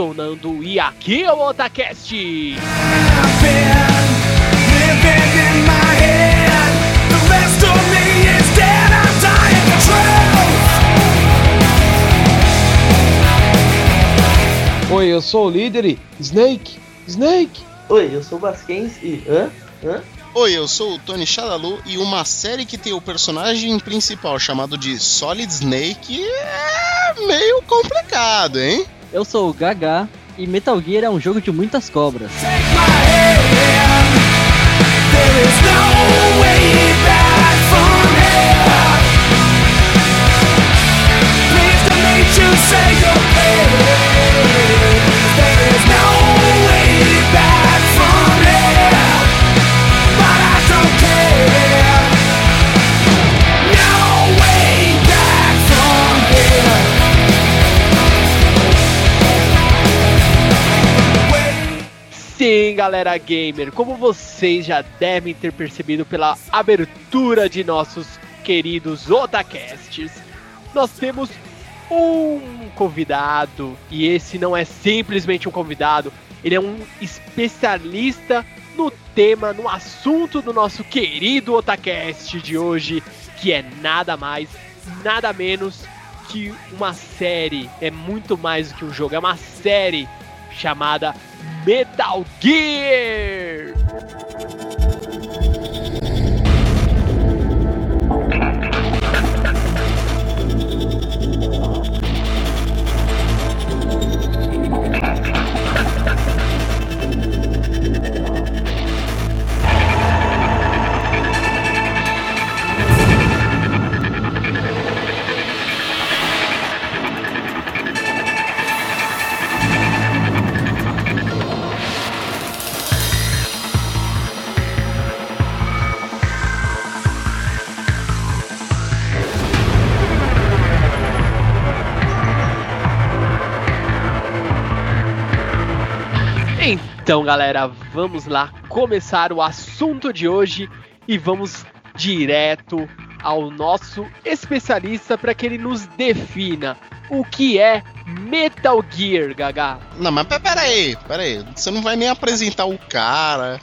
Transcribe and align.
Oi, 0.00 0.06
eu 0.06 0.06
sou 0.06 0.10
o 0.12 0.14
Nando 0.14 0.64
e 0.64 0.80
aqui 0.80 1.22
é 1.22 1.30
o 1.30 1.48
Otacast. 1.48 2.14
Oi, 14.90 15.06
eu 15.06 15.20
sou 15.20 15.48
o 15.48 15.50
líder 15.50 15.84
e 15.84 15.98
Snake, 16.18 16.78
Snake. 17.06 17.62
Oi, 17.90 18.10
eu 18.10 18.22
sou 18.22 18.38
o 18.38 18.40
Basquens 18.40 18.96
e. 19.02 19.22
Hã? 19.28 19.50
Hã? 19.84 20.02
Oi, 20.34 20.56
eu 20.56 20.66
sou 20.66 20.94
o 20.94 20.98
Tony 20.98 21.26
Shadalu 21.26 21.78
e 21.84 21.98
uma 21.98 22.24
série 22.24 22.64
que 22.64 22.78
tem 22.78 22.94
o 22.94 23.02
personagem 23.02 23.78
principal 23.78 24.38
chamado 24.38 24.78
de 24.78 24.98
Solid 24.98 25.52
Snake 25.52 26.24
é 26.24 27.26
meio 27.26 27.60
complicado, 27.62 28.58
hein? 28.58 28.86
Eu 29.12 29.24
sou 29.24 29.50
o 29.50 29.52
Gaga 29.52 30.08
e 30.38 30.46
Metal 30.46 30.80
Gear 30.80 31.02
é 31.02 31.10
um 31.10 31.18
jogo 31.18 31.40
de 31.40 31.50
muitas 31.50 31.90
cobras. 31.90 32.30
Sim, 62.40 62.74
galera 62.74 63.18
gamer, 63.18 63.70
como 63.70 63.96
vocês 63.96 64.64
já 64.64 64.80
devem 64.80 65.34
ter 65.34 65.52
percebido 65.52 66.06
pela 66.06 66.38
abertura 66.50 67.50
de 67.50 67.62
nossos 67.62 68.18
queridos 68.42 69.10
Otacasts, 69.10 70.10
nós 70.74 70.90
temos 70.92 71.28
um 71.90 72.70
convidado, 72.74 73.76
e 73.90 74.06
esse 74.06 74.38
não 74.38 74.56
é 74.56 74.64
simplesmente 74.64 75.50
um 75.50 75.52
convidado, 75.52 76.10
ele 76.42 76.54
é 76.54 76.60
um 76.60 76.78
especialista 76.98 78.42
no 78.74 78.90
tema, 79.14 79.52
no 79.52 79.68
assunto 79.68 80.40
do 80.40 80.54
nosso 80.54 80.82
querido 80.82 81.52
Otacast 81.52 82.40
de 82.40 82.56
hoje, 82.56 83.02
que 83.38 83.52
é 83.52 83.62
nada 83.82 84.16
mais, 84.16 84.48
nada 85.04 85.30
menos 85.34 85.84
que 86.30 86.54
uma 86.72 86.94
série, 86.94 87.68
é 87.82 87.90
muito 87.90 88.38
mais 88.38 88.72
do 88.72 88.78
que 88.78 88.84
um 88.86 88.94
jogo, 88.94 89.14
é 89.14 89.18
uma 89.18 89.36
série 89.36 90.08
chamada 90.60 91.14
Metal 91.64 92.24
Gear! 92.38 93.74
Então, 137.10 137.24
galera, 137.24 137.66
vamos 137.92 138.26
lá 138.26 138.52
começar 138.68 139.32
o 139.32 139.42
assunto 139.42 140.12
de 140.12 140.28
hoje 140.28 140.70
e 141.08 141.18
vamos 141.18 141.66
direto 141.96 142.88
ao 143.20 143.50
nosso 143.50 144.06
especialista 144.24 145.18
para 145.18 145.34
que 145.34 145.44
ele 145.44 145.58
nos 145.58 145.86
defina 145.86 146.76
o 147.10 147.24
que 147.24 147.58
é 147.58 147.82
Metal 148.06 148.80
Gear, 148.88 149.34
Gaga. 149.34 149.80
Não, 149.96 150.12
mas 150.12 150.24
pe- 150.28 150.38
pera 150.38 150.60
aí, 150.60 150.96
pera 151.08 151.24
aí. 151.24 151.44
Você 151.52 151.72
não 151.72 151.82
vai 151.82 151.96
nem 151.96 152.08
apresentar 152.08 152.66
o 152.66 152.78
cara. 152.78 153.60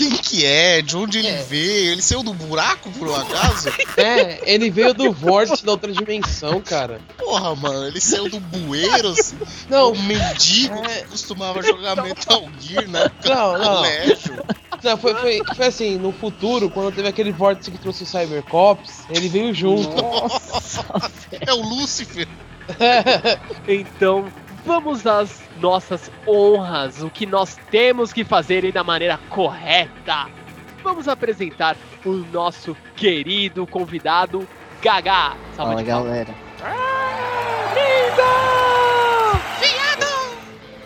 Quem 0.00 0.10
que 0.16 0.46
é? 0.46 0.80
De 0.80 0.96
onde 0.96 1.18
ele 1.18 1.28
É. 1.28 1.42
veio? 1.42 1.92
Ele 1.92 2.00
saiu 2.00 2.22
do 2.22 2.32
buraco, 2.32 2.90
por 2.92 3.08
um 3.08 3.14
acaso? 3.14 3.68
É, 3.98 4.40
ele 4.50 4.70
veio 4.70 4.94
do 4.94 5.12
vórtice 5.12 5.62
da 5.62 5.72
outra 5.72 5.92
dimensão, 5.92 6.58
cara. 6.62 7.02
Porra, 7.18 7.54
mano, 7.54 7.86
ele 7.86 8.00
saiu 8.00 8.30
do 8.30 8.40
bueiro, 8.40 9.08
assim. 9.08 9.36
Não, 9.68 9.92
O 9.92 10.02
mendigo 10.02 10.74
É. 10.86 11.02
que 11.02 11.08
costumava 11.08 11.62
jogar 11.62 12.02
Metal 12.02 12.48
Gear 12.58 12.88
na 12.88 13.00
época 13.00 13.28
Não, 13.34 13.52
do 13.52 13.58
não. 13.58 13.76
colégio. 13.76 14.44
não 14.82 14.96
foi, 14.96 15.14
foi, 15.16 15.40
foi 15.54 15.66
assim, 15.66 15.98
no 15.98 16.12
futuro, 16.12 16.70
quando 16.70 16.94
teve 16.94 17.06
aquele 17.08 17.30
vórtice 17.32 17.70
que 17.70 17.76
trouxe 17.76 18.04
o 18.04 18.06
Cybercops, 18.06 19.02
ele 19.10 19.28
veio 19.28 19.52
junto. 19.52 19.94
É 21.46 21.52
o 21.52 21.60
Lúcifer. 21.60 22.26
Então, 23.68 24.26
vamos 24.64 25.06
às 25.06 25.40
nossas 25.60 26.10
honras, 26.26 27.02
o 27.02 27.10
que 27.10 27.26
nós 27.26 27.56
temos 27.70 28.12
que 28.12 28.24
fazer 28.24 28.64
e 28.64 28.72
da 28.72 28.82
maneira 28.84 29.18
correta. 29.28 30.28
Vamos 30.82 31.08
apresentar 31.08 31.76
o 32.04 32.10
nosso 32.32 32.76
querido 32.96 33.66
convidado 33.66 34.46
Gaga. 34.82 35.34
Salva 35.54 35.72
Fala 35.72 35.82
de 35.82 35.90
palmas. 35.90 36.04
galera. 36.06 36.34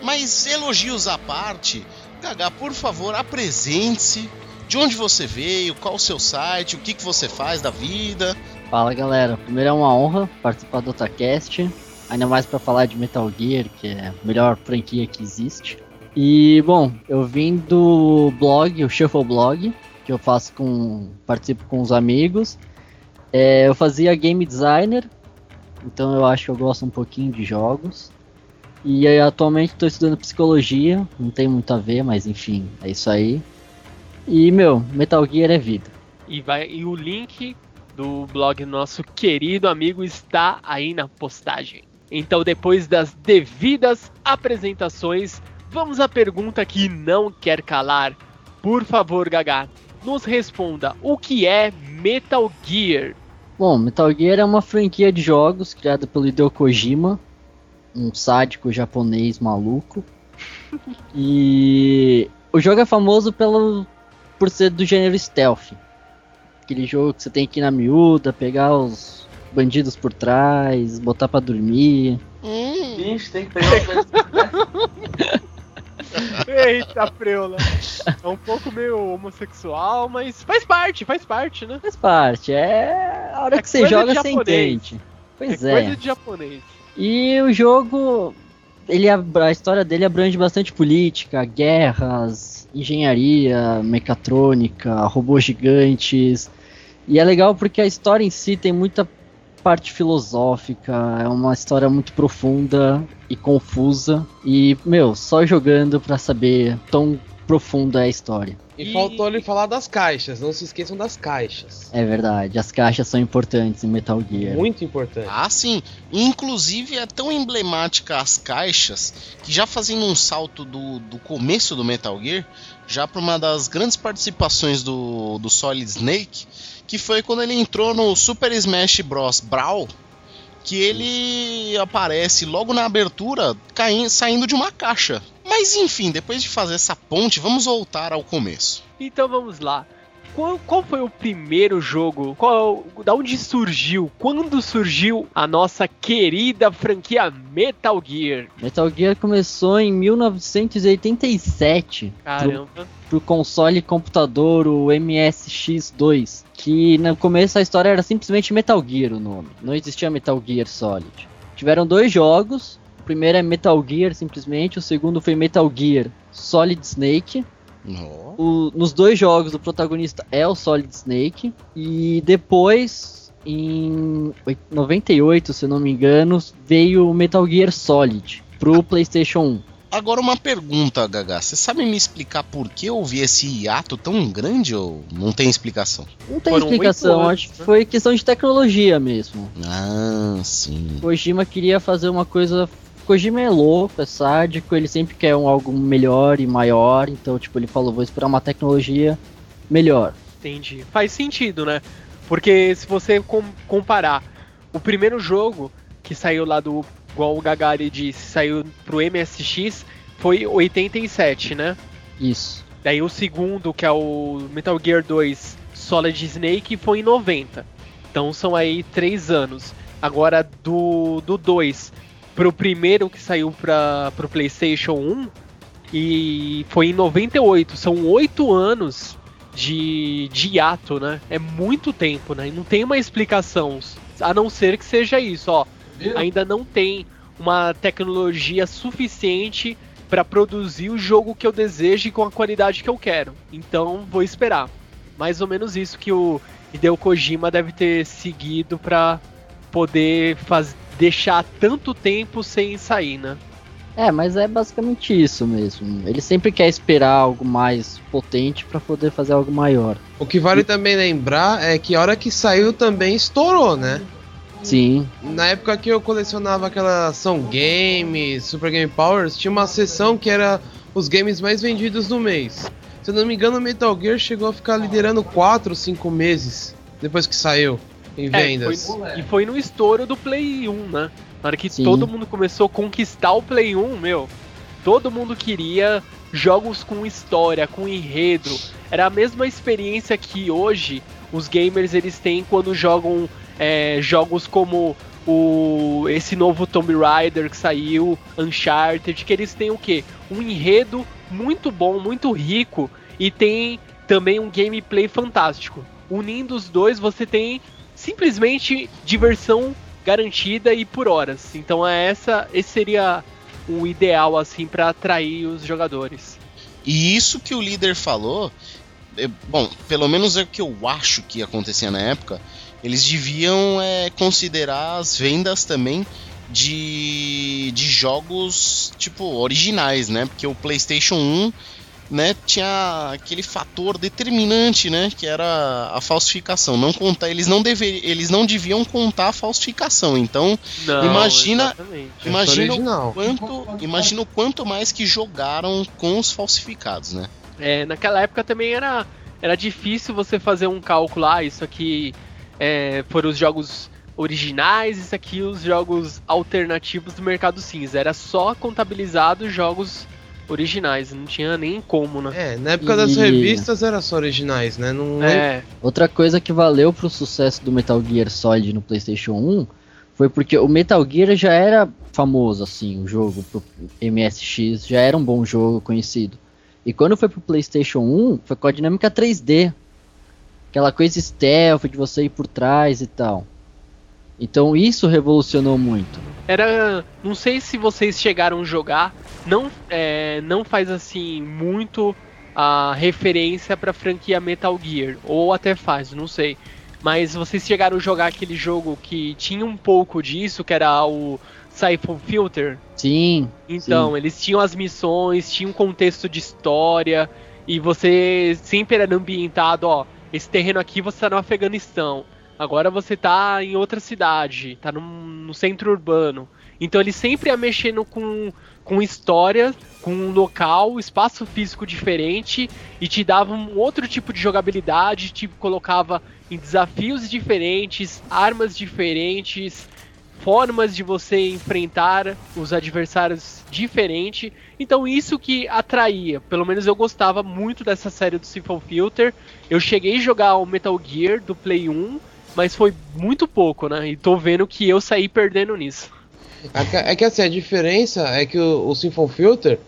Mas 0.01 0.45
elogios 0.45 1.07
à 1.07 1.17
parte, 1.17 1.85
Gaga, 2.21 2.51
por 2.51 2.73
favor, 2.73 3.15
apresente-se. 3.15 4.29
De 4.67 4.77
onde 4.79 4.95
você 4.95 5.27
veio, 5.27 5.75
qual 5.75 5.93
o 5.93 5.99
seu 5.99 6.17
site, 6.17 6.75
o 6.75 6.79
que, 6.79 6.95
que 6.95 7.03
você 7.03 7.29
faz 7.29 7.61
da 7.61 7.69
vida. 7.69 8.35
Fala 8.71 8.95
galera. 8.95 9.37
Primeiro 9.37 9.69
é 9.69 9.73
uma 9.73 9.93
honra 9.93 10.27
participar 10.41 10.81
do 10.81 10.89
Otacast. 10.89 11.69
Ainda 12.09 12.27
mais 12.27 12.45
pra 12.45 12.59
falar 12.59 12.85
de 12.85 12.97
Metal 12.97 13.31
Gear, 13.37 13.65
que 13.79 13.87
é 13.87 14.07
a 14.07 14.13
melhor 14.23 14.57
franquia 14.57 15.07
que 15.07 15.23
existe. 15.23 15.77
E 16.15 16.61
bom, 16.65 16.91
eu 17.09 17.23
vim 17.23 17.57
do 17.57 18.31
blog, 18.39 18.83
o 18.83 18.89
Shuffle 18.89 19.23
Blog, 19.23 19.73
que 20.05 20.11
eu 20.11 20.17
faço 20.17 20.53
com. 20.53 21.09
participo 21.25 21.65
com 21.65 21.81
os 21.81 21.91
amigos. 21.91 22.57
É, 23.33 23.67
eu 23.67 23.75
fazia 23.75 24.15
game 24.15 24.45
designer, 24.45 25.09
então 25.85 26.15
eu 26.15 26.25
acho 26.25 26.45
que 26.45 26.51
eu 26.51 26.55
gosto 26.55 26.85
um 26.85 26.89
pouquinho 26.89 27.31
de 27.33 27.43
jogos. 27.43 28.11
E 28.83 29.07
aí, 29.07 29.19
atualmente 29.19 29.73
estou 29.73 29.87
estudando 29.87 30.15
psicologia, 30.15 31.05
não 31.19 31.31
tem 31.31 31.47
muito 31.47 31.73
a 31.73 31.77
ver, 31.77 32.03
mas 32.03 32.27
enfim, 32.27 32.69
é 32.83 32.91
isso 32.91 33.09
aí. 33.09 33.41
E 34.27 34.51
meu, 34.51 34.79
Metal 34.93 35.25
Gear 35.25 35.51
é 35.51 35.57
vida. 35.57 35.89
E, 36.27 36.39
vai, 36.39 36.69
e 36.69 36.85
o 36.85 36.95
link 36.95 37.57
do 37.95 38.25
blog 38.27 38.63
nosso 38.65 39.03
querido 39.03 39.67
amigo 39.67 40.03
está 40.03 40.59
aí 40.63 40.93
na 40.93 41.07
postagem. 41.07 41.83
Então, 42.11 42.43
depois 42.43 42.87
das 42.87 43.13
devidas 43.13 44.11
apresentações, 44.23 45.41
vamos 45.69 45.99
à 45.99 46.07
pergunta 46.07 46.65
que 46.65 46.87
não 46.87 47.31
quer 47.31 47.61
calar. 47.61 48.15
Por 48.61 48.83
favor, 48.83 49.29
Gaga, 49.29 49.69
nos 50.03 50.23
responda 50.23 50.95
o 51.01 51.17
que 51.17 51.45
é 51.45 51.71
Metal 52.01 52.51
Gear. 52.63 53.15
Bom, 53.57 53.77
Metal 53.77 54.11
Gear 54.11 54.39
é 54.39 54.45
uma 54.45 54.61
franquia 54.61 55.11
de 55.11 55.21
jogos 55.21 55.73
criada 55.73 56.05
pelo 56.05 56.27
Hideo 56.27 56.51
Kojima, 56.51 57.19
um 57.95 58.13
sádico 58.13 58.71
japonês 58.71 59.39
maluco. 59.39 60.03
E 61.17 62.29
o 62.51 62.59
jogo 62.59 62.81
é 62.81 62.85
famoso 62.85 63.31
pelo, 63.31 63.87
por 64.37 64.49
ser 64.49 64.69
do 64.69 64.83
gênero 64.83 65.17
stealth. 65.17 65.71
Aquele 66.61 66.85
jogo 66.85 67.13
que 67.13 67.23
você 67.23 67.29
tem 67.29 67.47
que 67.47 67.59
ir 67.59 67.63
na 67.63 67.71
miúda, 67.71 68.33
pegar 68.33 68.75
os 68.75 69.24
bandidos 69.55 69.95
por 69.95 70.13
trás, 70.13 70.99
botar 70.99 71.27
pra 71.27 71.39
dormir. 71.39 72.19
Hum, 72.43 73.15
Ixi, 73.15 73.31
tem 73.31 73.45
que 73.45 73.53
pegar 73.53 73.67
uma 73.67 73.85
coisa. 73.85 74.07
né? 74.11 75.41
Eita, 76.47 77.11
preula. 77.11 77.57
É 78.23 78.27
um 78.27 78.37
pouco 78.37 78.71
meio 78.71 79.13
homossexual, 79.13 80.07
mas 80.07 80.43
faz 80.43 80.63
parte, 80.63 81.03
faz 81.03 81.25
parte, 81.25 81.65
né? 81.65 81.79
Faz 81.81 81.95
parte, 81.95 82.53
é. 82.53 83.31
A 83.33 83.41
hora 83.43 83.57
É 83.57 83.61
que 83.61 83.69
você 83.69 83.85
joga, 83.87 84.13
você 84.13 84.29
entende. 84.29 84.99
Pois 85.37 85.63
é 85.63 85.71
é. 85.71 85.81
coisa 85.81 85.95
de 85.95 86.05
japonês. 86.05 86.61
E 86.97 87.41
o 87.41 87.51
jogo, 87.51 88.33
ele 88.87 89.07
a 89.09 89.51
história 89.51 89.83
dele 89.83 90.05
abrange 90.05 90.37
bastante 90.37 90.71
política, 90.71 91.43
guerras, 91.43 92.67
engenharia, 92.73 93.81
mecatrônica, 93.83 94.93
robôs 95.07 95.43
gigantes. 95.43 96.49
E 97.07 97.19
é 97.19 97.23
legal 97.23 97.53
porque 97.53 97.81
a 97.81 97.85
história 97.85 98.23
em 98.23 98.29
si 98.29 98.55
tem 98.55 98.71
muita 98.71 99.07
parte 99.65 99.91
filosófica, 99.91 100.93
é 101.23 101.27
uma 101.27 101.51
história 101.51 101.89
muito 101.89 102.13
profunda 102.13 103.03
e 103.27 103.35
confusa. 103.35 104.23
E, 104.45 104.77
meu, 104.85 105.15
só 105.15 105.43
jogando 105.43 105.99
pra 105.99 106.19
saber 106.19 106.77
tão 106.91 107.19
profunda 107.47 108.01
é 108.01 108.03
a 108.03 108.07
história. 108.07 108.55
E, 108.77 108.83
E- 108.89 108.93
faltou 108.93 109.27
ele 109.27 109.41
falar 109.41 109.65
das 109.65 109.87
caixas, 109.87 110.39
não 110.39 110.53
se 110.53 110.65
esqueçam 110.65 110.95
das 110.95 111.17
caixas. 111.17 111.89
É 111.91 112.05
verdade, 112.05 112.59
as 112.59 112.71
caixas 112.71 113.07
são 113.07 113.19
importantes 113.19 113.83
em 113.83 113.87
Metal 113.87 114.21
Gear. 114.29 114.55
Muito 114.55 114.83
importante. 114.83 115.27
Ah, 115.31 115.49
sim. 115.49 115.81
Inclusive 116.13 116.97
é 116.97 117.07
tão 117.07 117.31
emblemática 117.31 118.17
as 118.19 118.37
caixas 118.37 119.13
que 119.41 119.51
já 119.51 119.65
fazendo 119.65 120.05
um 120.05 120.15
salto 120.15 120.63
do, 120.63 120.99
do 120.99 121.17
começo 121.17 121.75
do 121.75 121.83
Metal 121.83 122.21
Gear, 122.21 122.45
já 122.87 123.07
para 123.07 123.19
uma 123.19 123.39
das 123.39 123.67
grandes 123.67 123.97
participações 123.97 124.83
do, 124.83 125.39
do 125.39 125.49
Solid 125.49 125.89
Snake, 125.89 126.45
que 126.87 126.97
foi 126.97 127.21
quando 127.21 127.41
ele 127.43 127.53
entrou 127.53 127.93
no 127.93 128.15
Super 128.15 128.51
Smash 128.51 129.01
Bros. 129.01 129.39
Brawl, 129.39 129.87
que 130.63 130.75
ele 130.75 131.77
aparece 131.77 132.45
logo 132.45 132.73
na 132.73 132.85
abertura 132.85 133.55
caindo, 133.73 134.09
saindo 134.09 134.47
de 134.47 134.55
uma 134.55 134.71
caixa. 134.71 135.21
Mas 135.43 135.75
enfim, 135.75 136.11
depois 136.11 136.41
de 136.41 136.49
fazer 136.49 136.73
essa 136.73 136.95
ponte, 136.95 137.39
vamos 137.39 137.65
voltar 137.65 138.11
ao 138.11 138.23
começo. 138.23 138.83
Então 138.99 139.27
vamos 139.27 139.59
lá. 139.59 139.85
Qual, 140.35 140.59
qual 140.67 140.83
foi 140.83 141.01
o 141.01 141.09
primeiro 141.09 141.79
jogo? 141.79 142.35
Qual, 142.35 142.83
da 143.05 143.15
onde 143.15 143.37
surgiu? 143.37 144.11
Quando 144.19 144.61
surgiu 144.61 145.25
a 145.33 145.47
nossa 145.47 145.87
querida 145.87 146.69
franquia 146.73 147.31
Metal 147.31 148.03
Gear? 148.05 148.47
Metal 148.61 148.89
Gear 148.89 149.15
começou 149.15 149.79
em 149.79 149.93
1987 149.93 152.07
pro, 152.07 152.23
Caramba. 152.23 152.85
pro 153.09 153.21
console 153.21 153.77
e 153.77 153.81
computador, 153.81 154.67
o 154.67 154.87
MSX2. 154.87 156.43
Que 156.53 156.97
no 156.97 157.15
começo 157.15 157.57
a 157.57 157.61
história 157.61 157.87
era 157.87 158.03
simplesmente 158.03 158.53
Metal 158.53 158.83
Gear 158.85 159.13
o 159.13 159.19
nome. 159.21 159.47
Não 159.61 159.73
existia 159.73 160.09
Metal 160.09 160.43
Gear 160.45 160.67
Solid. 160.67 161.29
Tiveram 161.55 161.87
dois 161.87 162.11
jogos. 162.11 162.77
O 162.99 163.03
primeiro 163.03 163.37
é 163.37 163.41
Metal 163.41 163.81
Gear 163.87 164.13
simplesmente. 164.13 164.79
O 164.79 164.81
segundo 164.81 165.21
foi 165.21 165.33
Metal 165.33 165.71
Gear 165.73 166.07
Solid 166.29 166.85
Snake. 166.85 167.45
O- 168.37 168.71
nos 168.75 168.91
dois 168.93 169.17
jogos 169.17 169.53
o 169.53 169.59
protagonista 169.59 170.25
é 170.31 170.47
o 170.47 170.55
Solid 170.55 170.89
Snake. 170.93 171.53
E 171.75 172.21
depois, 172.25 173.31
em 173.45 174.33
oit- 174.45 174.59
98, 174.71 175.53
se 175.53 175.65
eu 175.65 175.69
não 175.69 175.79
me 175.79 175.91
engano, 175.91 176.41
veio 176.65 177.09
o 177.09 177.13
Metal 177.13 177.45
Gear 177.47 177.71
Solid 177.71 178.43
pro 178.59 178.81
PlayStation 178.83 179.39
1. 179.41 179.61
Agora 179.91 180.19
uma 180.19 180.35
pergunta, 180.35 181.07
Gaga. 181.07 181.39
Você 181.41 181.55
sabe 181.55 181.85
me 181.85 181.95
explicar 181.95 182.43
por 182.43 182.67
que 182.67 182.89
houve 182.89 183.19
esse 183.19 183.47
hiato 183.47 183.95
tão 183.95 184.27
grande 184.29 184.75
ou 184.75 185.03
não 185.09 185.31
tem 185.31 185.49
explicação? 185.49 186.05
Não 186.29 186.37
tem 186.41 186.51
Foram 186.51 186.65
explicação, 186.65 187.19
anos, 187.21 187.31
acho 187.33 187.49
que 187.53 187.59
né? 187.59 187.65
foi 187.65 187.85
questão 187.85 188.13
de 188.13 188.25
tecnologia 188.25 188.99
mesmo. 188.99 189.49
Ah, 189.65 190.37
sim. 190.43 190.97
Kojima 190.99 191.45
queria 191.45 191.79
fazer 191.79 192.09
uma 192.09 192.25
coisa. 192.25 192.67
Kojima 193.05 193.39
é 193.41 193.49
louco, 193.49 194.01
é 194.01 194.05
sádico, 194.05 194.75
ele 194.75 194.87
sempre 194.87 195.15
quer 195.15 195.35
um 195.35 195.47
algo 195.47 195.71
melhor 195.71 196.39
e 196.39 196.47
maior, 196.47 197.07
então 197.07 197.37
tipo, 197.37 197.57
ele 197.59 197.67
falou, 197.67 197.93
vou 197.93 198.03
esperar 198.03 198.27
uma 198.27 198.41
tecnologia 198.41 199.17
melhor. 199.69 200.13
Entendi. 200.39 200.83
Faz 200.91 201.11
sentido, 201.11 201.65
né? 201.65 201.81
Porque 202.27 202.73
se 202.75 202.87
você 202.87 203.19
com- 203.21 203.43
comparar 203.67 204.23
o 204.73 204.79
primeiro 204.79 205.19
jogo 205.19 205.71
que 206.03 206.13
saiu 206.15 206.45
lá 206.45 206.59
do. 206.59 206.83
Igual 207.13 207.37
o 207.37 207.41
Gagari 207.41 207.89
disse, 207.89 208.19
saiu 208.29 208.65
pro 208.83 208.99
MSX, 208.99 209.85
foi 210.17 210.45
87, 210.45 211.55
né? 211.55 211.77
Isso. 212.19 212.65
Daí 212.83 213.01
o 213.01 213.07
segundo, 213.07 213.73
que 213.73 213.85
é 213.85 213.91
o 213.91 214.41
Metal 214.51 214.77
Gear 214.83 215.01
2 215.03 215.57
Solid 215.73 216.25
Snake, 216.25 216.75
foi 216.75 216.99
em 216.99 217.03
90. 217.03 217.65
Então 218.11 218.33
são 218.33 218.53
aí 218.55 218.83
três 218.83 219.31
anos. 219.31 219.73
Agora 220.01 220.47
do, 220.63 221.21
do 221.25 221.37
2 221.37 221.93
pro 222.35 222.51
primeiro 222.51 223.09
que 223.09 223.19
saiu 223.19 223.51
para 223.51 224.11
pro 224.15 224.27
PlayStation 224.27 224.93
1 224.93 225.27
e 225.93 226.65
foi 226.69 226.87
em 226.87 226.93
98. 226.93 227.77
São 227.77 228.05
oito 228.07 228.53
anos 228.53 229.17
de, 229.53 230.29
de 230.31 230.49
hiato, 230.49 230.99
né? 230.99 231.21
É 231.29 231.39
muito 231.39 231.93
tempo, 231.93 232.35
né? 232.35 232.49
E 232.49 232.51
não 232.51 232.63
tem 232.63 232.83
uma 232.83 232.97
explicação. 232.97 233.79
A 234.19 234.33
não 234.33 234.49
ser 234.49 234.77
que 234.77 234.85
seja 234.85 235.19
isso, 235.19 235.51
ó. 235.51 235.65
Ainda 236.15 236.43
não 236.43 236.65
tem 236.65 237.05
uma 237.39 237.73
tecnologia 237.73 238.67
suficiente 238.67 239.77
para 240.09 240.23
produzir 240.23 240.89
o 240.89 240.97
jogo 240.97 241.33
que 241.33 241.47
eu 241.47 241.51
desejo 241.51 242.09
e 242.09 242.11
com 242.11 242.23
a 242.23 242.31
qualidade 242.31 242.83
que 242.83 242.89
eu 242.89 242.97
quero. 242.97 243.33
Então 243.51 244.05
vou 244.09 244.21
esperar. 244.21 244.69
Mais 245.17 245.39
ou 245.41 245.47
menos 245.47 245.77
isso 245.77 245.97
que 245.97 246.11
o 246.11 246.41
Hideo 246.73 246.97
Kojima 246.97 247.49
deve 247.49 247.71
ter 247.71 248.05
seguido 248.05 248.77
para 248.77 249.19
poder 249.71 250.35
faz... 250.35 250.75
deixar 250.97 251.43
tanto 251.59 251.93
tempo 251.93 252.43
sem 252.43 252.77
sair, 252.77 253.17
né? 253.17 253.37
É, 253.97 254.11
mas 254.11 254.35
é 254.35 254.47
basicamente 254.47 255.13
isso 255.13 255.47
mesmo. 255.47 256.07
Ele 256.07 256.19
sempre 256.19 256.51
quer 256.51 256.67
esperar 256.67 257.11
algo 257.11 257.45
mais 257.45 257.99
potente 258.11 258.65
pra 258.65 258.79
poder 258.79 259.09
fazer 259.09 259.33
algo 259.33 259.51
maior. 259.51 259.97
O 260.19 260.25
que 260.25 260.39
vale 260.39 260.63
também 260.63 260.97
lembrar 260.97 261.63
é 261.63 261.77
que 261.77 261.95
a 261.95 262.01
hora 262.01 262.15
que 262.15 262.29
saiu 262.29 262.73
também 262.73 263.15
estourou, 263.15 263.77
né? 263.77 264.01
Sim, 264.61 265.07
Na 265.21 265.45
época 265.45 265.77
que 265.77 265.89
eu 265.89 266.01
colecionava 266.01 266.67
aquela 266.67 267.07
ação 267.07 267.39
games, 267.39 268.45
Super 268.45 268.71
Game 268.71 268.91
Powers, 268.91 269.37
tinha 269.37 269.51
uma 269.51 269.67
seção 269.67 270.17
que 270.17 270.27
era 270.29 270.59
os 270.93 271.07
games 271.07 271.39
mais 271.39 271.61
vendidos 271.61 272.07
do 272.07 272.19
mês. 272.19 272.71
Se 273.03 273.11
eu 273.11 273.13
não 273.13 273.27
me 273.27 273.35
engano, 273.35 273.61
Metal 273.61 273.95
Gear 274.01 274.17
chegou 274.17 274.47
a 274.47 274.53
ficar 274.53 274.77
liderando 274.77 275.23
4 275.23 275.69
ou 275.69 275.75
5 275.75 276.09
meses 276.09 276.75
depois 276.99 277.27
que 277.27 277.35
saiu 277.35 277.79
em 278.17 278.27
É, 278.27 278.29
vendas. 278.29 278.85
foi- 278.85 279.19
e 279.19 279.23
foi 279.23 279.45
no 279.45 279.57
estouro 279.57 280.05
do 280.05 280.15
Play 280.15 280.67
1, 280.67 280.87
né? 280.89 281.11
Na 281.41 281.47
hora 281.47 281.57
que 281.57 281.69
Sim. 281.69 281.83
todo 281.83 282.07
mundo 282.07 282.25
começou 282.25 282.65
a 282.65 282.69
conquistar 282.69 283.31
o 283.33 283.41
Play 283.41 283.75
1, 283.75 283.97
meu, 283.97 284.29
todo 284.83 285.11
mundo 285.11 285.35
queria 285.35 286.01
jogos 286.31 286.83
com 286.83 287.05
história, 287.05 287.67
com 287.67 287.87
enredo. 287.87 288.49
Era 288.89 289.05
a 289.05 289.09
mesma 289.09 289.45
experiência 289.45 290.17
que 290.17 290.49
hoje 290.49 291.01
os 291.31 291.47
gamers 291.47 291.93
eles 291.93 292.17
têm 292.19 292.43
quando 292.43 292.73
jogam 292.73 293.29
é, 293.59 293.99
jogos 294.01 294.47
como 294.47 294.95
o 295.27 296.05
esse 296.09 296.35
novo 296.35 296.67
Tomb 296.67 296.93
Raider 296.93 297.49
que 297.49 297.57
saiu, 297.57 298.17
Uncharted, 298.37 299.23
que 299.25 299.33
eles 299.33 299.53
têm 299.53 299.71
o 299.71 299.77
quê? 299.77 300.03
Um 300.29 300.41
enredo 300.41 301.05
muito 301.31 301.71
bom, 301.71 301.99
muito 301.99 302.31
rico 302.31 302.89
e 303.19 303.31
tem 303.31 303.79
também 304.07 304.39
um 304.39 304.49
gameplay 304.49 305.07
fantástico. 305.07 305.83
Unindo 306.09 306.53
os 306.55 306.69
dois, 306.69 306.99
você 306.99 307.25
tem 307.25 307.59
simplesmente 307.95 308.89
diversão 309.03 309.75
garantida 310.05 310.73
e 310.73 310.85
por 310.85 311.07
horas. 311.07 311.55
Então 311.55 311.85
é 311.85 312.07
essa, 312.07 312.47
esse 312.53 312.69
seria 312.69 313.23
o 313.67 313.87
ideal 313.87 314.37
assim 314.37 314.67
para 314.67 314.89
atrair 314.89 315.47
os 315.47 315.63
jogadores. 315.63 316.37
E 316.85 317.15
isso 317.15 317.39
que 317.39 317.55
o 317.55 317.61
líder 317.61 317.95
falou, 317.95 318.51
é, 319.17 319.27
bom, 319.47 319.67
pelo 319.87 320.07
menos 320.07 320.37
é 320.37 320.43
o 320.43 320.47
que 320.47 320.61
eu 320.61 320.75
acho 320.87 321.23
que 321.23 321.41
acontecia 321.41 321.89
na 321.89 321.99
época, 321.99 322.39
eles 322.83 323.03
deviam 323.03 323.81
é, 323.81 324.11
considerar 324.11 324.97
as 324.97 325.17
vendas 325.17 325.65
também 325.65 326.05
de, 326.49 327.71
de 327.73 327.87
jogos 327.87 328.93
tipo 328.99 329.23
originais, 329.23 330.09
né? 330.09 330.27
Porque 330.27 330.45
o 330.45 330.53
PlayStation 330.53 331.15
1 331.15 331.53
né, 332.09 332.35
tinha 332.45 333.11
aquele 333.13 333.41
fator 333.41 333.97
determinante, 333.97 334.89
né, 334.89 335.09
que 335.15 335.25
era 335.25 335.91
a 335.93 335.99
falsificação. 336.01 336.77
Não 336.77 336.93
contar, 336.93 337.29
eles 337.29 337.47
não 337.47 337.61
dever, 337.61 337.99
eles 338.03 338.29
não 338.29 338.45
deviam 338.45 338.83
contar 338.85 339.29
a 339.29 339.33
falsificação. 339.33 340.17
Então, 340.17 340.57
Não, 340.85 341.05
Imagina- 341.05 341.73
exatamente. 341.75 342.11
imagina 342.25 342.73
o 342.75 343.13
quanto, 343.13 343.67
imagina 343.81 344.21
o 344.21 344.25
quanto 344.25 344.65
mais 344.65 344.91
que 344.91 345.05
jogaram 345.05 345.85
com 345.97 346.19
os 346.19 346.31
falsificados, 346.31 347.13
né? 347.13 347.27
É, 347.59 347.85
naquela 347.85 348.21
época 348.21 348.43
também 348.43 348.73
era, 348.73 349.05
era 349.41 349.55
difícil 349.55 350.13
você 350.13 350.39
fazer 350.39 350.67
um 350.67 350.81
cálculo, 350.81 351.25
ah, 351.25 351.43
isso 351.43 351.63
aqui 351.63 352.13
é, 352.59 353.03
foram 353.09 353.29
os 353.29 353.37
jogos 353.37 353.89
originais, 354.17 354.97
isso 354.97 355.13
aqui 355.13 355.41
os 355.41 355.61
jogos 355.61 356.21
alternativos 356.27 357.13
do 357.13 357.21
mercado 357.21 357.59
cinza. 357.61 357.99
Era 357.99 358.13
só 358.13 358.55
contabilizado 358.55 359.45
os 359.45 359.53
jogos 359.53 360.07
originais, 360.47 361.11
não 361.11 361.25
tinha 361.25 361.57
nem 361.57 361.81
como, 361.81 362.21
né? 362.21 362.31
É, 362.33 362.57
na 362.57 362.71
época 362.71 362.95
das 362.95 363.11
E- 363.11 363.19
revistas 363.19 363.81
era 363.83 364.01
só 364.01 364.15
originais, 364.17 364.77
né? 364.77 364.91
Não 364.93 365.21
É, 365.23 365.63
Outra 365.81 366.07
coisa 366.07 366.39
que 366.41 366.51
valeu 366.53 366.91
pro 366.91 367.09
sucesso 367.09 367.63
do 367.63 367.71
Metal 367.71 368.01
Gear 368.05 368.29
Solid 368.29 368.73
no 368.73 368.81
PlayStation 368.81 369.33
1 369.33 369.67
foi 370.15 370.29
porque 370.29 370.57
o 370.57 370.67
Metal 370.67 371.05
Gear 371.09 371.35
já 371.35 371.53
era 371.53 371.87
famoso, 372.11 372.63
assim, 372.63 373.01
o 373.01 373.07
jogo 373.07 373.43
pro 373.51 373.61
MSX, 374.01 374.87
já 374.87 374.99
era 375.01 375.17
um 375.17 375.23
bom 375.23 375.43
jogo 375.43 375.81
conhecido. 375.81 376.37
E 376.85 376.93
quando 376.93 377.17
foi 377.17 377.27
pro 377.27 377.41
PlayStation 377.41 377.99
1, 377.99 378.39
foi 378.45 378.55
com 378.55 378.67
a 378.67 378.71
dinâmica 378.71 379.09
3D. 379.11 379.73
Aquela 380.69 380.91
coisa 380.91 381.19
stealth 381.19 381.83
de 381.89 381.97
você 381.97 382.25
ir 382.25 382.29
por 382.29 382.47
trás 382.47 383.01
e 383.01 383.07
tal. 383.07 383.45
Então 384.39 384.75
isso 384.75 385.07
revolucionou 385.07 385.77
muito. 385.77 386.19
era. 386.47 387.03
Não 387.23 387.33
sei 387.33 387.59
se 387.61 387.77
vocês 387.77 388.19
chegaram 388.19 388.61
a 388.61 388.63
jogar. 388.65 389.13
Não, 389.45 389.71
é, 389.89 390.41
não 390.41 390.65
faz 390.65 390.89
assim 390.89 391.41
muito 391.41 392.17
a 392.53 392.93
referência 392.95 393.77
pra 393.77 393.93
franquia 393.93 394.39
Metal 394.41 394.77
Gear. 394.81 395.17
Ou 395.23 395.53
até 395.53 395.75
faz, 395.75 396.11
não 396.13 396.27
sei. 396.27 396.57
Mas 397.01 397.35
vocês 397.35 397.63
chegaram 397.65 397.97
a 397.97 397.99
jogar 397.99 398.27
aquele 398.27 398.55
jogo 398.55 398.97
que 398.97 399.35
tinha 399.35 399.65
um 399.65 399.77
pouco 399.77 400.21
disso, 400.23 400.63
que 400.65 400.73
era 400.73 401.05
o 401.05 401.39
Siphon 401.69 402.17
Filter? 402.19 402.81
Sim, 402.95 403.53
Então, 403.67 404.15
eles 404.17 404.41
tinham 404.41 404.59
as 404.61 404.75
missões, 404.75 405.51
tinha 405.51 405.67
um 405.69 405.73
contexto 405.73 406.29
de 406.29 406.39
história, 406.39 407.29
e 407.67 407.79
você 407.79 408.55
sempre 408.61 408.95
era 408.97 409.15
ambientado, 409.15 409.87
ó, 409.87 410.05
esse 410.31 410.49
terreno 410.49 410.79
aqui 410.79 411.01
você 411.01 411.19
tá 411.21 411.29
no 411.31 411.37
Afeganistão, 411.37 412.27
agora 412.59 412.91
você 412.91 413.17
tá 413.17 413.63
em 413.63 413.75
outra 413.75 413.99
cidade, 413.99 414.77
tá 414.77 414.91
num- 414.91 415.01
no 415.47 415.53
centro 415.53 415.91
urbano. 415.91 416.49
Então 416.79 417.01
ele 417.01 417.11
sempre 417.11 417.49
ia 417.49 417.57
mexendo 417.57 418.03
com, 418.03 418.51
com 418.83 419.01
história, 419.01 419.73
com 420.01 420.13
um 420.13 420.31
local, 420.31 420.99
espaço 420.99 421.45
físico 421.45 421.85
diferente, 421.85 422.69
e 423.01 423.07
te 423.07 423.23
dava 423.23 423.53
um 423.53 423.77
outro 423.77 424.07
tipo 424.07 424.31
de 424.31 424.39
jogabilidade, 424.39 425.31
te 425.31 425.47
colocava 425.47 426.21
em 426.49 426.57
desafios 426.57 427.29
diferentes, 427.29 428.21
armas 428.29 428.77
diferentes, 428.77 429.87
formas 430.39 430.95
de 430.95 431.01
você 431.01 431.49
enfrentar 431.49 432.37
os 432.55 432.71
adversários 432.71 433.65
diferente. 433.69 434.53
Então 434.79 435.07
isso 435.07 435.39
que 435.39 435.67
atraía, 435.67 436.39
pelo 436.39 436.65
menos 436.65 436.85
eu 436.85 436.95
gostava 436.95 437.41
muito 437.41 437.83
dessa 437.83 438.09
série 438.09 438.37
do 438.37 438.45
Siphon 438.45 438.79
Filter. 438.79 439.33
Eu 439.69 439.79
cheguei 439.79 440.17
a 440.17 440.21
jogar 440.21 440.55
o 440.57 440.65
Metal 440.65 440.99
Gear 441.03 441.41
do 441.41 441.55
Play 441.55 441.89
1, 441.89 442.19
mas 442.55 442.75
foi 442.75 442.93
muito 443.15 443.47
pouco, 443.47 443.89
né? 443.89 444.09
E 444.09 444.15
tô 444.15 444.37
vendo 444.37 444.67
que 444.67 444.87
eu 444.87 445.01
saí 445.01 445.27
perdendo 445.27 445.75
nisso. 445.75 446.11
É 446.73 447.15
que, 447.15 447.23
assim, 447.23 447.41
a 447.41 447.49
diferença 447.49 448.27
é 448.29 448.45
que 448.45 448.57
o, 448.57 448.87
o 448.87 448.95
Symphon 448.95 449.27
Filter 449.27 449.79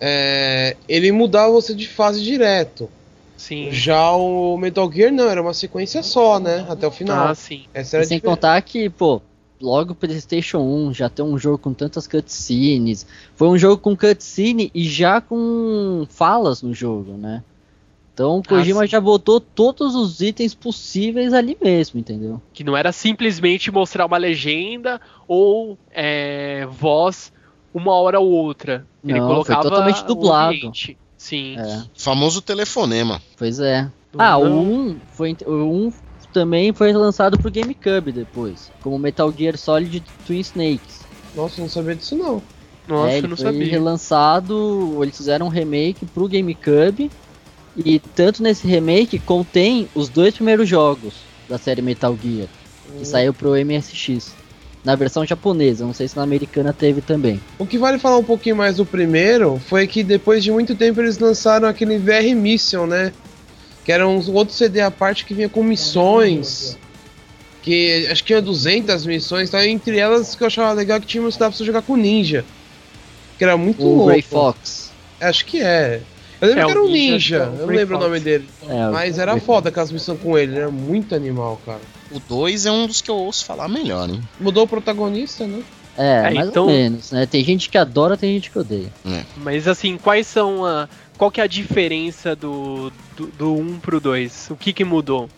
é, 0.00 0.76
ele 0.88 1.12
mudava 1.12 1.52
você 1.52 1.74
de 1.74 1.86
fase 1.86 2.22
direto. 2.22 2.90
Sim. 3.36 3.70
Já 3.70 4.12
o 4.12 4.56
Metal 4.58 4.90
Gear 4.92 5.12
não, 5.12 5.28
era 5.28 5.40
uma 5.40 5.54
sequência 5.54 6.02
só, 6.02 6.38
né? 6.38 6.66
Até 6.68 6.86
o 6.86 6.90
final. 6.90 7.28
Ah, 7.28 7.34
sim. 7.34 7.64
Essa 7.72 7.96
era 7.96 8.04
a 8.04 8.06
sem 8.06 8.18
diferença. 8.18 8.36
contar 8.36 8.62
que, 8.62 8.90
pô, 8.90 9.22
logo 9.60 9.92
o 9.92 9.94
PlayStation 9.94 10.58
1 10.58 10.94
já 10.94 11.08
tem 11.08 11.24
um 11.24 11.38
jogo 11.38 11.58
com 11.58 11.72
tantas 11.72 12.06
cutscenes. 12.06 13.06
Foi 13.34 13.48
um 13.48 13.58
jogo 13.58 13.78
com 13.78 13.96
cutscene 13.96 14.70
e 14.74 14.84
já 14.88 15.20
com 15.20 16.06
falas 16.10 16.62
no 16.62 16.74
jogo, 16.74 17.12
né? 17.16 17.42
Então 18.20 18.36
o 18.36 18.42
Kojima 18.42 18.82
sim. 18.82 18.86
já 18.88 19.00
botou 19.00 19.40
todos 19.40 19.94
os 19.94 20.20
itens 20.20 20.54
possíveis 20.54 21.32
ali 21.32 21.56
mesmo, 21.58 21.98
entendeu? 21.98 22.40
Que 22.52 22.62
não 22.62 22.76
era 22.76 22.92
simplesmente 22.92 23.70
mostrar 23.70 24.04
uma 24.04 24.18
legenda 24.18 25.00
ou 25.26 25.78
é, 25.90 26.66
voz 26.70 27.32
uma 27.72 27.94
hora 27.94 28.20
ou 28.20 28.28
outra. 28.28 28.84
Ele 29.02 29.18
Não, 29.18 29.26
foi 29.26 29.34
colocava 29.36 29.62
totalmente 29.62 30.02
o 30.02 30.06
dublado. 30.06 30.54
ambiente. 30.54 30.98
Sim. 31.16 31.56
É, 31.58 31.82
Famoso 31.96 32.42
telefonema. 32.42 33.22
pois 33.38 33.58
é. 33.58 33.90
Ah, 34.18 34.36
o 34.36 34.48
Não. 34.48 34.62
1 34.62 34.96
foi 35.12 35.34
o 35.46 35.52
1 35.86 35.92
também 36.30 36.72
foi 36.74 36.92
lançado 36.92 37.38
pro 37.38 37.50
GameCube 37.50 38.12
depois, 38.12 38.70
como 38.82 38.98
Metal 38.98 39.32
Gear 39.36 39.56
Solid 39.56 40.02
Twin 40.26 40.40
Snakes. 40.40 41.06
Nossa, 41.34 41.58
eu 41.58 41.62
não 41.62 41.68
sabia 41.70 41.96
disso 41.96 42.16
não. 42.16 42.42
Nossa, 42.86 43.10
é, 43.12 43.14
eu 43.14 43.18
ele 43.18 43.28
não 43.28 43.36
foi 43.36 43.46
sabia. 43.46 43.66
relançado, 43.70 44.98
eles 45.02 45.16
fizeram 45.16 45.46
um 45.46 45.48
remake 45.48 46.04
pro 46.06 46.28
GameCube 46.28 47.10
e 47.76 47.98
tanto 47.98 48.42
nesse 48.42 48.66
remake 48.66 49.18
contém 49.18 49.88
os 49.94 50.08
dois 50.08 50.34
primeiros 50.34 50.68
jogos 50.68 51.14
da 51.48 51.58
série 51.58 51.82
Metal 51.82 52.16
Gear, 52.22 52.48
que 52.98 53.04
saiu 53.04 53.32
pro 53.32 53.52
MSX. 53.54 54.34
Na 54.82 54.96
versão 54.96 55.26
japonesa, 55.26 55.84
não 55.84 55.92
sei 55.92 56.08
se 56.08 56.16
na 56.16 56.22
americana 56.22 56.72
teve 56.72 57.02
também. 57.02 57.38
O 57.58 57.66
que 57.66 57.76
vale 57.76 57.98
falar 57.98 58.16
um 58.16 58.24
pouquinho 58.24 58.56
mais 58.56 58.78
do 58.78 58.86
primeiro 58.86 59.60
foi 59.68 59.86
que 59.86 60.02
depois 60.02 60.42
de 60.42 60.50
muito 60.50 60.74
tempo 60.74 61.00
eles 61.02 61.18
lançaram 61.18 61.68
aquele 61.68 61.98
VR 61.98 62.34
Mission, 62.34 62.86
né? 62.86 63.12
Que 63.84 63.92
era 63.92 64.08
um 64.08 64.18
outro 64.32 64.54
CD 64.54 64.80
à 64.80 64.90
parte 64.90 65.26
que 65.26 65.34
vinha 65.34 65.50
com 65.50 65.62
missões. 65.62 66.78
Que 67.60 68.06
acho 68.10 68.22
que 68.22 68.28
tinha 68.28 68.40
200 68.40 69.04
missões, 69.04 69.50
tá? 69.50 69.66
entre 69.66 69.98
elas 69.98 70.34
que 70.34 70.42
eu 70.42 70.46
achava 70.46 70.72
legal 70.72 70.98
que 70.98 71.06
tinha 71.06 71.22
uma 71.22 71.30
que 71.30 71.38
dava 71.38 71.50
pra 71.50 71.58
você 71.58 71.64
jogar 71.64 71.82
com 71.82 71.94
ninja. 71.94 72.42
Que 73.36 73.44
era 73.44 73.58
muito 73.58 73.82
O 73.82 73.96
louco. 73.96 74.06
Grey 74.06 74.22
Fox. 74.22 74.90
Acho 75.20 75.44
que 75.44 75.60
é. 75.60 76.00
Eu 76.40 76.48
lembro 76.48 76.62
É, 76.62 76.64
que 76.64 76.70
era 76.70 76.82
um 76.82 76.88
ninja, 76.88 77.12
ninja, 77.12 77.36
é 77.36 77.62
eu 77.62 77.66
não 77.66 77.74
lembro 77.74 77.96
o 77.96 78.00
nome 78.00 78.20
dele. 78.20 78.48
É, 78.68 78.88
Mas 78.90 79.18
era 79.18 79.38
foda 79.38 79.68
aquelas 79.68 79.92
missões 79.92 80.18
com 80.20 80.38
ele, 80.38 80.52
ele 80.52 80.60
era 80.60 80.70
muito 80.70 81.14
animal, 81.14 81.60
cara. 81.66 81.80
O 82.10 82.18
2 82.18 82.66
é 82.66 82.72
um 82.72 82.86
dos 82.86 83.00
que 83.00 83.10
eu 83.10 83.16
ouço 83.16 83.44
falar 83.44 83.68
melhor, 83.68 84.08
hein? 84.08 84.20
Mudou 84.40 84.64
o 84.64 84.68
protagonista, 84.68 85.46
né? 85.46 85.62
É, 85.98 86.30
É, 86.30 86.34
mais 86.34 86.48
então- 86.48 86.64
ou 86.64 86.70
menos, 86.70 87.10
né? 87.12 87.26
Tem 87.26 87.44
gente 87.44 87.68
que 87.68 87.76
adora, 87.76 88.16
tem 88.16 88.34
gente 88.34 88.50
que 88.50 88.58
odeia. 88.58 88.90
Mas 89.36 89.68
assim, 89.68 89.98
quais 89.98 90.26
são 90.26 90.64
a. 90.64 90.88
Qual 91.18 91.30
que 91.30 91.40
é 91.40 91.44
a 91.44 91.46
diferença 91.46 92.34
do, 92.34 92.90
do, 93.14 93.26
do 93.26 93.52
1 93.54 93.78
pro 93.80 94.00
2? 94.00 94.48
O 94.50 94.56
que 94.56 94.72
que 94.72 94.84
mudou? 94.84 95.28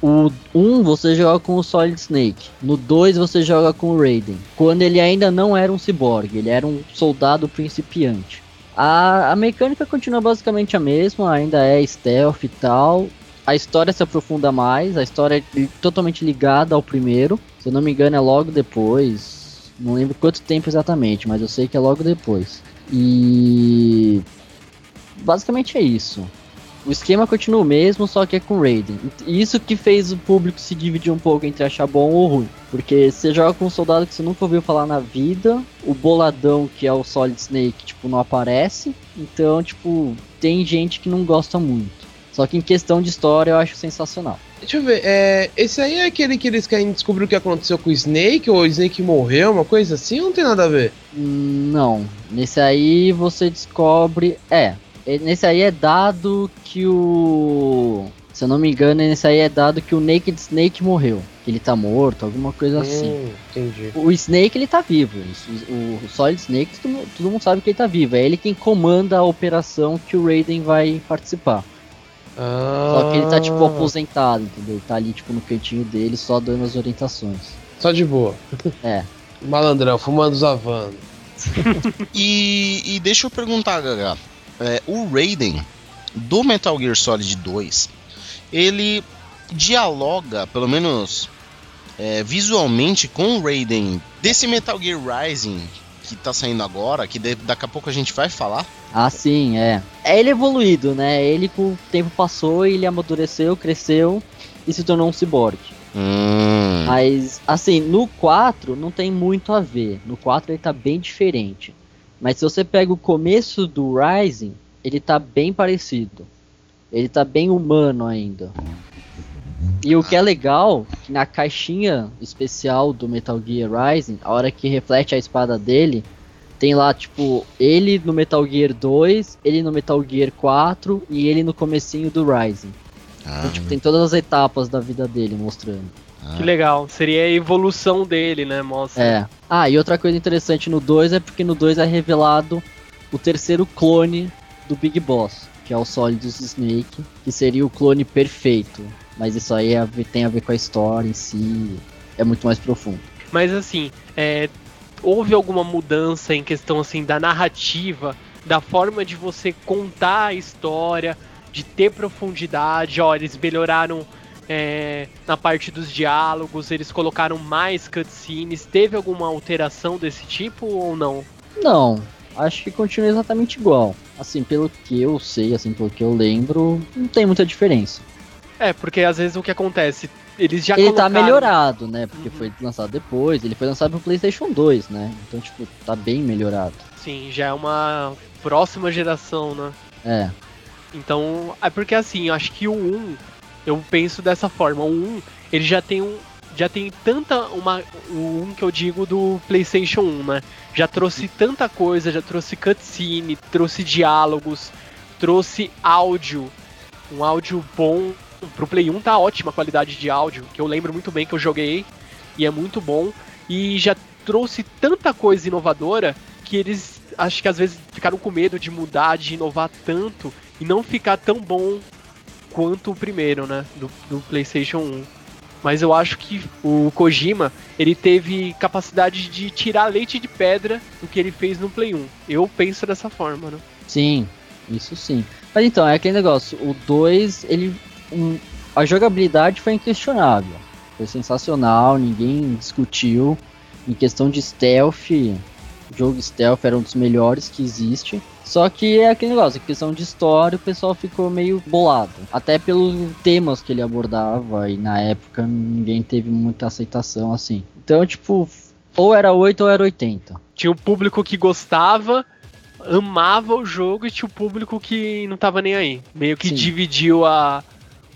O 0.00 0.30
1 0.54 0.82
você 0.82 1.14
joga 1.14 1.38
com 1.38 1.56
o 1.56 1.62
Solid 1.62 1.98
Snake. 2.00 2.48
No 2.62 2.76
2 2.76 3.16
você 3.18 3.42
joga 3.42 3.72
com 3.72 3.88
o 3.90 3.98
Raiden. 4.00 4.38
Quando 4.56 4.82
ele 4.82 5.00
ainda 5.00 5.30
não 5.30 5.54
era 5.56 5.70
um 5.72 5.78
cyborg, 5.78 6.36
ele 6.38 6.48
era 6.50 6.66
um 6.66 6.80
soldado 6.94 7.48
principiante. 7.48 8.42
A, 8.76 9.32
a 9.32 9.36
mecânica 9.36 9.86
continua 9.86 10.20
basicamente 10.20 10.76
a 10.76 10.80
mesma, 10.80 11.32
ainda 11.32 11.64
é 11.64 11.84
stealth 11.86 12.42
e 12.42 12.48
tal. 12.48 13.08
A 13.46 13.54
história 13.54 13.92
se 13.92 14.02
aprofunda 14.02 14.50
mais, 14.50 14.96
a 14.96 15.02
história 15.02 15.44
é 15.56 15.68
totalmente 15.80 16.24
ligada 16.24 16.74
ao 16.74 16.82
primeiro. 16.82 17.38
Se 17.60 17.68
eu 17.68 17.72
não 17.72 17.82
me 17.82 17.92
engano, 17.92 18.16
é 18.16 18.20
logo 18.20 18.50
depois. 18.50 19.72
Não 19.78 19.94
lembro 19.94 20.14
quanto 20.18 20.40
tempo 20.40 20.68
exatamente, 20.68 21.28
mas 21.28 21.40
eu 21.42 21.48
sei 21.48 21.68
que 21.68 21.76
é 21.76 21.80
logo 21.80 22.02
depois. 22.02 22.62
E. 22.92 24.22
Basicamente 25.16 25.78
é 25.78 25.80
isso. 25.80 26.26
O 26.86 26.92
esquema 26.92 27.26
continua 27.26 27.62
o 27.62 27.64
mesmo, 27.64 28.06
só 28.06 28.26
que 28.26 28.36
é 28.36 28.40
com 28.40 28.60
Raiden. 28.60 28.98
E 29.26 29.40
Isso 29.40 29.58
que 29.58 29.74
fez 29.74 30.12
o 30.12 30.18
público 30.18 30.60
se 30.60 30.74
dividir 30.74 31.10
um 31.10 31.18
pouco 31.18 31.46
entre 31.46 31.64
achar 31.64 31.86
bom 31.86 32.10
ou 32.10 32.26
ruim. 32.26 32.48
Porque 32.70 33.10
você 33.10 33.32
joga 33.32 33.54
com 33.54 33.66
um 33.66 33.70
soldado 33.70 34.06
que 34.06 34.14
você 34.14 34.22
nunca 34.22 34.44
ouviu 34.44 34.60
falar 34.60 34.86
na 34.86 35.00
vida, 35.00 35.62
o 35.82 35.94
boladão, 35.94 36.68
que 36.76 36.86
é 36.86 36.92
o 36.92 37.02
Solid 37.02 37.40
Snake, 37.40 37.86
tipo, 37.86 38.08
não 38.08 38.18
aparece. 38.18 38.94
Então, 39.16 39.62
tipo, 39.62 40.14
tem 40.38 40.64
gente 40.64 41.00
que 41.00 41.08
não 41.08 41.24
gosta 41.24 41.58
muito. 41.58 42.04
Só 42.32 42.46
que 42.46 42.56
em 42.56 42.60
questão 42.60 43.00
de 43.00 43.08
história 43.08 43.52
eu 43.52 43.56
acho 43.56 43.76
sensacional. 43.76 44.38
Deixa 44.58 44.78
eu 44.78 44.82
ver, 44.82 45.00
é, 45.04 45.50
esse 45.56 45.80
aí 45.80 46.00
é 46.00 46.06
aquele 46.06 46.36
que 46.36 46.48
eles 46.48 46.66
querem 46.66 46.90
descobrir 46.90 47.24
o 47.24 47.28
que 47.28 47.36
aconteceu 47.36 47.78
com 47.78 47.90
o 47.90 47.92
Snake, 47.92 48.50
ou 48.50 48.58
o 48.58 48.66
Snake 48.66 49.02
morreu, 49.02 49.52
uma 49.52 49.64
coisa 49.64 49.94
assim, 49.94 50.18
ou 50.18 50.26
não 50.26 50.32
tem 50.32 50.42
nada 50.42 50.64
a 50.64 50.68
ver? 50.68 50.92
Hum, 51.16 51.70
Não, 51.72 52.04
nesse 52.30 52.60
aí 52.60 53.12
você 53.12 53.48
descobre. 53.48 54.36
É, 54.50 54.74
nesse 55.06 55.46
aí 55.46 55.60
é 55.60 55.70
dado 55.70 56.50
que 56.64 56.86
o. 56.86 58.06
Se 58.32 58.44
eu 58.44 58.48
não 58.48 58.58
me 58.58 58.70
engano, 58.70 58.94
nesse 58.96 59.26
aí 59.26 59.38
é 59.38 59.48
dado 59.48 59.80
que 59.80 59.94
o 59.94 60.00
Naked 60.00 60.36
Snake 60.40 60.82
morreu. 60.82 61.22
Que 61.44 61.50
ele 61.50 61.60
tá 61.60 61.76
morto, 61.76 62.24
alguma 62.24 62.52
coisa 62.52 62.80
assim. 62.80 63.10
Hum, 63.10 63.28
entendi. 63.50 63.90
O 63.94 64.10
Snake 64.10 64.56
ele 64.58 64.66
tá 64.66 64.80
vivo. 64.80 65.18
O 65.68 66.00
o 66.04 66.08
Solid 66.08 66.40
Snake 66.40 66.80
todo, 66.80 66.90
mu- 66.92 67.06
todo 67.16 67.30
mundo 67.30 67.42
sabe 67.42 67.60
que 67.60 67.70
ele 67.70 67.76
tá 67.76 67.86
vivo. 67.86 68.16
É 68.16 68.24
ele 68.24 68.36
quem 68.36 68.54
comanda 68.54 69.18
a 69.18 69.22
operação 69.22 69.98
que 69.98 70.16
o 70.16 70.24
Raiden 70.24 70.62
vai 70.62 71.00
participar. 71.06 71.62
Ah, 72.36 72.90
Só 72.94 73.10
que 73.12 73.18
ele 73.18 73.26
tá 73.26 73.40
tipo 73.40 73.64
aposentado, 73.64 74.42
entendeu? 74.42 74.74
Ele 74.74 74.82
tá 74.88 74.96
ali 74.96 75.12
tipo 75.12 75.32
no 75.32 75.40
cantinho 75.42 75.84
dele 75.84 76.16
só 76.16 76.40
dando 76.40 76.64
as 76.64 76.74
orientações. 76.74 77.52
Só 77.78 77.92
de 77.92 78.04
boa. 78.04 78.34
É. 78.82 79.04
Malandrão, 79.42 79.98
fumando 79.98 80.32
os. 80.32 80.42
E, 82.14 82.82
e 82.96 83.00
deixa 83.00 83.26
eu 83.26 83.30
perguntar, 83.30 83.80
Gaga. 83.80 84.16
É, 84.60 84.82
o 84.86 85.06
Raiden 85.08 85.64
do 86.14 86.44
Metal 86.44 86.78
Gear 86.78 86.96
Solid 86.96 87.36
2, 87.36 87.88
ele 88.52 89.02
dialoga, 89.52 90.46
pelo 90.46 90.68
menos 90.68 91.28
é, 91.98 92.22
visualmente, 92.22 93.08
com 93.08 93.38
o 93.38 93.42
Raiden 93.42 94.00
desse 94.22 94.46
Metal 94.46 94.80
Gear 94.80 95.00
Rising 95.00 95.60
que 96.04 96.14
tá 96.16 96.32
saindo 96.32 96.62
agora, 96.62 97.06
que 97.06 97.18
daqui 97.18 97.64
a 97.64 97.68
pouco 97.68 97.88
a 97.88 97.92
gente 97.92 98.12
vai 98.12 98.28
falar. 98.28 98.66
Ah, 98.92 99.08
sim, 99.08 99.56
é. 99.56 99.82
É 100.04 100.20
ele 100.20 100.30
evoluído, 100.30 100.94
né? 100.94 101.24
Ele 101.24 101.48
com 101.48 101.72
o 101.72 101.78
tempo 101.90 102.10
passou, 102.10 102.66
ele 102.66 102.86
amadureceu, 102.86 103.56
cresceu 103.56 104.22
e 104.68 104.72
se 104.72 104.84
tornou 104.84 105.08
um 105.08 105.12
ciborgue. 105.12 105.58
Hum, 105.96 106.84
Mas, 106.86 107.40
assim, 107.46 107.80
no 107.80 108.06
4 108.06 108.76
não 108.76 108.90
tem 108.90 109.10
muito 109.10 109.52
a 109.52 109.60
ver. 109.60 110.00
No 110.04 110.16
4 110.16 110.52
ele 110.52 110.58
tá 110.58 110.72
bem 110.72 111.00
diferente. 111.00 111.74
Mas 112.24 112.38
se 112.38 112.42
você 112.42 112.64
pega 112.64 112.90
o 112.90 112.96
começo 112.96 113.66
do 113.66 113.96
Rising, 113.98 114.54
ele 114.82 114.98
tá 114.98 115.18
bem 115.18 115.52
parecido. 115.52 116.26
Ele 116.90 117.06
tá 117.06 117.22
bem 117.22 117.50
humano 117.50 118.06
ainda. 118.06 118.50
E 119.84 119.94
o 119.94 120.02
que 120.02 120.16
é 120.16 120.22
legal, 120.22 120.86
que 121.04 121.12
na 121.12 121.26
caixinha 121.26 122.10
especial 122.22 122.94
do 122.94 123.06
Metal 123.06 123.38
Gear 123.46 123.70
Rising, 123.70 124.18
a 124.22 124.32
hora 124.32 124.50
que 124.50 124.68
reflete 124.68 125.14
a 125.14 125.18
espada 125.18 125.58
dele, 125.58 126.02
tem 126.58 126.74
lá, 126.74 126.94
tipo, 126.94 127.44
ele 127.60 128.00
no 128.02 128.14
Metal 128.14 128.46
Gear 128.46 128.72
2, 128.72 129.36
ele 129.44 129.62
no 129.62 129.70
Metal 129.70 130.02
Gear 130.02 130.32
4 130.32 131.02
e 131.10 131.28
ele 131.28 131.42
no 131.42 131.52
comecinho 131.52 132.10
do 132.10 132.24
Rising. 132.24 132.72
Ah, 133.26 133.40
Então, 133.40 133.50
tipo, 133.52 133.68
tem 133.68 133.78
todas 133.78 134.00
as 134.00 134.12
etapas 134.14 134.70
da 134.70 134.80
vida 134.80 135.06
dele 135.06 135.36
mostrando. 135.38 135.84
Ah. 136.24 136.36
Que 136.36 136.42
legal. 136.42 136.88
Seria 136.88 137.24
a 137.24 137.30
evolução 137.30 138.04
dele, 138.04 138.44
né? 138.44 138.62
Mostra. 138.62 139.02
É. 139.02 139.26
Ah, 139.48 139.68
e 139.68 139.76
outra 139.76 139.98
coisa 139.98 140.16
interessante 140.16 140.70
no 140.70 140.80
2 140.80 141.12
é 141.12 141.20
porque 141.20 141.44
no 141.44 141.54
2 141.54 141.78
é 141.78 141.84
revelado 141.84 142.62
o 143.12 143.18
terceiro 143.18 143.66
clone 143.66 144.30
do 144.68 144.74
Big 144.74 144.98
Boss, 145.00 145.48
que 145.64 145.72
é 145.72 145.76
o 145.76 145.84
Solidus 145.84 146.40
Snake, 146.40 147.04
que 147.22 147.30
seria 147.30 147.64
o 147.64 147.70
clone 147.70 148.04
perfeito. 148.04 148.82
Mas 149.16 149.36
isso 149.36 149.54
aí 149.54 149.74
é 149.74 149.86
tem 150.10 150.24
a 150.24 150.28
ver 150.28 150.40
com 150.40 150.52
a 150.52 150.54
história 150.54 151.08
em 151.08 151.12
si, 151.12 151.76
é 152.18 152.24
muito 152.24 152.46
mais 152.46 152.58
profundo. 152.58 152.98
Mas 153.30 153.52
assim, 153.52 153.90
é, 154.16 154.48
houve 155.02 155.34
alguma 155.34 155.62
mudança 155.62 156.34
em 156.34 156.42
questão 156.42 156.80
assim 156.80 157.04
da 157.04 157.20
narrativa, 157.20 158.16
da 158.44 158.60
forma 158.60 159.04
de 159.04 159.14
você 159.14 159.54
contar 159.64 160.26
a 160.26 160.34
história, 160.34 161.16
de 161.52 161.62
ter 161.62 161.92
profundidade. 161.92 163.00
Ó, 163.00 163.14
eles 163.14 163.38
melhoraram 163.40 164.04
é, 164.48 165.08
na 165.26 165.36
parte 165.36 165.70
dos 165.70 165.90
diálogos, 165.90 166.70
eles 166.70 166.92
colocaram 166.92 167.38
mais 167.38 167.88
cutscenes. 167.88 168.66
Teve 168.66 168.96
alguma 168.96 169.26
alteração 169.26 169.96
desse 169.98 170.26
tipo 170.26 170.66
ou 170.66 170.96
não? 170.96 171.24
Não, 171.62 172.02
acho 172.36 172.62
que 172.64 172.70
continua 172.70 173.08
exatamente 173.08 173.58
igual. 173.58 173.96
Assim, 174.18 174.42
pelo 174.44 174.68
que 174.84 175.00
eu 175.00 175.18
sei, 175.18 175.54
assim, 175.54 175.72
pelo 175.72 175.90
que 175.90 176.02
eu 176.04 176.14
lembro, 176.14 176.86
não 176.94 177.08
tem 177.08 177.26
muita 177.26 177.44
diferença. 177.44 178.02
É, 178.58 178.72
porque 178.72 179.00
às 179.02 179.18
vezes 179.18 179.36
o 179.36 179.42
que 179.42 179.50
acontece, 179.50 180.08
eles 180.38 180.64
já 180.64 180.74
ele 180.76 180.86
tá 180.92 181.02
colocaram- 181.04 181.24
melhorado, 181.24 181.88
né? 181.88 182.06
Porque 182.06 182.28
Uhum. 182.28 182.34
foi 182.34 182.52
lançado 182.60 182.90
depois, 182.90 183.44
ele 183.44 183.54
foi 183.54 183.66
lançado 183.66 183.90
pro 183.92 184.00
PlayStation 184.00 184.52
2, 184.52 184.88
né? 184.88 185.12
Então, 185.26 185.40
tipo, 185.40 185.66
tá 185.84 185.96
bem 185.96 186.22
melhorado. 186.22 186.74
Sim, 186.96 187.30
já 187.32 187.46
é 187.46 187.52
uma 187.52 188.16
próxima 188.40 188.90
geração, 188.92 189.54
né? 189.54 189.72
É. 190.04 190.30
Então, 190.92 191.56
é 191.60 191.70
porque 191.70 191.94
assim, 191.94 192.28
eu 192.28 192.34
acho 192.34 192.52
que 192.52 192.68
o 192.68 192.72
1, 192.72 193.16
eu 193.66 193.82
penso 193.90 194.22
dessa 194.22 194.48
forma, 194.48 194.82
o 194.82 194.90
1, 194.90 195.22
ele 195.52 195.64
já 195.64 195.80
tem 195.80 196.02
um 196.02 196.16
já 196.56 196.68
tem 196.68 196.92
tanta 197.04 197.46
uma 197.48 197.82
o 198.10 198.46
1 198.50 198.54
que 198.54 198.62
eu 198.62 198.70
digo 198.70 199.04
do 199.04 199.40
PlayStation 199.48 200.02
1, 200.02 200.22
né? 200.22 200.42
Já 200.72 200.86
trouxe 200.86 201.26
tanta 201.26 201.68
coisa, 201.68 202.12
já 202.12 202.22
trouxe 202.22 202.54
cutscene, 202.54 203.36
trouxe 203.50 203.82
diálogos, 203.82 204.70
trouxe 205.18 205.70
áudio, 205.82 206.50
um 207.10 207.24
áudio 207.24 207.64
bom. 207.76 208.12
Pro 208.54 208.66
Play 208.66 208.90
1 208.90 209.00
tá 209.00 209.18
ótima 209.18 209.50
a 209.50 209.54
qualidade 209.54 209.96
de 209.96 210.10
áudio, 210.10 210.44
que 210.52 210.60
eu 210.60 210.66
lembro 210.66 210.92
muito 210.92 211.10
bem 211.10 211.26
que 211.26 211.32
eu 211.32 211.38
joguei 211.38 211.84
e 212.36 212.44
é 212.44 212.50
muito 212.50 212.80
bom 212.80 213.10
e 213.48 213.78
já 213.78 213.96
trouxe 214.24 214.62
tanta 214.62 215.14
coisa 215.14 215.48
inovadora 215.48 216.14
que 216.44 216.56
eles 216.56 217.00
acho 217.16 217.42
que 217.42 217.48
às 217.48 217.58
vezes 217.58 217.78
ficaram 217.92 218.18
com 218.18 218.30
medo 218.30 218.58
de 218.58 218.70
mudar, 218.70 219.16
de 219.16 219.34
inovar 219.34 219.70
tanto 219.84 220.32
e 220.60 220.64
não 220.64 220.82
ficar 220.82 221.16
tão 221.16 221.40
bom 221.40 221.78
quanto 222.54 222.92
o 222.92 222.96
primeiro, 222.96 223.46
né, 223.46 223.66
do, 223.76 223.90
do 224.08 224.20
PlayStation 224.20 224.78
1. 224.78 225.02
Mas 225.62 225.82
eu 225.82 225.92
acho 225.92 226.16
que 226.18 226.42
o 226.62 226.92
Kojima, 226.94 227.52
ele 227.78 227.94
teve 227.94 228.54
capacidade 228.60 229.28
de 229.28 229.50
tirar 229.50 229.86
leite 229.86 230.18
de 230.18 230.28
pedra 230.28 230.80
do 231.00 231.08
que 231.08 231.18
ele 231.18 231.32
fez 231.32 231.58
no 231.58 231.68
Play 231.68 231.94
1. 231.94 232.06
Eu 232.28 232.48
penso 232.54 232.86
dessa 232.86 233.10
forma, 233.10 233.50
né? 233.50 233.58
Sim, 233.88 234.28
isso 234.70 234.94
sim. 234.94 235.24
Mas 235.54 235.64
então, 235.64 235.86
é 235.86 235.94
aquele 235.94 236.14
negócio, 236.14 236.56
o 236.58 236.76
2, 236.86 237.46
ele. 237.48 237.74
um, 238.12 238.38
a 238.76 238.84
jogabilidade 238.84 239.60
foi 239.60 239.72
inquestionável. 239.72 240.56
Foi 240.96 241.06
sensacional, 241.06 241.98
ninguém 241.98 242.54
discutiu. 242.54 243.36
Em 243.88 243.94
questão 243.94 244.28
de 244.28 244.40
stealth, 244.42 245.10
o 245.10 245.96
jogo 245.96 246.20
stealth 246.20 246.64
era 246.64 246.76
um 246.76 246.82
dos 246.82 246.94
melhores 246.94 247.48
que 247.48 247.62
existe. 247.62 248.22
Só 248.44 248.68
que 248.68 249.00
é 249.00 249.10
aquele 249.10 249.34
negócio, 249.34 249.56
em 249.58 249.66
questão 249.66 249.92
de 249.92 250.02
história, 250.02 250.56
o 250.56 250.60
pessoal 250.60 250.94
ficou 250.94 251.30
meio 251.30 251.62
bolado. 251.66 252.12
Até 252.30 252.58
pelos 252.58 253.10
temas 253.22 253.62
que 253.62 253.72
ele 253.72 253.80
abordava, 253.82 254.68
e 254.70 254.76
na 254.76 255.00
época 255.00 255.46
ninguém 255.46 256.02
teve 256.02 256.28
muita 256.30 256.66
aceitação 256.66 257.32
assim. 257.32 257.64
Então, 257.82 258.04
tipo, 258.06 258.48
ou 258.96 259.14
era 259.14 259.32
8 259.32 259.62
ou 259.62 259.70
era 259.70 259.82
80. 259.82 260.40
Tinha 260.54 260.70
o 260.70 260.76
público 260.76 261.24
que 261.24 261.36
gostava, 261.38 262.24
amava 262.86 263.54
o 263.54 263.64
jogo 263.64 264.06
e 264.06 264.10
tinha 264.10 264.26
o 264.26 264.32
público 264.32 264.78
que 264.78 265.26
não 265.26 265.38
tava 265.38 265.62
nem 265.62 265.74
aí. 265.74 266.02
Meio 266.14 266.36
que 266.36 266.48
Sim. 266.50 266.54
dividiu 266.54 267.24
a 267.24 267.64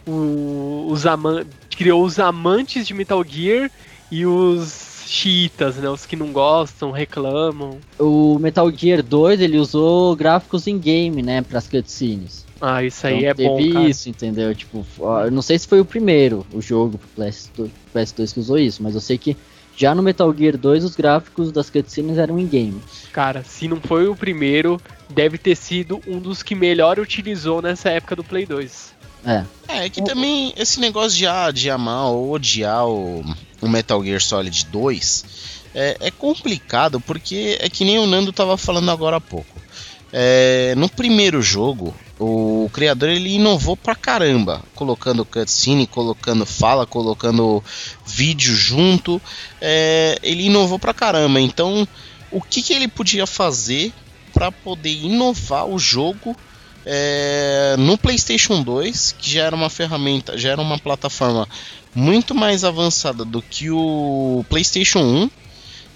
o- 0.07 0.87
os 0.91 1.07
amantes, 1.07 1.49
criou 1.71 2.05
os 2.05 2.19
amantes 2.19 2.87
de 2.87 2.95
Metal 2.95 3.23
Gear 3.25 3.71
e 4.11 4.25
os 4.27 4.88
chiitas, 5.09 5.77
né, 5.77 5.89
os 5.89 6.07
que 6.07 6.17
não 6.17 6.33
gostam, 6.33 6.91
reclamam. 6.91 7.79
O 7.99 8.39
Metal 8.39 8.71
Gear 8.71 9.03
2 9.03 9.41
ele 9.41 9.59
usou 9.59 10.15
gráficos 10.15 10.67
em 10.67 10.79
game, 10.79 11.23
né, 11.23 11.43
para 11.43 11.59
as 11.59 11.69
cutscenes. 11.69 12.47
Ah, 12.61 12.83
isso 12.83 13.07
aí 13.07 13.25
Então 13.25 13.31
é 13.31 13.35
bom, 13.35 13.57
teve 13.57 13.89
isso, 13.89 14.09
entendeu? 14.09 14.55
Tipo, 14.55 14.85
eu 15.25 15.31
não 15.31 15.43
sei 15.43 15.59
se 15.59 15.69
foi 15.69 15.81
o 15.81 15.85
primeiro 15.85 16.45
o 16.53 16.61
jogo 16.61 16.99
pro 16.99 17.25
PS2, 17.25 17.71
PS2 17.95 18.33
que 18.35 18.41
usou 18.41 18.59
isso, 18.59 18.83
mas 18.83 18.95
eu 18.95 19.01
sei 19.01 19.17
que 19.17 19.37
já 19.77 19.95
no 19.95 20.03
Metal 20.03 20.35
Gear 20.37 20.57
2 20.57 20.83
os 20.83 20.97
gráficos 20.97 21.53
das 21.53 21.71
cutscenes 21.71 22.19
eram 22.19 22.37
em 22.37 22.47
game. 22.47 22.83
Cara, 23.13 23.45
se 23.45 23.69
não 23.69 23.81
foi 23.81 24.09
o 24.09 24.17
primeiro, 24.17 24.81
deve 25.09 25.39
ter 25.39 25.55
sido 25.55 26.01
um 26.05 26.19
dos 26.19 26.43
que 26.43 26.57
melhor 26.57 26.99
utilizou 26.99 27.63
nessa 27.63 27.89
época 27.91 28.17
do 28.17 28.25
Play 28.25 28.45
2. 28.45 28.98
É, 29.29 29.45
É, 29.69 29.91
que 29.91 30.03
também 30.03 30.55
esse 30.57 30.81
negócio 30.81 31.19
de, 31.19 31.27
ah, 31.27 31.51
de 31.51 31.69
amar 31.69 32.07
ou 32.07 32.33
odiar 32.33 32.87
o, 32.87 33.23
o 33.61 33.69
Metal 33.69 34.03
Gear 34.03 34.23
Solid 34.23 34.65
2 34.67 35.25
é, 35.75 35.97
é 36.01 36.11
complicado 36.11 36.99
porque 37.01 37.59
é 37.61 37.69
que 37.69 37.85
nem 37.85 37.99
o 37.99 38.07
Nando 38.07 38.33
tava 38.33 38.57
falando 38.57 38.91
agora 38.91 39.17
há 39.17 39.21
pouco. 39.21 39.61
É, 40.11 40.75
no 40.77 40.89
primeiro 40.89 41.43
jogo, 41.43 41.95
o 42.19 42.71
criador 42.73 43.11
ele 43.11 43.35
inovou 43.35 43.77
pra 43.77 43.95
caramba, 43.95 44.63
colocando 44.75 45.25
cutscene, 45.25 45.87
colocando 45.87 46.47
fala, 46.47 46.87
colocando 46.87 47.63
vídeo 48.07 48.55
junto. 48.55 49.21
É, 49.61 50.19
ele 50.23 50.47
inovou 50.47 50.79
pra 50.79 50.95
caramba. 50.95 51.39
Então, 51.39 51.87
o 52.31 52.41
que, 52.41 52.63
que 52.63 52.73
ele 52.73 52.89
podia 52.89 53.27
fazer 53.27 53.93
para 54.33 54.51
poder 54.51 54.93
inovar 54.93 55.67
o 55.67 55.79
jogo 55.79 56.35
é, 56.91 57.77
no 57.79 57.99
PlayStation 57.99 58.63
2, 58.63 59.13
que 59.19 59.31
já 59.31 59.45
era 59.45 59.55
uma 59.55 59.69
ferramenta, 59.69 60.39
já 60.39 60.53
era 60.53 60.63
uma 60.63 60.79
plataforma 60.79 61.47
muito 61.95 62.35
mais 62.35 62.65
avançada 62.65 63.27
do 63.27 63.43
que 63.43 63.71
o 63.71 64.43
PlayStation 64.49 65.01
1 65.01 65.31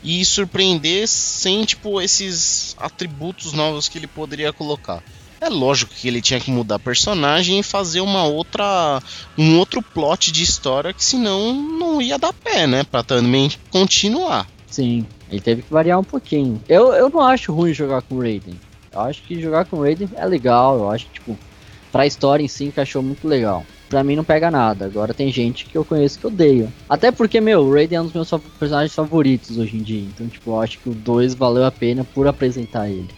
e 0.05 0.23
surpreender 0.23 1.09
sem 1.09 1.65
tipo 1.65 1.99
esses 1.99 2.77
atributos 2.79 3.55
novos 3.55 3.89
que 3.89 3.97
ele 3.97 4.07
poderia 4.07 4.53
colocar. 4.53 5.03
É 5.41 5.49
lógico 5.49 5.95
que 5.95 6.07
ele 6.07 6.21
tinha 6.21 6.39
que 6.39 6.51
mudar 6.51 6.79
personagem 6.79 7.61
e 7.61 7.63
fazer 7.63 8.03
uma 8.03 8.25
outra 8.25 9.03
um 9.37 9.59
outro 9.59 9.81
plot 9.81 10.31
de 10.31 10.43
história 10.43 10.93
que 10.93 11.03
senão 11.03 11.55
não 11.55 12.03
ia 12.03 12.19
dar 12.19 12.35
pé, 12.35 12.67
né, 12.67 12.85
para 12.85 13.03
também 13.03 13.51
continuar. 13.71 14.47
sim, 14.69 15.07
ele 15.31 15.41
teve 15.41 15.63
que 15.63 15.73
variar 15.73 15.99
um 15.99 16.05
pouquinho. 16.05 16.63
Eu, 16.69 16.93
eu 16.93 17.09
não 17.09 17.21
acho 17.23 17.51
ruim 17.51 17.73
jogar 17.73 18.03
com 18.03 18.19
Raiden. 18.19 18.61
Eu 18.93 19.01
acho 19.01 19.23
que 19.23 19.41
jogar 19.41 19.65
com 19.65 19.81
Raiden 19.81 20.09
é 20.15 20.27
legal, 20.27 20.79
eu 20.79 20.91
acho 20.91 21.07
que, 21.07 21.13
tipo, 21.13 21.39
pra 21.91 22.07
história 22.07 22.43
em 22.43 22.49
si 22.49 22.65
encaixou 22.65 23.03
muito 23.03 23.27
legal. 23.27 23.65
Pra 23.89 24.03
mim 24.03 24.17
não 24.17 24.25
pega 24.25 24.51
nada. 24.51 24.87
Agora 24.87 25.13
tem 25.13 25.31
gente 25.31 25.67
que 25.67 25.77
eu 25.77 25.85
conheço 25.85 26.19
que 26.19 26.27
odeia. 26.27 26.73
Até 26.89 27.11
porque, 27.11 27.41
meu, 27.41 27.61
o 27.61 27.73
Raiden 27.73 27.99
é 27.99 28.01
um 28.01 28.05
dos 28.05 28.15
meus 28.15 28.31
personagens 28.59 28.95
favoritos 28.95 29.59
hoje 29.59 29.77
em 29.77 29.83
dia. 29.83 30.01
Então, 30.01 30.27
tipo, 30.29 30.51
eu 30.51 30.61
acho 30.61 30.79
que 30.79 30.89
o 30.89 30.95
2 30.95 31.35
valeu 31.35 31.67
a 31.67 31.71
pena 31.71 32.03
por 32.03 32.27
apresentar 32.27 32.89
ele. 32.89 33.09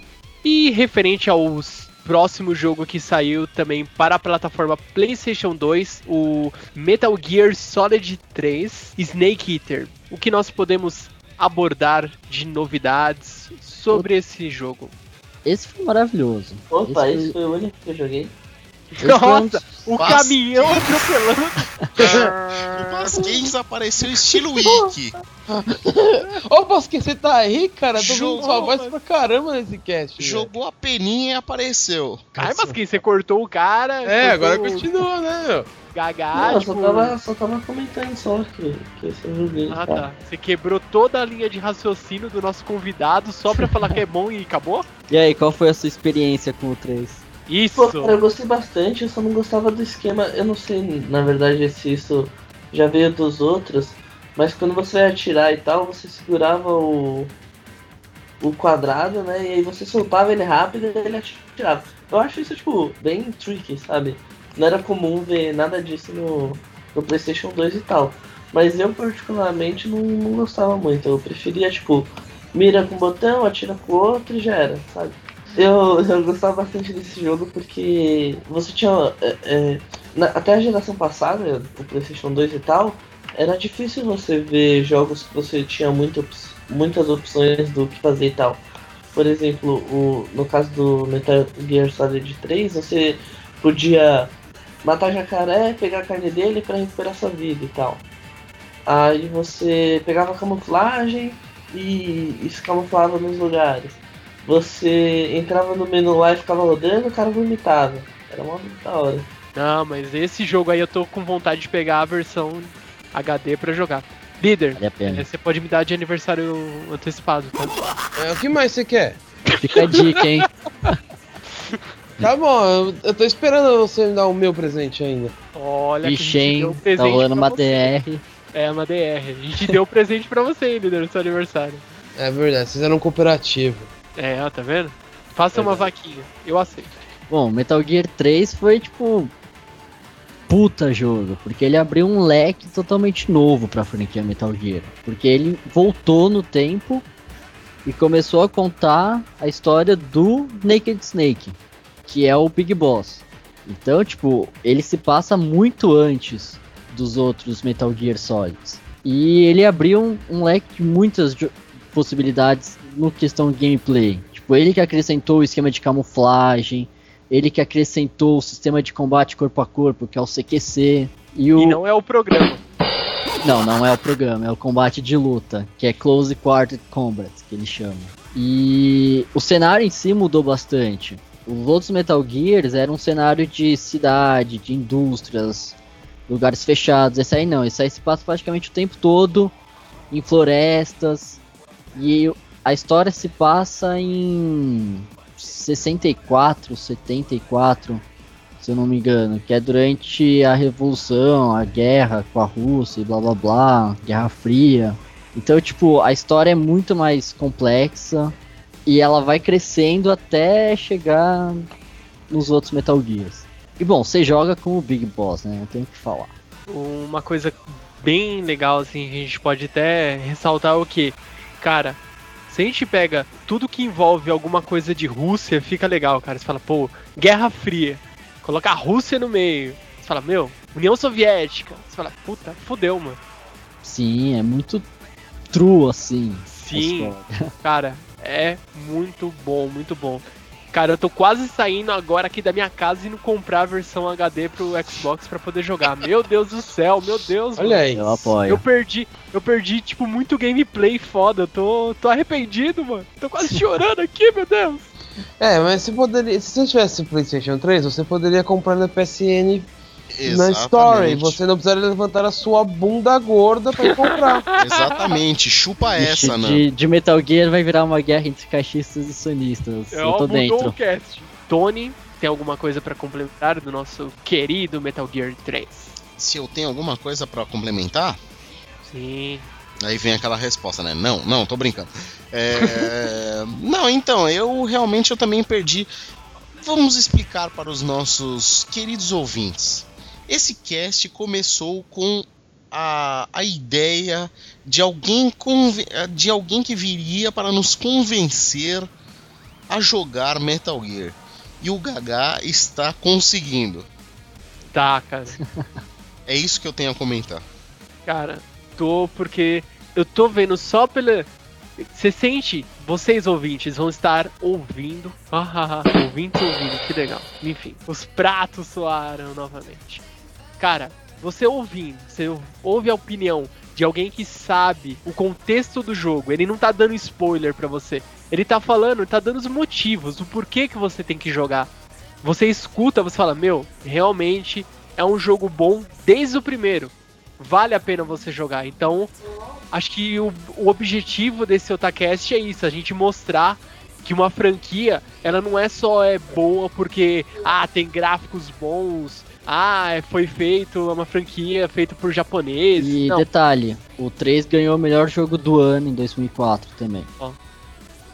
E 0.45 0.71
referente 0.71 1.31
ao 1.31 1.61
próximo 2.05 2.55
jogo 2.55 2.85
que 2.85 3.01
saiu 3.01 3.47
também 3.47 3.85
para 3.85 4.17
a 4.17 4.19
plataforma 4.19 4.77
PlayStation 4.93 5.55
2, 5.57 6.03
o 6.07 6.53
Metal 6.75 7.17
Gear 7.21 7.55
Solid 7.55 8.19
3 8.35 8.93
Snake 8.99 9.55
Eater. 9.55 9.89
O 10.11 10.19
que 10.19 10.31
nós 10.31 10.51
podemos 10.51 11.09
abordar 11.39 12.11
de 12.29 12.47
novidades 12.47 13.51
sobre 13.61 14.17
esse 14.17 14.51
jogo? 14.51 14.91
Esse 15.45 15.69
foi 15.69 15.85
maravilhoso. 15.85 16.55
Opa, 16.71 17.09
Esse 17.09 17.25
esse 17.25 17.33
foi 17.33 17.45
o 17.45 17.53
único 17.55 17.77
que 17.83 17.91
eu 17.91 17.95
joguei. 17.95 18.29
Esse 18.93 19.01
foi 19.03 19.15
um 19.15 19.19
Nossa! 19.19 19.63
O 19.87 19.99
Bas- 19.99 20.23
caminhão 20.23 20.67
atropelando. 20.73 21.75
O 22.85 22.91
Basquens 22.93 23.55
apareceu 23.55 24.11
estilo 24.11 24.53
Wiki. 24.55 25.13
Ô, 26.51 26.65
Bosque, 26.65 27.01
você 27.01 27.15
tá 27.15 27.37
aí, 27.37 27.69
cara? 27.69 27.99
Tô 27.99 28.15
Jogou, 28.15 28.43
sua 28.43 28.61
voz 28.61 28.81
pra 28.83 29.01
caramba 29.01 29.53
nesse 29.53 29.77
cast. 29.79 30.23
Jogou 30.23 30.67
a 30.67 30.73
peninha 30.73 31.35
e 31.35 31.37
apareceu. 31.37 32.19
Ai, 32.37 32.55
mas 32.57 32.73
quem 32.73 32.87
você 32.87 32.99
cortou 32.99 33.43
o 33.43 33.49
cara? 33.49 34.03
É, 34.03 34.31
agora 34.31 34.59
o 34.59 34.63
continua, 34.63 35.21
né, 35.21 35.45
meu? 35.47 35.65
Gagá, 35.95 36.53
Não, 36.53 36.61
tipo... 36.61 36.75
só, 36.75 36.81
tava, 36.81 37.19
só 37.19 37.35
tava 37.35 37.61
comentando 37.61 38.17
só 38.17 38.43
que, 38.57 38.75
que 39.01 39.07
esse 39.07 39.25
eu 39.25 39.35
joguei. 39.35 39.71
Ah, 39.71 39.87
tá? 39.87 39.95
tá. 39.95 40.13
Você 40.29 40.37
quebrou 40.37 40.81
toda 40.81 41.23
a 41.23 41.25
linha 41.25 41.49
de 41.49 41.59
raciocínio 41.59 42.29
do 42.29 42.43
nosso 42.43 42.65
convidado 42.65 43.31
só 43.33 43.55
pra 43.55 43.69
falar 43.69 43.89
que 43.93 44.01
é 44.01 44.07
bom 44.07 44.31
e 44.33 44.43
acabou? 44.43 44.85
E 45.11 45.17
aí, 45.17 45.35
qual 45.35 45.53
foi 45.53 45.69
a 45.69 45.75
sua 45.75 45.87
experiência 45.87 46.53
com 46.53 46.73
o 46.73 46.77
3? 46.77 47.24
Isso! 47.49 47.75
Pô, 47.75 47.89
cara, 47.89 48.13
eu 48.13 48.21
gostei 48.21 48.47
bastante, 48.47 49.03
eu 49.03 49.09
só 49.09 49.21
não 49.21 49.33
gostava 49.33 49.71
do 49.71 49.83
esquema. 49.83 50.25
Eu 50.29 50.45
não 50.45 50.55
sei, 50.55 51.05
na 51.09 51.23
verdade, 51.23 51.69
se 51.69 51.93
isso 51.93 52.29
já 52.73 52.87
veio 52.87 53.13
dos 53.13 53.41
outros, 53.41 53.91
mas 54.37 54.55
quando 54.55 54.75
você 54.75 54.99
ia 54.99 55.09
atirar 55.09 55.53
e 55.53 55.59
tal, 55.59 55.87
você 55.87 56.09
segurava 56.09 56.73
o, 56.73 57.27
o 58.43 58.53
quadrado, 58.55 59.23
né? 59.23 59.45
E 59.45 59.53
aí 59.55 59.63
você 59.63 59.85
soltava 59.85 60.33
ele 60.33 60.43
rápido 60.43 60.87
e 60.87 60.99
ele 60.99 61.17
atirava. 61.17 61.85
Eu 62.11 62.19
acho 62.19 62.41
isso, 62.41 62.55
tipo, 62.55 62.93
bem 63.01 63.23
tricky, 63.33 63.79
sabe? 63.79 64.17
Não 64.57 64.67
era 64.67 64.79
comum 64.83 65.23
ver 65.23 65.55
nada 65.55 65.83
disso 65.83 66.13
no, 66.13 66.53
no 66.95 67.03
PlayStation 67.03 67.51
2 67.51 67.77
e 67.77 67.81
tal. 67.81 68.13
Mas 68.53 68.79
eu, 68.79 68.93
particularmente, 68.95 69.89
não, 69.89 69.99
não 69.99 70.33
gostava 70.33 70.77
muito. 70.77 71.09
Eu 71.09 71.19
preferia, 71.19 71.71
tipo, 71.71 72.07
mira 72.55 72.85
com 72.87 72.95
um 72.95 72.99
botão, 72.99 73.45
atira 73.45 73.75
com 73.75 73.93
o 73.93 73.97
outro 73.97 74.37
e 74.37 74.41
já 74.41 74.55
era, 74.55 74.79
sabe? 74.93 75.13
Eu, 75.57 76.01
eu 76.01 76.25
gostava 76.25 76.57
bastante 76.63 76.93
desse 76.93 77.21
jogo 77.23 77.47
porque 77.47 78.37
você 78.49 78.73
tinha. 78.73 79.15
é, 79.21 79.39
é, 79.45 79.81
na- 80.17 80.27
até 80.29 80.55
a 80.55 80.61
geração 80.61 80.97
passada, 80.97 81.63
o 81.79 81.85
PlayStation 81.85 82.33
2 82.33 82.53
e 82.55 82.59
tal, 82.59 82.95
era 83.37 83.57
difícil 83.57 84.05
você 84.05 84.41
ver 84.41 84.85
jogos 84.85 85.23
que 85.23 85.35
você 85.35 85.63
tinha 85.65 85.91
muito, 85.93 86.27
muitas 86.69 87.09
opções 87.09 87.71
do 87.71 87.87
que 87.87 88.01
fazer 88.01 88.27
e 88.29 88.31
tal. 88.35 88.57
Por 89.15 89.27
exemplo, 89.27 89.77
o, 89.91 90.29
no 90.35 90.45
caso 90.47 90.71
do 90.73 91.07
Metal 91.07 91.47
Gear 91.69 91.91
Solid 91.91 92.35
3, 92.41 92.75
você 92.75 93.21
podia 93.63 94.29
matar 94.85 95.13
jacaré, 95.13 95.75
pegar 95.75 96.01
a 96.01 96.07
carne 96.07 96.31
dele 96.31 96.63
para 96.63 96.77
recuperar 96.79 97.15
sua 97.15 97.31
vida 97.31 97.65
e 97.65 97.69
tal. 97.69 97.99
Aí 98.87 99.29
você 99.29 100.03
pegava 100.05 100.35
camuflagem 100.39 101.33
e, 101.75 102.39
e 102.43 102.51
se 102.51 102.63
camuflava 102.63 103.19
nos 103.19 103.39
lugares. 103.39 103.93
Você 104.47 105.37
entrava 105.37 105.75
no 105.75 105.87
menu 105.87 106.17
lá 106.17 106.33
e 106.33 106.37
ficava 106.37 106.63
rodando, 106.63 107.09
o 107.09 107.11
cara 107.11 107.31
vomitava. 107.31 107.95
Era 108.31 108.43
uma 108.43 108.61
da 108.83 108.91
hora. 108.91 109.21
Não, 109.57 109.85
mas 109.85 110.13
esse 110.15 110.45
jogo 110.45 110.71
aí 110.71 110.81
eu 110.81 110.87
tô 110.87 111.07
com 111.07 111.25
vontade 111.25 111.63
de 111.63 111.69
pegar 111.69 112.01
a 112.01 112.05
versão 112.05 112.61
HD 113.13 113.57
pra 113.57 113.73
jogar. 113.73 114.03
Líder, 114.43 114.75
Vale 114.75 115.21
eh, 115.21 115.25
você 115.25 115.39
pode 115.39 115.61
me 115.61 115.69
dar 115.69 115.85
de 115.85 115.95
aniversário 115.95 116.55
antecipado, 116.93 117.47
tá? 117.51 118.27
É, 118.27 118.33
o 118.33 118.37
que 118.37 118.49
mais 118.49 118.73
você 118.73 118.85
quer? 118.85 119.15
Fica 119.61 119.85
a 119.85 119.87
dica, 119.87 120.27
hein? 120.27 120.43
Tá 122.21 122.37
bom, 122.37 122.65
eu, 122.65 122.95
eu 123.03 123.15
tô 123.15 123.25
esperando 123.25 123.77
você 123.79 124.07
me 124.07 124.15
dar 124.15 124.29
o 124.29 124.35
meu 124.35 124.55
presente 124.55 125.03
ainda. 125.03 125.31
Olha 125.55 126.03
que 126.03 126.07
a 126.07 126.11
gente 126.11 126.29
Ixen, 126.29 126.59
deu 126.61 126.71
um 126.71 126.75
tá 126.75 126.81
presente 126.81 127.11
rolando 127.11 127.35
pra 127.35 127.43
uma 127.43 127.51
você. 127.51 128.03
DR. 128.07 128.21
É, 128.55 128.71
uma 128.71 128.87
DR. 128.87 129.19
A 129.19 129.43
gente 129.43 129.67
deu 129.67 129.85
presente 129.85 130.29
pra 130.29 130.43
você, 130.43 130.79
líder, 130.79 131.01
no 131.01 131.09
seu 131.09 131.21
aniversário. 131.21 131.75
É 132.17 132.31
verdade, 132.31 132.71
vocês 132.71 132.85
eram 132.85 132.97
um 132.97 133.01
cooperativo. 133.01 133.77
É, 134.17 134.43
ó, 134.43 134.51
tá 134.51 134.63
vendo? 134.63 134.91
Faça 135.35 135.61
uma 135.61 135.75
vaquinha, 135.75 136.23
eu 136.47 136.59
aceito. 136.59 136.89
Bom, 137.29 137.51
Metal 137.51 137.83
Gear 137.83 138.07
3 138.17 138.55
foi 138.55 138.81
tipo. 138.81 139.29
Puta 140.49 140.93
jogo, 140.93 141.37
porque 141.43 141.65
ele 141.65 141.77
abriu 141.77 142.07
um 142.07 142.21
leque 142.21 142.69
totalmente 142.69 143.33
novo 143.33 143.67
pra 143.67 143.83
franquia 143.83 144.23
Metal 144.23 144.55
Gear. 144.55 144.83
Porque 145.05 145.27
ele 145.27 145.59
voltou 145.73 146.31
no 146.31 146.43
tempo 146.43 147.03
e 147.87 147.93
começou 147.93 148.43
a 148.43 148.49
contar 148.49 149.23
a 149.41 149.49
história 149.49 149.97
do 149.97 150.47
Naked 150.63 151.03
Snake, 151.03 151.51
que 152.07 152.27
é 152.27 152.37
o 152.37 152.49
Big 152.49 152.73
Boss. 152.75 153.23
Então, 153.67 154.05
tipo, 154.05 154.49
ele 154.63 154.83
se 154.83 154.97
passa 154.97 155.37
muito 155.37 155.97
antes 155.97 156.61
dos 156.97 157.17
outros 157.17 157.63
Metal 157.63 157.93
Gear 157.93 158.19
Solids. 158.19 158.79
E 159.05 159.47
ele 159.47 159.65
abriu 159.65 160.01
um, 160.01 160.19
um 160.31 160.45
leque 160.45 160.77
de 160.77 160.83
muitas 160.83 161.37
possibilidades 161.93 162.79
no 162.97 163.11
questão 163.11 163.51
de 163.51 163.59
gameplay. 163.59 164.21
Tipo, 164.33 164.57
ele 164.57 164.75
que 164.75 164.81
acrescentou 164.81 165.39
o 165.39 165.43
esquema 165.43 165.71
de 165.71 165.81
camuflagem, 165.81 166.89
ele 167.31 167.51
que 167.51 167.61
acrescentou 167.61 168.39
o 168.39 168.43
sistema 168.43 168.83
de 168.83 168.93
combate 168.93 169.37
corpo 169.37 169.61
a 169.61 169.67
corpo, 169.67 170.07
que 170.07 170.19
é 170.19 170.21
o 170.21 170.27
CQC. 170.27 171.09
E 171.37 171.53
o... 171.53 171.63
E 171.63 171.67
não 171.67 171.87
é 171.87 171.93
o 171.93 172.03
programa. 172.03 172.57
Não, 173.45 173.65
não 173.65 173.85
é 173.85 173.93
o 173.93 173.99
programa, 173.99 174.47
é 174.47 174.51
o 174.51 174.57
combate 174.57 175.03
de 175.03 175.17
luta, 175.17 175.69
que 175.77 175.87
é 175.87 175.93
Close 175.93 176.35
Quarter 176.35 176.79
Combat, 176.91 177.31
que 177.49 177.55
ele 177.55 177.67
chama. 177.67 177.95
E 178.35 179.27
o 179.35 179.41
cenário 179.41 179.87
em 179.87 179.91
si 179.91 180.15
mudou 180.15 180.43
bastante. 180.43 181.17
Os 181.47 181.69
outros 181.69 181.91
Metal 181.91 182.25
Gears 182.27 182.73
eram 182.73 182.95
um 182.95 182.99
cenário 182.99 183.47
de 183.47 183.77
cidade, 183.77 184.57
de 184.57 184.73
indústrias, 184.73 185.77
lugares 186.29 186.65
fechados. 186.65 187.19
Esse 187.19 187.37
aí 187.37 187.45
não, 187.45 187.65
esse 187.65 187.83
aí 187.83 187.91
se 187.91 188.01
passa 188.01 188.25
praticamente 188.25 188.71
o 188.71 188.73
tempo 188.73 188.97
todo 188.97 189.53
em 190.11 190.23
florestas. 190.23 191.39
E 191.99 192.33
a 192.65 192.73
história 192.73 193.13
se 193.13 193.29
passa 193.29 194.01
em 194.01 195.01
64, 195.37 196.75
74, 196.77 198.01
se 198.61 198.71
eu 198.71 198.77
não 198.77 198.87
me 198.87 198.97
engano, 198.99 199.39
que 199.39 199.53
é 199.53 199.61
durante 199.61 200.43
a 200.43 200.55
Revolução, 200.55 201.55
a 201.55 201.65
guerra 201.65 202.25
com 202.33 202.41
a 202.41 202.45
Rússia 202.45 203.03
e 203.03 203.05
blá 203.05 203.21
blá 203.21 203.35
blá, 203.35 203.97
Guerra 204.07 204.29
Fria. 204.31 204.95
Então, 205.37 205.61
tipo, 205.61 206.01
a 206.01 206.13
história 206.13 206.51
é 206.51 206.55
muito 206.55 206.97
mais 206.97 207.33
complexa 207.33 208.33
e 208.87 209.01
ela 209.01 209.21
vai 209.21 209.39
crescendo 209.39 210.11
até 210.11 210.75
chegar 210.77 211.53
nos 212.31 212.51
outros 212.51 212.73
Metal 212.73 213.03
Gears. 213.03 213.45
E 213.79 213.85
bom, 213.85 214.03
você 214.03 214.25
joga 214.25 214.57
com 214.57 214.79
o 214.79 214.81
Big 214.81 215.05
Boss, 215.05 215.45
né? 215.45 215.57
Não 215.59 215.67
tenho 215.67 215.85
o 215.85 215.87
que 215.87 215.99
falar. 215.99 216.29
Uma 216.69 217.21
coisa 217.21 217.53
bem 218.03 218.43
legal, 218.43 218.79
assim, 218.79 219.09
a 219.09 219.13
gente 219.13 219.41
pode 219.41 219.65
até 219.67 220.17
ressaltar 220.17 220.75
é 220.75 220.77
o 220.77 220.87
que, 220.87 221.13
cara, 221.61 221.95
se 222.55 222.63
a 222.63 222.65
gente 222.65 222.87
pega 222.87 223.27
tudo 223.49 223.69
que 223.69 223.83
envolve 223.83 224.31
alguma 224.31 224.63
coisa 224.63 224.95
de 224.95 225.07
Rússia, 225.07 225.61
fica 225.61 225.89
legal, 225.89 226.21
cara. 226.21 226.39
Você 226.39 226.45
fala, 226.45 226.61
pô, 226.61 226.89
Guerra 227.19 227.51
Fria, 227.51 227.99
coloca 228.43 228.71
a 228.71 228.75
Rússia 228.75 229.19
no 229.19 229.29
meio. 229.29 229.75
Você 230.01 230.07
fala, 230.07 230.21
meu, 230.21 230.49
União 230.77 230.95
Soviética. 230.95 231.75
Você 231.89 231.97
fala, 231.97 232.13
puta, 232.25 232.53
fodeu, 232.65 233.01
mano. 233.01 233.19
Sim, 233.83 234.39
é 234.39 234.43
muito 234.43 234.81
true 235.51 235.91
assim. 235.91 236.37
Sim, 236.47 237.13
cara, 237.61 237.97
é 238.23 238.57
muito 238.87 239.35
bom, 239.45 239.67
muito 239.67 239.97
bom. 239.97 240.21
Cara, 240.75 240.95
eu 240.95 240.99
tô 240.99 241.09
quase 241.09 241.47
saindo 241.47 241.93
agora 241.93 242.27
aqui 242.27 242.43
da 242.43 242.53
minha 242.53 242.69
casa 242.69 243.05
e 243.05 243.07
indo 243.07 243.17
comprar 243.17 243.61
a 243.61 243.65
versão 243.65 244.09
HD 244.09 244.49
pro 244.49 244.73
Xbox 244.85 245.29
pra 245.29 245.39
poder 245.39 245.63
jogar. 245.63 245.97
Meu 245.97 246.21
Deus 246.21 246.49
do 246.49 246.61
céu, 246.61 247.01
meu 247.01 247.17
Deus. 247.17 247.57
Olha 247.61 247.77
aí. 247.77 247.95
Eu 247.95 248.09
apoio. 248.09 248.51
Eu 248.51 248.59
perdi, 248.59 249.07
eu 249.33 249.41
perdi, 249.41 249.81
tipo, 249.81 250.05
muito 250.05 250.37
gameplay 250.37 250.99
foda. 250.99 251.45
Eu 251.45 251.47
tô, 251.47 251.95
tô 252.01 252.09
arrependido, 252.09 252.85
mano. 252.85 253.07
Tô 253.21 253.31
quase 253.31 253.55
chorando 253.57 254.01
aqui, 254.01 254.33
meu 254.33 254.45
Deus. 254.45 254.81
É, 255.39 255.61
mas 255.61 255.89
poderia. 255.89 256.41
Se 256.41 256.51
você 256.51 256.67
tivesse 256.67 257.05
PlayStation 257.05 257.57
3, 257.57 257.85
você 257.85 258.03
poderia 258.03 258.43
comprar 258.43 258.75
na 258.75 258.89
PSN 258.89 259.63
na 260.37 260.51
Story. 260.51 261.15
Você 261.17 261.47
não 261.47 261.55
precisaria 261.55 261.89
levantar 261.89 262.25
a 262.25 262.31
sua 262.31 262.65
bunda 262.65 263.19
gorda 263.19 263.73
pra 263.73 263.95
comprar. 263.95 264.43
Exatamente, 264.65 265.51
chupa 265.51 265.99
Ixi, 265.99 266.27
essa, 266.27 266.39
não. 266.39 266.49
de, 266.49 266.71
de 266.71 266.87
Metal 266.87 267.21
Gear 267.21 267.51
vai 267.51 267.63
virar 267.63 267.85
uma 267.85 268.01
guerra 268.01 268.29
entre 268.29 268.47
caixistas 268.47 269.09
e 269.09 269.15
sonistas. 269.15 269.93
É, 269.93 270.03
eu 270.03 270.13
tô 270.13 270.27
dentro. 270.27 270.69
o 270.69 270.73
cast. 270.73 271.23
Tony, 271.49 271.93
tem 272.21 272.29
alguma 272.29 272.57
coisa 272.57 272.81
pra 272.81 272.95
complementar 272.95 273.61
do 273.61 273.71
nosso 273.71 274.13
querido 274.25 274.81
Metal 274.81 275.09
Gear 275.13 275.35
3? 275.45 275.67
Se 276.17 276.39
eu 276.39 276.49
tenho 276.49 276.69
alguma 276.69 276.97
coisa 276.97 277.27
pra 277.27 277.45
complementar, 277.45 278.19
Sim. 278.91 279.39
aí 279.83 279.99
vem 279.99 280.15
aquela 280.15 280.37
resposta, 280.37 280.83
né? 280.83 280.95
Não, 280.95 281.25
não, 281.25 281.45
tô 281.45 281.57
brincando. 281.57 281.89
É... 282.33 283.45
não, 283.61 283.91
então, 283.91 284.29
eu 284.29 284.65
realmente 284.65 285.11
eu 285.11 285.17
também 285.17 285.43
perdi. 285.43 285.87
Vamos 286.63 286.97
explicar 286.97 287.51
para 287.51 287.69
os 287.69 287.83
nossos 287.83 288.67
queridos 288.71 289.13
ouvintes. 289.13 289.85
Esse 290.29 290.55
cast 290.55 291.09
começou 291.11 291.85
com 291.91 292.25
a, 292.71 293.29
a 293.33 293.45
ideia 293.45 294.31
de 294.65 294.81
alguém, 294.81 295.33
de 296.11 296.31
alguém 296.31 296.63
que 296.63 296.75
viria 296.75 297.31
para 297.31 297.53
nos 297.53 297.75
convencer 297.75 298.83
a 299.69 299.81
jogar 299.81 300.41
Metal 300.41 300.83
Gear. 300.85 301.13
E 301.63 301.71
o 301.71 301.79
Gaga 301.79 302.41
está 302.43 302.93
conseguindo. 302.93 303.85
Tá, 304.73 305.01
cara. 305.09 305.25
É 306.27 306.35
isso 306.35 306.59
que 306.59 306.67
eu 306.67 306.73
tenho 306.73 306.91
a 306.91 306.95
comentar. 306.95 307.43
Cara, 308.07 308.39
tô 308.79 309.11
porque 309.15 309.63
eu 309.95 310.07
tô 310.07 310.27
vendo 310.27 310.57
só 310.57 310.87
pela 310.87 311.23
você 311.93 312.13
sente, 312.13 312.65
vocês 312.87 313.27
ouvintes 313.27 313.77
vão 313.77 313.89
estar 313.89 314.31
ouvindo. 314.41 315.13
Ah, 315.31 315.83
ouvintes 316.05 316.41
ouvindo, 316.41 316.79
que 316.87 316.93
legal. 316.93 317.21
Enfim, 317.43 317.75
os 317.87 318.05
pratos 318.05 318.69
soaram 318.69 319.35
novamente. 319.35 320.01
Cara, 320.59 320.91
você 321.21 321.47
ouvindo, 321.47 321.99
você 322.09 322.31
ouve 322.63 322.91
a 322.91 322.95
opinião 322.95 323.45
de 323.75 323.83
alguém 323.83 324.11
que 324.11 324.25
sabe 324.25 324.97
o 325.05 325.13
contexto 325.13 325.83
do 325.83 325.95
jogo. 325.95 326.33
Ele 326.33 326.47
não 326.47 326.57
tá 326.57 326.71
dando 326.71 326.95
spoiler 326.95 327.53
para 327.53 327.67
você. 327.67 328.03
Ele 328.31 328.45
tá 328.45 328.61
falando, 328.61 329.07
tá 329.07 329.21
dando 329.21 329.37
os 329.37 329.47
motivos, 329.47 330.21
o 330.21 330.25
porquê 330.25 330.69
que 330.69 330.79
você 330.79 331.03
tem 331.03 331.19
que 331.19 331.33
jogar. 331.33 331.69
Você 332.23 332.47
escuta, 332.47 333.03
você 333.03 333.17
fala, 333.17 333.35
meu, 333.35 333.67
realmente 333.85 334.65
é 334.97 335.05
um 335.05 335.19
jogo 335.19 335.49
bom 335.49 335.85
desde 336.07 336.39
o 336.39 336.43
primeiro. 336.43 336.91
Vale 337.39 337.75
a 337.75 337.81
pena 337.81 338.05
você 338.05 338.31
jogar. 338.31 338.67
Então, 338.67 339.09
acho 339.71 339.91
que 339.91 340.19
o, 340.21 340.33
o 340.57 340.69
objetivo 340.69 341.45
desse 341.45 341.73
Otacast 341.73 342.35
é 342.35 342.39
isso, 342.39 342.65
a 342.65 342.71
gente 342.71 342.95
mostrar 342.95 343.59
que 344.05 344.15
uma 344.15 344.31
franquia, 344.31 345.03
ela 345.23 345.41
não 345.41 345.59
é 345.59 345.69
só 345.69 346.05
é 346.05 346.19
boa 346.19 346.69
porque 346.69 347.25
ah, 347.45 347.67
tem 347.67 347.89
gráficos 347.89 348.51
bons, 348.61 349.25
ah, 349.47 349.93
é, 349.93 350.03
foi 350.03 350.27
feito 350.27 350.91
é 350.91 350.93
uma 350.93 351.05
franquia 351.05 351.69
feita 351.69 351.95
por 351.95 352.13
japoneses. 352.13 352.95
E 352.95 353.09
não. 353.09 353.19
detalhe, 353.19 353.77
o 353.99 354.11
3 354.11 354.47
ganhou 354.47 354.77
o 354.77 354.79
melhor 354.79 355.09
jogo 355.09 355.37
do 355.37 355.61
ano 355.61 355.89
em 355.89 355.95
2004 355.95 356.71
também. 356.79 357.05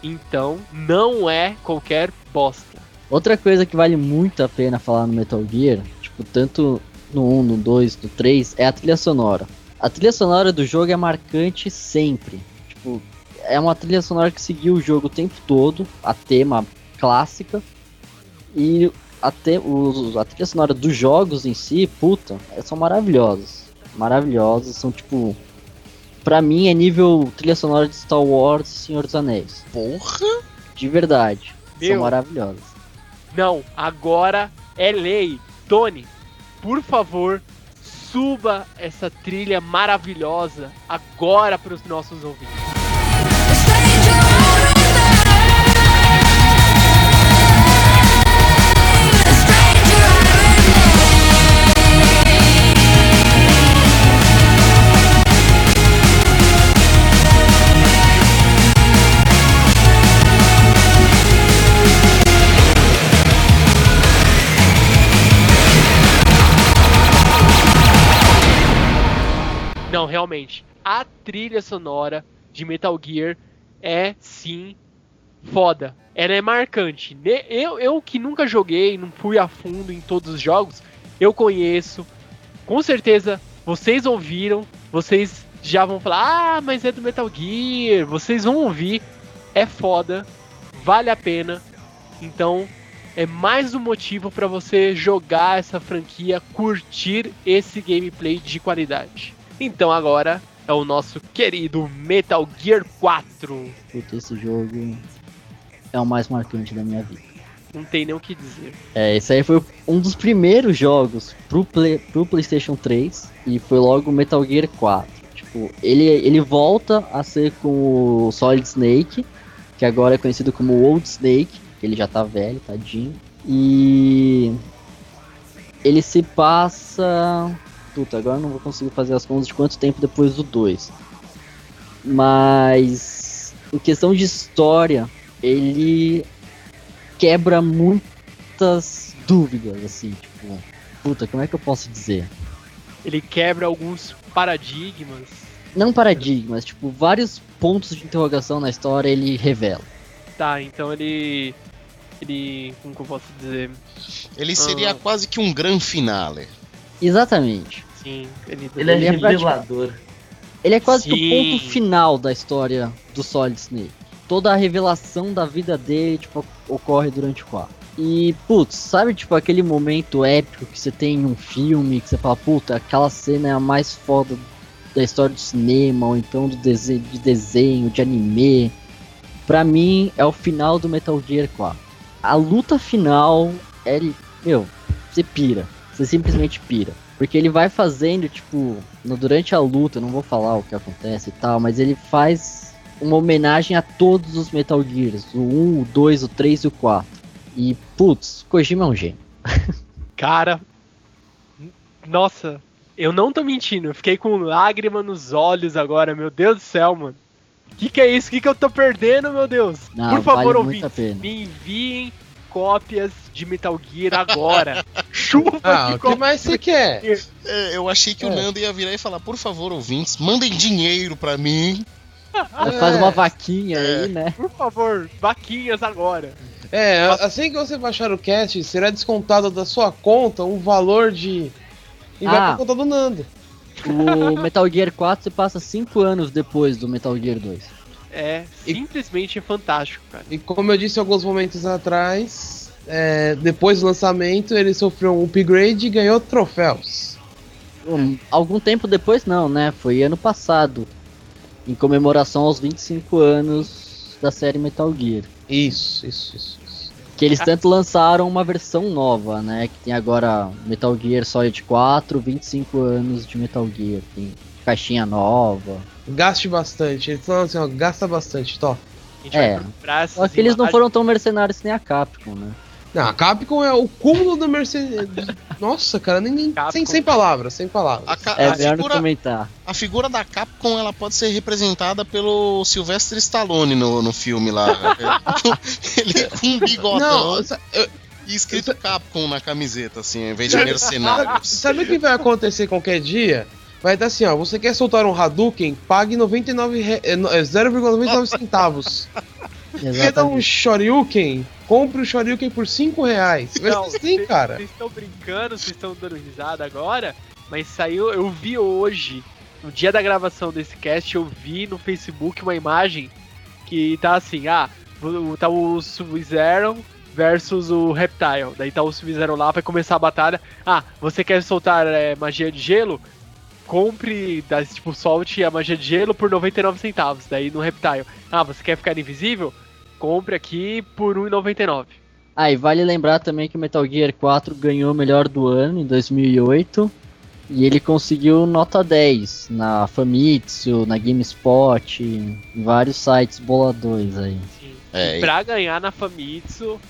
Então, 0.02 0.58
não 0.72 1.28
é 1.28 1.56
qualquer 1.62 2.10
bosta. 2.32 2.80
Outra 3.08 3.36
coisa 3.36 3.66
que 3.66 3.76
vale 3.76 3.96
muito 3.96 4.42
a 4.42 4.48
pena 4.48 4.78
falar 4.78 5.06
no 5.06 5.12
Metal 5.12 5.44
Gear, 5.44 5.80
tipo, 6.00 6.24
tanto 6.24 6.80
no 7.12 7.40
1, 7.40 7.42
no 7.42 7.56
2, 7.56 7.98
no 8.02 8.08
3, 8.08 8.54
é 8.56 8.66
a 8.66 8.72
trilha 8.72 8.96
sonora. 8.96 9.46
A 9.78 9.88
trilha 9.88 10.12
sonora 10.12 10.52
do 10.52 10.64
jogo 10.64 10.92
é 10.92 10.96
marcante 10.96 11.70
sempre. 11.70 12.40
Tipo, 12.68 13.00
é 13.44 13.58
uma 13.58 13.74
trilha 13.74 14.02
sonora 14.02 14.30
que 14.30 14.40
seguiu 14.40 14.74
o 14.74 14.80
jogo 14.80 15.06
o 15.06 15.10
tempo 15.10 15.34
todo, 15.46 15.86
a 16.02 16.14
tema 16.14 16.64
clássica. 16.98 17.62
E 18.54 18.90
até 19.22 19.58
os, 19.58 20.16
a 20.16 20.24
trilha 20.24 20.46
sonora 20.46 20.74
dos 20.74 20.96
jogos 20.96 21.44
em 21.44 21.54
si, 21.54 21.86
puta, 21.98 22.36
são 22.64 22.76
maravilhosas. 22.76 23.64
Maravilhosas, 23.96 24.76
são 24.76 24.90
tipo. 24.90 25.36
Pra 26.22 26.42
mim 26.42 26.68
é 26.68 26.74
nível 26.74 27.32
trilha 27.36 27.56
sonora 27.56 27.88
de 27.88 27.96
Star 27.96 28.22
Wars 28.22 28.68
e 28.68 28.78
Senhor 28.78 29.04
dos 29.04 29.14
Anéis. 29.14 29.64
Porra! 29.72 30.42
De 30.74 30.88
verdade. 30.88 31.54
Meu. 31.80 31.94
São 31.94 32.02
maravilhosas. 32.02 32.62
Não, 33.36 33.62
agora 33.76 34.50
é 34.76 34.92
lei. 34.92 35.38
Tony, 35.68 36.06
por 36.60 36.82
favor, 36.82 37.40
suba 37.82 38.66
essa 38.76 39.10
trilha 39.10 39.60
maravilhosa 39.60 40.70
agora 40.88 41.58
para 41.58 41.74
os 41.74 41.84
nossos 41.84 42.24
ouvintes. 42.24 42.79
Realmente, 70.10 70.64
a 70.84 71.04
trilha 71.24 71.62
sonora 71.62 72.24
de 72.52 72.64
Metal 72.64 72.98
Gear 73.02 73.36
é 73.80 74.14
sim 74.18 74.76
foda. 75.44 75.96
Ela 76.14 76.34
é 76.34 76.42
marcante. 76.42 77.16
Eu, 77.48 77.78
eu 77.78 78.02
que 78.02 78.18
nunca 78.18 78.46
joguei, 78.46 78.98
não 78.98 79.10
fui 79.10 79.38
a 79.38 79.48
fundo 79.48 79.92
em 79.92 80.00
todos 80.00 80.34
os 80.34 80.40
jogos, 80.40 80.82
eu 81.18 81.32
conheço. 81.32 82.06
Com 82.66 82.82
certeza 82.82 83.40
vocês 83.64 84.04
ouviram, 84.04 84.66
vocês 84.92 85.46
já 85.62 85.84
vão 85.86 86.00
falar: 86.00 86.56
"Ah, 86.56 86.60
mas 86.60 86.84
é 86.84 86.92
do 86.92 87.00
Metal 87.00 87.30
Gear". 87.32 88.06
Vocês 88.06 88.44
vão 88.44 88.56
ouvir. 88.56 89.00
É 89.54 89.66
foda, 89.66 90.26
vale 90.84 91.10
a 91.10 91.16
pena. 91.16 91.62
Então, 92.22 92.68
é 93.16 93.26
mais 93.26 93.74
um 93.74 93.80
motivo 93.80 94.30
para 94.30 94.46
você 94.46 94.94
jogar 94.94 95.58
essa 95.58 95.80
franquia, 95.80 96.40
curtir 96.52 97.32
esse 97.44 97.80
gameplay 97.80 98.38
de 98.38 98.60
qualidade. 98.60 99.34
Então 99.60 99.92
agora 99.92 100.40
é 100.66 100.72
o 100.72 100.86
nosso 100.86 101.20
querido 101.34 101.86
Metal 101.96 102.48
Gear 102.58 102.82
4. 102.98 103.70
Puta, 103.92 104.16
esse 104.16 104.34
jogo 104.34 104.96
é 105.92 106.00
o 106.00 106.06
mais 106.06 106.28
marcante 106.28 106.74
da 106.74 106.82
minha 106.82 107.02
vida. 107.02 107.20
Não 107.74 107.84
tem 107.84 108.06
nem 108.06 108.14
o 108.14 108.18
que 108.18 108.34
dizer. 108.34 108.72
É, 108.94 109.16
esse 109.16 109.32
aí 109.32 109.42
foi 109.42 109.62
um 109.86 110.00
dos 110.00 110.14
primeiros 110.14 110.76
jogos 110.76 111.36
pro, 111.48 111.64
play, 111.64 111.98
pro 111.98 112.26
PlayStation 112.26 112.74
3 112.74 113.30
e 113.46 113.58
foi 113.58 113.78
logo 113.78 114.10
Metal 114.10 114.44
Gear 114.44 114.66
4. 114.66 115.08
Tipo, 115.34 115.70
ele, 115.82 116.04
ele 116.04 116.40
volta 116.40 117.06
a 117.12 117.22
ser 117.22 117.52
com 117.62 118.28
o 118.28 118.32
Solid 118.32 118.66
Snake, 118.66 119.24
que 119.78 119.84
agora 119.84 120.14
é 120.14 120.18
conhecido 120.18 120.52
como 120.52 120.82
Old 120.82 121.06
Snake, 121.06 121.60
que 121.78 121.86
ele 121.86 121.96
já 121.96 122.08
tá 122.08 122.24
velho, 122.24 122.60
tadinho. 122.66 123.14
E 123.46 124.54
ele 125.84 126.02
se 126.02 126.22
passa. 126.22 127.56
Puta, 128.00 128.16
agora 128.16 128.38
eu 128.38 128.40
não 128.40 128.48
vou 128.48 128.60
conseguir 128.60 128.90
fazer 128.92 129.12
as 129.12 129.26
contas 129.26 129.46
de 129.46 129.52
quanto 129.52 129.76
tempo 129.76 130.00
depois 130.00 130.34
do 130.34 130.42
2. 130.42 130.90
Mas 132.02 133.52
em 133.70 133.78
questão 133.78 134.14
de 134.14 134.24
história, 134.24 135.06
ele 135.42 136.24
quebra 137.18 137.60
muitas 137.60 139.14
dúvidas, 139.26 139.84
assim, 139.84 140.12
tipo, 140.12 140.58
puta, 141.02 141.26
como 141.26 141.42
é 141.42 141.46
que 141.46 141.54
eu 141.54 141.58
posso 141.58 141.90
dizer? 141.90 142.26
Ele 143.04 143.20
quebra 143.20 143.66
alguns 143.66 144.16
paradigmas. 144.32 145.28
Não 145.76 145.92
paradigmas, 145.92 146.64
tipo, 146.64 146.88
vários 146.88 147.38
pontos 147.60 147.94
de 147.94 148.04
interrogação 148.04 148.60
na 148.60 148.70
história 148.70 149.10
ele 149.10 149.36
revela. 149.36 149.82
Tá, 150.38 150.62
então 150.62 150.90
ele. 150.90 151.54
Ele. 152.22 152.74
Como 152.82 152.94
que 152.94 153.02
eu 153.02 153.06
posso 153.06 153.26
dizer? 153.38 153.70
Ele 154.38 154.56
seria 154.56 154.92
Ah. 154.92 154.94
quase 154.94 155.28
que 155.28 155.38
um 155.38 155.52
gran 155.52 155.78
finale. 155.78 156.48
Exatamente. 157.00 157.84
Sim, 158.02 158.26
ele. 158.46 158.70
Ele 158.76 158.90
é 158.90 158.96
Ele 158.96 159.06
é 159.06 159.10
revelador. 159.10 159.92
Ele 160.62 160.74
é 160.74 160.80
quase 160.80 161.04
que 161.04 161.12
o 161.12 161.16
Sim. 161.16 161.30
ponto 161.30 161.70
final 161.70 162.18
da 162.18 162.30
história 162.30 162.92
do 163.14 163.22
Solid 163.22 163.58
Snake. 163.58 163.90
Toda 164.28 164.52
a 164.52 164.56
revelação 164.56 165.32
da 165.32 165.44
vida 165.44 165.76
dele, 165.76 166.18
tipo, 166.18 166.44
ocorre 166.68 167.10
durante 167.10 167.42
o 167.42 167.46
4. 167.46 167.74
E, 167.98 168.34
putz, 168.46 168.76
sabe, 168.76 169.14
tipo, 169.14 169.34
aquele 169.34 169.62
momento 169.62 170.24
épico 170.24 170.66
que 170.66 170.78
você 170.78 170.90
tem 170.90 171.16
em 171.16 171.24
um 171.24 171.34
filme, 171.34 172.00
que 172.00 172.08
você 172.08 172.16
fala, 172.16 172.36
puta, 172.36 172.76
aquela 172.76 173.10
cena 173.10 173.48
é 173.48 173.52
a 173.52 173.60
mais 173.60 173.94
foda 173.94 174.38
da 174.94 175.02
história 175.02 175.34
do 175.34 175.40
cinema, 175.40 176.06
ou 176.06 176.16
então 176.16 176.48
do 176.48 176.56
desenho, 176.56 177.00
de 177.00 177.18
desenho, 177.18 177.90
de 177.90 178.02
anime. 178.02 178.70
Pra 179.46 179.64
mim, 179.64 180.12
é 180.16 180.24
o 180.24 180.32
final 180.32 180.78
do 180.78 180.88
Metal 180.88 181.20
Gear 181.26 181.48
4. 181.56 181.78
A 182.22 182.34
luta 182.34 182.78
final 182.78 183.52
é, 183.84 184.00
meu, 184.44 184.66
você 185.10 185.22
pira. 185.22 185.66
Você 185.92 186.06
simplesmente 186.06 186.60
pira. 186.60 186.92
Porque 187.20 187.36
ele 187.36 187.50
vai 187.50 187.68
fazendo, 187.68 188.30
tipo, 188.30 188.78
no, 189.04 189.14
durante 189.14 189.54
a 189.54 189.58
luta, 189.58 190.00
não 190.00 190.08
vou 190.08 190.22
falar 190.22 190.56
o 190.56 190.62
que 190.62 190.74
acontece 190.74 191.28
e 191.28 191.32
tal, 191.32 191.60
mas 191.60 191.78
ele 191.78 191.94
faz 191.94 192.74
uma 192.98 193.14
homenagem 193.16 193.76
a 193.76 193.82
todos 193.82 194.38
os 194.38 194.50
Metal 194.50 194.82
Gears. 194.82 195.26
O 195.34 195.40
1, 195.40 195.82
o 195.82 195.84
2, 195.84 196.22
o 196.22 196.28
3 196.28 196.64
e 196.64 196.66
o 196.68 196.70
4. 196.70 197.06
E, 197.54 197.76
putz, 197.94 198.46
Kojima 198.48 198.86
é 198.86 198.88
um 198.88 198.96
gênio. 198.96 199.18
Cara. 200.16 200.62
Nossa, 202.08 202.58
eu 202.96 203.12
não 203.12 203.30
tô 203.30 203.44
mentindo. 203.44 203.88
Eu 203.88 203.94
fiquei 203.94 204.16
com 204.16 204.38
lágrima 204.38 205.02
nos 205.02 205.34
olhos 205.34 205.76
agora, 205.76 206.14
meu 206.14 206.30
Deus 206.30 206.56
do 206.56 206.62
céu, 206.62 206.96
mano. 206.96 207.16
Que 207.76 207.90
que 207.90 208.00
é 208.00 208.06
isso? 208.16 208.30
Que 208.30 208.40
que 208.40 208.48
eu 208.48 208.54
tô 208.54 208.70
perdendo, 208.70 209.30
meu 209.30 209.46
Deus? 209.46 209.78
Não, 209.94 210.08
Por 210.08 210.22
favor, 210.22 210.54
vale 210.54 210.58
ouvintes, 210.58 211.16
me 211.16 211.42
enviem 211.42 212.10
cópias 212.50 213.10
de 213.32 213.46
Metal 213.46 213.80
Gear 213.92 214.14
agora. 214.14 214.84
Chuva 215.12 215.60
Ah, 215.62 215.88
de 215.90 215.94
o 215.94 215.98
que 215.98 216.14
mais 216.16 216.40
você 216.40 216.58
quer? 216.58 217.02
É, 217.44 217.76
eu 217.76 217.88
achei 217.88 218.14
que 218.14 218.26
o 218.26 218.32
É. 218.32 218.34
Nando 218.34 218.58
ia 218.58 218.72
virar 218.72 218.92
e 218.92 218.98
falar, 218.98 219.20
por 219.20 219.36
favor, 219.36 219.72
ouvintes, 219.72 220.16
mandem 220.18 220.50
dinheiro 220.50 221.16
pra 221.16 221.38
mim. 221.38 221.84
Aí 222.52 222.72
Faz 222.78 222.96
uma 222.96 223.10
vaquinha 223.10 223.78
É. 223.78 224.02
aí, 224.04 224.08
né? 224.08 224.34
Por 224.36 224.50
favor, 224.50 225.08
vaquinhas 225.20 225.82
agora. 225.82 226.32
É, 226.70 227.06
assim 227.20 227.50
que 227.50 227.56
você 227.56 227.76
baixar 227.76 228.12
o 228.12 228.18
cast, 228.18 228.62
será 228.62 228.90
descontado 228.90 229.50
da 229.50 229.64
sua 229.64 229.90
conta 229.90 230.44
um 230.44 230.58
valor 230.58 231.10
de. 231.10 231.50
E 232.20 232.24
vai 232.26 232.36
Ah. 232.36 232.46
pra 232.48 232.56
conta 232.58 232.74
do 232.76 232.84
Nando. 232.84 233.26
O 233.86 234.38
Metal 234.40 234.68
Gear 234.68 234.92
4 234.92 235.24
se 235.24 235.30
passa 235.30 235.58
5 235.58 236.00
anos 236.00 236.30
depois 236.30 236.76
do 236.76 236.86
Metal 236.86 237.16
Gear 237.18 237.38
2. 237.40 237.64
É 238.12 238.44
E- 238.66 238.74
simplesmente 238.74 239.40
fantástico, 239.40 240.04
cara. 240.10 240.24
E 240.30 240.36
como 240.38 240.72
eu 240.72 240.76
disse 240.78 240.98
alguns 240.98 241.24
momentos 241.24 241.64
atrás, 241.64 242.70
é, 242.86 243.34
depois 243.36 243.80
do 243.80 243.86
lançamento 243.86 244.54
ele 244.54 244.74
sofreu 244.74 245.18
um 245.18 245.24
upgrade 245.24 245.86
e 245.86 245.90
ganhou 245.90 246.18
troféus. 246.20 247.16
Um, 247.86 248.18
algum 248.30 248.58
tempo 248.60 248.86
depois 248.86 249.24
não, 249.24 249.48
né? 249.48 249.72
Foi 249.78 250.02
ano 250.02 250.16
passado. 250.16 250.86
em 251.68 251.74
comemoração 251.74 252.42
aos 252.42 252.58
25 252.58 253.18
anos 253.18 254.16
da 254.20 254.30
série 254.30 254.58
Metal 254.58 254.92
Gear. 254.98 255.22
Isso, 255.48 256.04
isso, 256.06 256.34
isso. 256.36 256.58
isso. 256.66 256.92
Que 257.16 257.24
eles 257.24 257.38
tanto 257.38 257.68
lançaram 257.68 258.26
uma 258.26 258.42
versão 258.42 258.88
nova, 258.90 259.40
né? 259.42 259.68
Que 259.68 259.78
tem 259.84 259.92
agora 259.92 260.50
Metal 260.66 260.96
Gear 260.98 261.24
Solid 261.24 261.62
4, 261.62 262.18
25 262.18 262.80
anos 262.80 263.26
de 263.26 263.36
Metal 263.38 263.68
Gear. 263.68 264.00
Tem 264.14 264.32
caixinha 264.70 265.04
nova. 265.06 265.78
Gaste 266.08 266.48
bastante. 266.48 267.10
Eles 267.12 267.24
falam 267.24 267.42
assim, 267.42 267.58
ó, 267.58 267.66
gasta 267.66 268.06
bastante, 268.06 268.58
tó. 268.58 268.76
É. 269.32 269.58
Só 269.58 269.92
essas 270.24 270.32
que 270.32 270.40
eles 270.40 270.56
não 270.56 270.68
foram 270.68 270.88
tão 270.90 271.04
mercenários 271.04 271.58
que 271.58 271.64
nem 271.64 271.74
a 271.74 271.78
Capcom, 271.78 272.34
né? 272.34 272.52
Não, 272.92 273.06
a 273.06 273.12
Capcom 273.12 273.62
é 273.62 273.72
o 273.72 273.86
cúmulo 273.86 274.34
do 274.36 274.48
Mercedes. 274.48 275.26
Nossa, 275.60 276.00
cara, 276.00 276.20
nem, 276.20 276.32
nem- 276.32 276.54
sem, 276.72 276.84
sem 276.86 277.02
palavras, 277.02 277.54
sem 277.54 277.68
palavras. 277.68 278.08
A, 278.26 278.30
É 278.42 278.48
a 278.48 278.56
melhor 278.56 278.76
figura, 278.76 278.94
comentar. 278.96 279.48
a 279.64 279.74
figura 279.74 280.08
da 280.08 280.24
Capcom 280.24 280.76
ela 280.78 280.92
pode 280.92 281.14
ser 281.14 281.28
representada 281.28 282.04
pelo 282.04 282.64
Sylvester 282.64 283.16
Stallone 283.18 283.76
no, 283.76 284.02
no 284.02 284.12
filme 284.12 284.50
lá. 284.50 284.66
Ele 285.96 286.24
com 286.30 286.46
um 286.46 286.58
bigodão 286.58 286.98
Não, 287.42 287.44
eu- 287.74 287.88
e 288.26 288.34
escrito 288.34 288.74
Capcom 288.74 289.28
na 289.28 289.40
camiseta, 289.40 290.00
assim, 290.00 290.24
ao 290.26 290.30
invés 290.32 290.50
de 290.50 290.56
mercenários. 290.56 291.48
sabe 291.48 291.82
o 291.82 291.86
que 291.86 291.98
vai 291.98 292.12
acontecer 292.12 292.66
qualquer 292.66 293.00
dia? 293.00 293.46
Vai 293.82 293.94
estar 293.94 294.06
assim, 294.06 294.24
ó, 294.26 294.36
você 294.36 294.58
quer 294.58 294.74
soltar 294.74 295.06
um 295.06 295.14
Hadouken, 295.14 295.74
pague 295.88 296.16
99 296.16 296.80
re... 296.82 297.00
é, 297.02 297.16
no- 297.16 297.28
é 297.30 297.40
0,99 297.42 298.26
centavos. 298.38 299.08
Quer 299.72 300.12
dar 300.12 300.24
um 300.24 300.36
Exatamente. 300.38 300.42
Shoryuken? 300.42 301.46
Compre 301.66 302.02
o 302.02 302.04
Shoryuken 302.04 302.50
por 302.50 302.66
5 302.66 303.02
reais. 303.04 303.54
Vai 303.60 303.70
Não, 303.70 303.84
assim, 303.84 303.98
vocês- 303.98 304.26
cara. 304.28 304.56
Vocês 304.56 304.70
estão 304.70 304.88
brincando, 304.88 305.56
vocês 305.56 305.70
estão 305.70 305.96
dando 305.98 306.16
risada 306.16 306.64
agora, 306.64 307.14
mas 307.50 307.66
saiu, 307.68 308.12
eu 308.12 308.28
vi 308.28 308.58
hoje, 308.58 309.22
no 309.64 309.70
dia 309.72 309.90
da 309.92 310.02
gravação 310.02 310.52
desse 310.52 310.76
cast, 310.76 311.14
eu 311.14 311.24
vi 311.24 311.66
no 311.66 311.78
Facebook 311.78 312.42
uma 312.42 312.54
imagem 312.54 313.08
que 313.66 313.96
tá 314.02 314.16
assim, 314.16 314.46
ah, 314.48 314.68
o- 315.00 315.36
tá 315.38 315.48
o 315.48 315.80
Sub-Zero 315.80 316.76
versus 317.14 317.70
o 317.70 317.92
Reptile. 317.92 318.52
Daí 318.58 318.70
tá 318.70 318.82
o 318.82 318.92
Sub-Zero 318.92 319.36
lá, 319.36 319.50
vai 319.52 319.62
começar 319.62 319.96
a 319.96 319.98
batalha. 320.00 320.40
Ah, 320.66 320.82
você 321.00 321.24
quer 321.24 321.42
soltar 321.42 321.86
é, 321.86 322.14
magia 322.16 322.50
de 322.52 322.58
gelo? 322.58 323.00
Compre, 323.74 324.42
dá, 324.48 324.64
tipo, 324.64 324.92
solte 324.92 325.44
a 325.44 325.50
magia 325.50 325.76
de 325.76 325.84
gelo 325.84 326.12
por 326.12 326.28
99 326.28 326.76
centavos. 326.80 327.26
Daí 327.30 327.52
no 327.52 327.60
Reptile. 327.60 328.04
Ah, 328.28 328.42
você 328.42 328.64
quer 328.64 328.76
ficar 328.76 328.98
invisível? 328.98 329.54
Compre 329.96 330.34
aqui 330.34 330.82
por 330.96 331.16
1,99. 331.16 331.86
Ah, 332.34 332.50
e 332.50 332.56
vale 332.56 332.82
lembrar 332.84 333.20
também 333.20 333.48
que 333.48 333.56
o 333.56 333.60
Metal 333.60 333.86
Gear 333.86 334.12
4 334.12 334.56
ganhou 334.56 334.90
o 334.90 334.94
melhor 334.94 335.28
do 335.28 335.46
ano 335.46 335.78
em 335.78 335.86
2008 335.86 336.90
e 337.48 337.64
ele 337.64 337.78
conseguiu 337.78 338.44
nota 338.44 338.82
10 338.82 339.46
na 339.50 339.86
Famitsu, 339.86 340.84
na 340.84 340.98
GameSpot, 340.98 342.02
em 342.02 342.40
vários 342.64 342.96
sites 342.96 343.38
boladores 343.38 344.18
aí. 344.18 344.36
Sim. 344.60 344.74
É, 344.92 345.18
E 345.18 345.20
pra 345.20 345.44
ganhar 345.44 345.80
na 345.80 345.92
Famitsu 345.92 346.80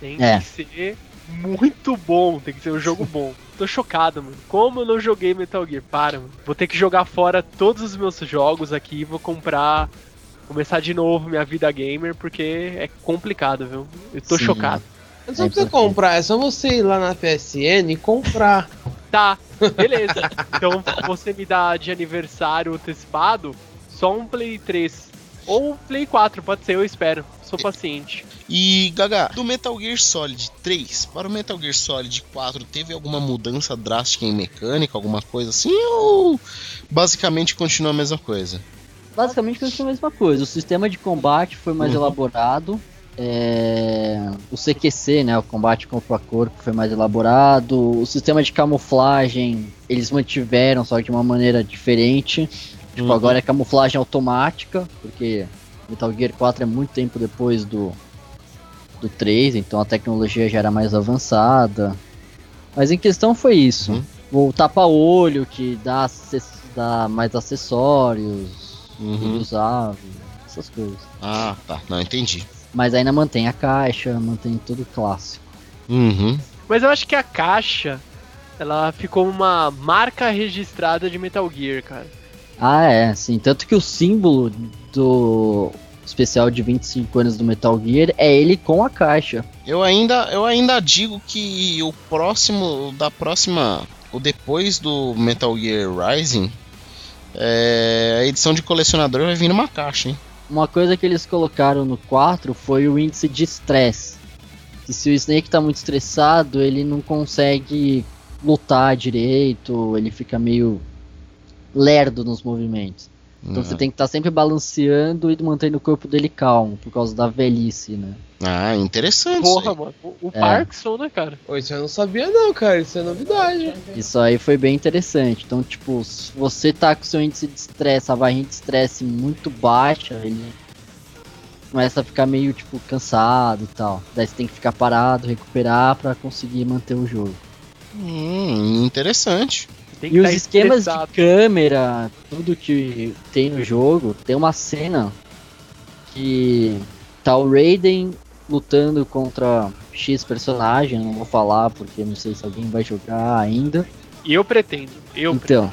tem 0.00 0.16
É. 0.18 0.38
que 0.38 0.44
ser 0.46 0.96
muito 1.28 1.98
bom, 1.98 2.40
tem 2.40 2.54
que 2.54 2.60
ser 2.62 2.70
um 2.72 2.80
jogo 2.80 3.04
bom. 3.04 3.34
Tô 3.60 3.66
chocado, 3.66 4.22
mano. 4.22 4.36
Como 4.48 4.80
eu 4.80 4.86
não 4.86 4.98
joguei 4.98 5.34
Metal 5.34 5.66
Gear? 5.66 5.82
Para, 5.82 6.18
mano. 6.18 6.30
Vou 6.46 6.54
ter 6.54 6.66
que 6.66 6.78
jogar 6.78 7.04
fora 7.04 7.42
todos 7.42 7.82
os 7.82 7.94
meus 7.94 8.16
jogos 8.20 8.72
aqui 8.72 9.00
e 9.00 9.04
vou 9.04 9.18
comprar. 9.18 9.86
Começar 10.48 10.80
de 10.80 10.94
novo 10.94 11.28
minha 11.28 11.44
vida 11.44 11.70
gamer, 11.70 12.14
porque 12.14 12.72
é 12.78 12.88
complicado, 13.02 13.66
viu? 13.66 13.86
Eu 14.14 14.22
tô 14.22 14.38
Sim. 14.38 14.46
chocado. 14.46 14.82
Você 15.26 15.42
não 15.42 15.46
É 15.46 15.48
precisa 15.50 15.66
importante. 15.66 15.70
comprar, 15.70 16.14
é 16.14 16.22
só 16.22 16.38
você 16.38 16.68
ir 16.68 16.82
lá 16.82 16.98
na 16.98 17.14
PSN 17.14 17.92
e 17.92 17.96
comprar. 17.96 18.70
Tá, 19.10 19.36
beleza. 19.76 20.30
então 20.56 20.82
você 21.04 21.32
me 21.32 21.44
dá 21.44 21.76
de 21.76 21.90
aniversário 21.90 22.72
antecipado 22.72 23.54
só 23.88 24.16
um 24.16 24.24
Play 24.24 24.56
3. 24.56 25.10
Ou 25.48 25.72
um 25.72 25.76
Play 25.76 26.06
4, 26.06 26.40
pode 26.42 26.64
ser, 26.64 26.76
eu 26.76 26.84
espero. 26.84 27.24
Sou 27.50 27.58
paciente. 27.58 28.24
E, 28.48 28.90
Gaga, 28.94 29.30
do 29.34 29.44
Metal 29.44 29.78
Gear 29.80 29.98
Solid 29.98 30.50
3 30.62 31.06
para 31.06 31.28
o 31.28 31.30
Metal 31.30 31.60
Gear 31.60 31.74
Solid 31.74 32.22
4, 32.32 32.64
teve 32.64 32.92
alguma 32.94 33.20
mudança 33.20 33.76
drástica 33.76 34.24
em 34.24 34.32
mecânica, 34.32 34.96
alguma 34.96 35.20
coisa 35.20 35.50
assim? 35.50 35.70
Ou 35.98 36.40
basicamente 36.90 37.54
continua 37.54 37.90
a 37.90 37.94
mesma 37.94 38.18
coisa? 38.18 38.60
Basicamente 39.16 39.58
continua 39.60 39.88
a 39.88 39.92
mesma 39.92 40.10
coisa. 40.10 40.42
O 40.42 40.46
sistema 40.46 40.88
de 40.88 40.96
combate 40.98 41.56
foi 41.56 41.72
mais 41.74 41.92
Uhum. 41.92 41.98
elaborado. 42.00 42.80
é, 43.18 44.30
O 44.50 44.56
CQC, 44.56 45.24
né, 45.24 45.36
o 45.36 45.42
combate 45.42 45.86
corpo 45.86 46.14
a 46.14 46.18
corpo, 46.18 46.62
foi 46.62 46.72
mais 46.72 46.90
elaborado. 46.90 48.00
O 48.00 48.06
sistema 48.06 48.42
de 48.42 48.52
camuflagem 48.52 49.72
eles 49.88 50.10
mantiveram, 50.10 50.84
só 50.84 50.96
que 50.98 51.04
de 51.04 51.10
uma 51.10 51.22
maneira 51.22 51.62
diferente. 51.62 52.48
Tipo, 52.94 53.08
Uhum. 53.08 53.12
agora 53.12 53.38
é 53.38 53.42
camuflagem 53.42 53.98
automática, 53.98 54.88
porque 55.02 55.46
Metal 55.90 56.12
Gear 56.12 56.32
4 56.32 56.62
é 56.62 56.66
muito 56.66 56.90
tempo 56.90 57.18
depois 57.18 57.64
do, 57.64 57.92
do 59.00 59.08
3, 59.08 59.56
então 59.56 59.80
a 59.80 59.84
tecnologia 59.84 60.48
já 60.48 60.58
era 60.58 60.70
mais 60.70 60.94
avançada. 60.94 61.94
Mas 62.76 62.90
em 62.90 62.98
questão 62.98 63.34
foi 63.34 63.54
isso. 63.56 63.92
Uhum. 63.92 64.04
O 64.48 64.52
tapa-olho, 64.52 65.44
que 65.44 65.78
dá, 65.82 66.08
dá 66.74 67.08
mais 67.08 67.34
acessórios, 67.34 68.70
Uhum. 69.00 69.38
usável, 69.38 69.96
essas 70.46 70.68
coisas. 70.68 70.98
Ah, 71.22 71.56
tá. 71.66 71.80
Não, 71.88 72.00
entendi. 72.00 72.46
Mas 72.72 72.92
ainda 72.94 73.10
mantém 73.10 73.48
a 73.48 73.52
caixa, 73.52 74.20
mantém 74.20 74.60
tudo 74.64 74.86
clássico. 74.94 75.42
Uhum. 75.88 76.38
Mas 76.68 76.82
eu 76.82 76.90
acho 76.90 77.06
que 77.06 77.16
a 77.16 77.22
caixa, 77.22 77.98
ela 78.58 78.92
ficou 78.92 79.26
uma 79.28 79.70
marca 79.70 80.28
registrada 80.30 81.10
de 81.10 81.18
Metal 81.18 81.50
Gear, 81.50 81.82
cara. 81.82 82.06
Ah, 82.60 82.84
é, 82.84 83.14
sim. 83.14 83.38
Tanto 83.38 83.66
que 83.66 83.74
o 83.74 83.80
símbolo 83.80 84.52
do 84.92 85.72
especial 86.04 86.50
de 86.50 86.62
25 86.62 87.18
anos 87.18 87.36
do 87.36 87.44
Metal 87.44 87.80
Gear 87.82 88.12
é 88.18 88.34
ele 88.34 88.56
com 88.56 88.84
a 88.84 88.90
caixa. 88.90 89.44
Eu 89.66 89.82
ainda, 89.82 90.28
eu 90.32 90.44
ainda 90.44 90.78
digo 90.80 91.20
que 91.26 91.82
o 91.82 91.92
próximo, 92.08 92.92
da 92.98 93.10
próxima, 93.10 93.82
o 94.12 94.20
depois 94.20 94.78
do 94.78 95.14
Metal 95.14 95.56
Gear 95.56 95.88
Rising, 95.90 96.52
é, 97.34 98.18
a 98.20 98.26
edição 98.26 98.52
de 98.52 98.62
colecionador 98.62 99.22
vai 99.22 99.34
vir 99.34 99.48
numa 99.48 99.68
caixa, 99.68 100.10
hein? 100.10 100.18
Uma 100.48 100.66
coisa 100.66 100.96
que 100.96 101.06
eles 101.06 101.24
colocaram 101.24 101.84
no 101.84 101.96
4 101.96 102.52
foi 102.52 102.88
o 102.88 102.98
índice 102.98 103.28
de 103.28 103.44
estresse. 103.44 104.18
Que 104.84 104.92
se 104.92 105.08
o 105.08 105.14
Snake 105.14 105.48
tá 105.48 105.60
muito 105.60 105.76
estressado, 105.76 106.60
ele 106.60 106.82
não 106.82 107.00
consegue 107.00 108.04
lutar 108.42 108.96
direito, 108.96 109.96
ele 109.96 110.10
fica 110.10 110.38
meio 110.38 110.80
lerdo 111.74 112.24
nos 112.24 112.42
movimentos. 112.42 113.08
Então 113.42 113.64
você 113.64 113.74
Ah. 113.74 113.76
tem 113.76 113.88
que 113.88 113.94
estar 113.94 114.06
sempre 114.06 114.30
balanceando 114.30 115.30
e 115.30 115.42
mantendo 115.42 115.78
o 115.78 115.80
corpo 115.80 116.06
dele 116.06 116.28
calmo, 116.28 116.76
por 116.76 116.92
causa 116.92 117.14
da 117.14 117.26
velhice, 117.26 117.92
né? 117.92 118.14
Ah, 118.42 118.76
interessante. 118.76 119.44
isso 119.44 119.54
Porra, 119.54 119.70
aí. 119.70 119.76
mano. 119.76 119.94
O, 120.02 120.08
o 120.28 120.30
É. 120.32 120.40
Parkinson, 120.40 120.96
né, 120.98 121.10
cara? 121.10 121.38
Pô, 121.46 121.56
isso 121.56 121.72
eu 121.72 121.80
não 121.80 121.88
sabia 121.88 122.28
não, 122.30 122.52
cara. 122.52 122.78
Isso 122.80 122.98
é 122.98 123.02
novidade. 123.02 123.72
Isso 123.96 124.18
aí 124.18 124.36
foi 124.38 124.56
bem 124.58 124.74
interessante. 124.74 125.44
Então, 125.46 125.62
tipo, 125.62 126.04
se 126.04 126.32
você 126.32 126.72
tá 126.72 126.94
com 126.94 127.02
seu 127.04 127.20
índice 127.22 127.46
de 127.46 127.58
estresse, 127.58 128.12
a 128.12 128.16
barrinha 128.16 128.44
de 128.44 128.52
estresse 128.54 129.04
muito 129.04 129.48
baixa, 129.50 130.14
ele 130.22 130.52
começa 131.70 132.00
a 132.00 132.04
ficar 132.04 132.26
meio, 132.26 132.52
tipo, 132.52 132.78
cansado 132.88 133.64
e 133.64 133.68
tal. 133.68 134.02
Daí 134.14 134.26
você 134.26 134.34
tem 134.34 134.46
que 134.46 134.52
ficar 134.54 134.72
parado, 134.72 135.26
recuperar 135.28 135.96
pra 135.96 136.14
conseguir 136.14 136.64
manter 136.66 136.94
o 136.94 137.06
jogo. 137.06 137.34
Hum, 137.96 138.84
interessante. 138.84 139.68
Tem 140.00 140.10
que 140.10 140.16
E 140.16 140.20
os 140.20 140.28
tá 140.28 140.32
esquemas 140.32 140.84
de 140.84 141.06
câmera, 141.14 142.10
tudo 142.28 142.56
que 142.56 143.14
tem 143.32 143.50
no 143.50 143.62
jogo, 143.62 144.14
tem 144.26 144.34
uma 144.34 144.52
cena 144.52 145.12
que 146.12 146.80
tá 147.22 147.36
o 147.36 147.48
Raiden 147.48 148.14
lutando 148.48 149.04
contra 149.04 149.70
X 149.92 150.24
personagem, 150.24 150.98
não 150.98 151.12
vou 151.12 151.24
falar 151.24 151.70
porque 151.70 152.04
não 152.04 152.16
sei 152.16 152.34
se 152.34 152.44
alguém 152.44 152.68
vai 152.68 152.82
jogar 152.82 153.38
ainda. 153.38 153.86
E 154.24 154.34
eu 154.34 154.44
pretendo. 154.44 154.92
Eu 155.14 155.34
Então, 155.34 155.70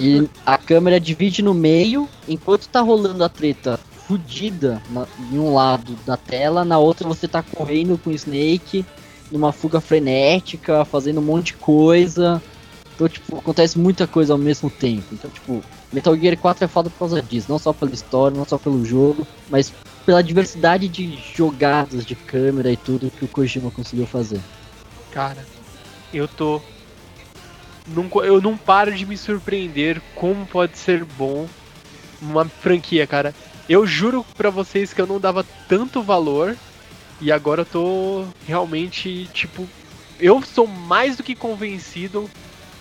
e 0.00 0.28
a 0.44 0.58
câmera 0.58 0.98
divide 0.98 1.42
no 1.42 1.54
meio, 1.54 2.08
enquanto 2.26 2.68
tá 2.68 2.80
rolando 2.80 3.22
a 3.22 3.28
treta 3.28 3.78
fudida 4.06 4.82
na- 4.90 5.06
em 5.32 5.38
um 5.38 5.54
lado 5.54 5.96
da 6.04 6.16
tela, 6.16 6.64
na 6.64 6.78
outra 6.78 7.06
você 7.06 7.28
tá 7.28 7.42
correndo 7.42 7.96
com 7.96 8.10
o 8.10 8.14
Snake 8.14 8.84
numa 9.30 9.52
fuga 9.52 9.80
frenética, 9.80 10.84
fazendo 10.84 11.20
um 11.20 11.24
monte 11.24 11.46
de 11.46 11.54
coisa. 11.54 12.42
Então, 13.00 13.08
tipo, 13.08 13.38
acontece 13.38 13.78
muita 13.78 14.06
coisa 14.06 14.34
ao 14.34 14.38
mesmo 14.38 14.68
tempo. 14.68 15.06
Então, 15.10 15.30
tipo, 15.30 15.64
Metal 15.90 16.14
Gear 16.14 16.36
4 16.36 16.66
é 16.66 16.68
foda 16.68 16.90
por 16.90 16.98
causa 16.98 17.22
disso, 17.22 17.46
não 17.50 17.58
só 17.58 17.72
pela 17.72 17.94
história, 17.94 18.36
não 18.36 18.44
só 18.44 18.58
pelo 18.58 18.84
jogo, 18.84 19.26
mas 19.48 19.72
pela 20.04 20.22
diversidade 20.22 20.86
de 20.86 21.16
jogadas 21.34 22.04
de 22.04 22.14
câmera 22.14 22.70
e 22.70 22.76
tudo 22.76 23.10
que 23.10 23.24
o 23.24 23.28
Kojima 23.28 23.70
conseguiu 23.70 24.06
fazer. 24.06 24.38
Cara, 25.10 25.46
eu 26.12 26.28
tô. 26.28 26.60
Eu 28.22 28.38
não 28.42 28.54
paro 28.54 28.94
de 28.94 29.06
me 29.06 29.16
surpreender 29.16 30.02
como 30.14 30.44
pode 30.44 30.76
ser 30.76 31.02
bom 31.02 31.48
uma 32.20 32.44
franquia, 32.44 33.06
cara. 33.06 33.34
Eu 33.66 33.86
juro 33.86 34.26
pra 34.36 34.50
vocês 34.50 34.92
que 34.92 35.00
eu 35.00 35.06
não 35.06 35.18
dava 35.18 35.42
tanto 35.66 36.02
valor 36.02 36.54
e 37.18 37.32
agora 37.32 37.62
eu 37.62 37.66
tô 37.66 38.26
realmente, 38.46 39.26
tipo. 39.32 39.66
Eu 40.18 40.42
sou 40.42 40.66
mais 40.66 41.16
do 41.16 41.22
que 41.22 41.34
convencido 41.34 42.28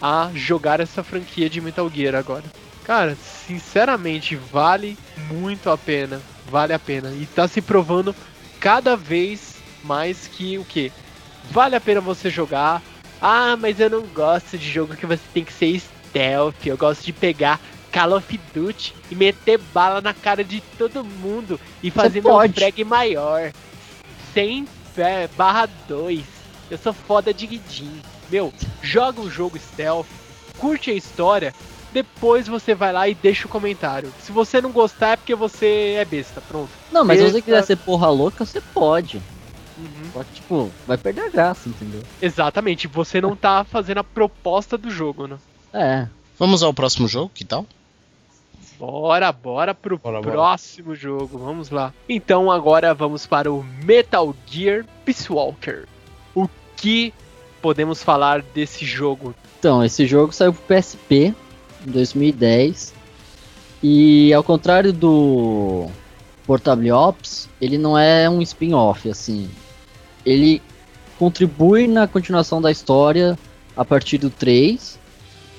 a 0.02 0.30
jogar 0.34 0.80
essa 0.80 1.04
franquia 1.04 1.50
de 1.50 1.62
Metal 1.62 1.90
Gear 1.90 2.16
agora. 2.16 2.44
Cara, 2.84 3.16
sinceramente, 3.46 4.36
vale 4.36 4.98
muito 5.30 5.70
a 5.70 5.78
pena. 5.78 6.22
Vale 6.50 6.74
a 6.74 6.80
pena. 6.80 7.12
E 7.12 7.26
tá 7.26 7.48
se 7.48 7.62
provando 7.62 8.16
cada 8.60 8.96
vez 8.96 9.58
mais 9.84 10.28
que 10.28 10.58
o 10.58 10.66
que? 10.66 10.92
Vale 11.52 11.76
a 11.76 11.82
pena 11.82 12.02
você 12.02 12.30
jogar. 12.30 12.82
Ah, 13.22 13.56
mas 13.58 13.80
eu 13.80 13.90
não 13.90 14.02
gosto 14.02 14.58
de 14.58 14.70
jogo 14.70 14.96
que 14.96 15.06
você 15.06 15.22
tem 15.34 15.44
que 15.44 15.54
ser 15.54 15.80
stealth. 15.80 16.66
Eu 16.66 16.78
gosto 16.78 17.04
de 17.04 17.14
pegar 17.14 17.60
Call 17.92 18.14
of 18.14 18.40
Duty 18.54 18.96
e 19.12 19.16
meter 19.16 19.60
bala 19.74 20.02
na 20.02 20.14
cara 20.14 20.44
de 20.44 20.62
todo 20.78 21.04
mundo 21.04 21.60
e 21.84 21.92
fazer 21.92 22.22
meu 22.22 22.32
pode. 22.34 22.54
frag 22.54 22.84
maior. 22.84 23.52
100 24.34 24.68
é, 24.98 25.28
barra 25.28 25.68
2. 25.88 26.24
Eu 26.70 26.78
sou 26.78 26.94
foda 26.94 27.34
de 27.34 27.48
guidin. 27.48 28.02
Meu, 28.30 28.54
joga 28.82 29.22
o 29.22 29.30
jogo 29.30 29.58
stealth, 29.58 30.06
curte 30.58 30.92
a 30.92 30.94
história, 30.94 31.54
depois 31.92 32.48
você 32.48 32.76
vai 32.76 32.94
lá 32.94 33.08
e 33.08 33.16
deixa 33.16 33.48
o 33.48 33.50
comentário. 33.50 34.14
Se 34.22 34.32
você 34.32 34.62
não 34.62 34.72
gostar 34.72 35.10
é 35.10 35.16
porque 35.18 35.34
você 35.36 35.96
é 36.00 36.06
besta, 36.06 36.42
pronto. 36.42 36.70
Não, 36.92 37.04
mas 37.04 37.18
se 37.18 37.26
você 37.26 37.34
Besta. 37.34 37.46
quiser 37.46 37.64
ser 37.66 37.76
porra 37.78 38.10
louca, 38.10 38.46
você 38.46 38.62
pode. 38.62 39.18
Uhum. 39.78 40.12
Só 40.14 40.24
que, 40.24 40.34
tipo, 40.34 40.72
vai 40.86 40.98
perder 40.98 41.22
a 41.22 41.30
graça, 41.30 41.70
entendeu? 41.70 42.04
Exatamente, 42.22 42.88
você 42.88 43.22
não 43.22 43.36
tá 43.36 43.64
fazendo 43.64 44.00
a 44.00 44.04
proposta 44.04 44.78
do 44.78 44.92
jogo, 44.92 45.26
né? 45.28 45.38
É. 45.74 46.08
Vamos 46.38 46.62
ao 46.64 46.74
próximo 46.74 47.08
jogo, 47.08 47.32
que 47.34 47.44
tal? 47.46 47.66
Bora, 48.78 49.30
bora 49.32 49.74
pro 49.76 49.98
Bora, 49.98 50.22
bora. 50.22 50.32
próximo 50.32 50.96
jogo, 50.96 51.38
vamos 51.38 51.70
lá. 51.70 51.94
Então 52.08 52.50
agora 52.50 52.94
vamos 52.94 53.26
para 53.26 53.52
o 53.52 53.64
Metal 53.84 54.34
Gear 54.48 54.86
Peace 55.04 55.32
Walker. 55.32 55.84
O 56.34 56.48
que 56.78 57.14
podemos 57.62 58.04
falar 58.04 58.42
desse 58.42 58.86
jogo? 58.86 59.36
Então, 59.60 59.84
esse 59.84 60.06
jogo 60.08 60.34
saiu 60.34 60.54
pro 60.54 60.76
PSP 60.76 61.34
em 61.86 61.92
2010. 61.92 62.94
E 63.82 64.34
ao 64.34 64.44
contrário 64.44 64.92
do 64.92 65.88
Portable 66.46 66.92
Ops, 66.92 67.50
ele 67.62 67.78
não 67.78 67.98
é 67.98 68.30
um 68.30 68.42
spin-off, 68.42 69.10
assim. 69.10 69.50
Ele 70.26 70.62
contribui 71.18 71.88
na 71.88 72.08
continuação 72.08 72.62
da 72.62 72.72
história 72.72 73.38
a 73.76 73.86
partir 73.86 74.18
do 74.18 74.30
3. 74.30 75.00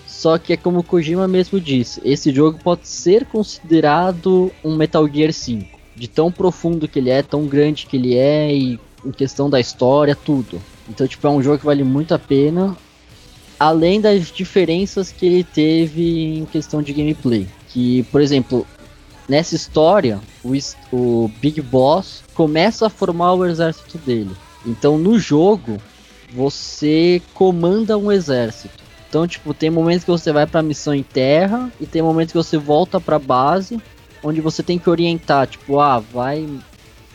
Só 0.06 0.36
que 0.36 0.52
é 0.52 0.56
como 0.56 0.80
o 0.80 0.82
Kojima 0.82 1.26
mesmo 1.26 1.58
disse, 1.58 2.00
esse 2.04 2.30
jogo 2.30 2.58
pode 2.62 2.86
ser 2.86 3.24
considerado 3.24 4.52
um 4.62 4.76
Metal 4.76 5.08
Gear 5.08 5.32
5. 5.32 5.78
De 5.96 6.08
tão 6.08 6.30
profundo 6.30 6.86
que 6.86 6.98
ele 6.98 7.08
é, 7.08 7.22
tão 7.22 7.46
grande 7.46 7.86
que 7.86 7.96
ele 7.96 8.16
é, 8.16 8.54
e 8.54 8.78
em 9.04 9.12
questão 9.12 9.48
da 9.48 9.58
história, 9.58 10.14
tudo. 10.14 10.60
Então, 10.90 11.06
tipo, 11.06 11.24
é 11.26 11.30
um 11.30 11.42
jogo 11.42 11.58
que 11.58 11.64
vale 11.64 11.84
muito 11.84 12.12
a 12.12 12.18
pena 12.18 12.76
além 13.58 14.00
das 14.00 14.28
diferenças 14.28 15.12
que 15.12 15.26
ele 15.26 15.44
teve 15.44 16.38
em 16.38 16.44
questão 16.46 16.82
de 16.82 16.92
gameplay. 16.92 17.46
Que, 17.68 18.02
por 18.04 18.20
exemplo, 18.20 18.66
nessa 19.28 19.54
história, 19.54 20.18
o, 20.42 20.52
o 20.90 21.30
Big 21.40 21.60
Boss 21.60 22.24
começa 22.34 22.86
a 22.86 22.90
formar 22.90 23.34
o 23.34 23.46
exército 23.46 23.98
dele. 23.98 24.30
Então, 24.66 24.98
no 24.98 25.18
jogo, 25.18 25.76
você 26.32 27.22
comanda 27.34 27.96
um 27.96 28.10
exército. 28.10 28.74
Então, 29.08 29.26
tipo, 29.26 29.52
tem 29.52 29.70
momentos 29.70 30.04
que 30.04 30.10
você 30.10 30.32
vai 30.32 30.46
pra 30.46 30.62
missão 30.62 30.94
em 30.94 31.02
terra 31.02 31.70
e 31.80 31.86
tem 31.86 32.00
momentos 32.00 32.32
que 32.32 32.38
você 32.38 32.56
volta 32.56 33.00
pra 33.00 33.18
base, 33.18 33.80
onde 34.22 34.40
você 34.40 34.62
tem 34.62 34.78
que 34.78 34.88
orientar, 34.88 35.46
tipo, 35.46 35.80
ah, 35.80 35.98
vai 35.98 36.48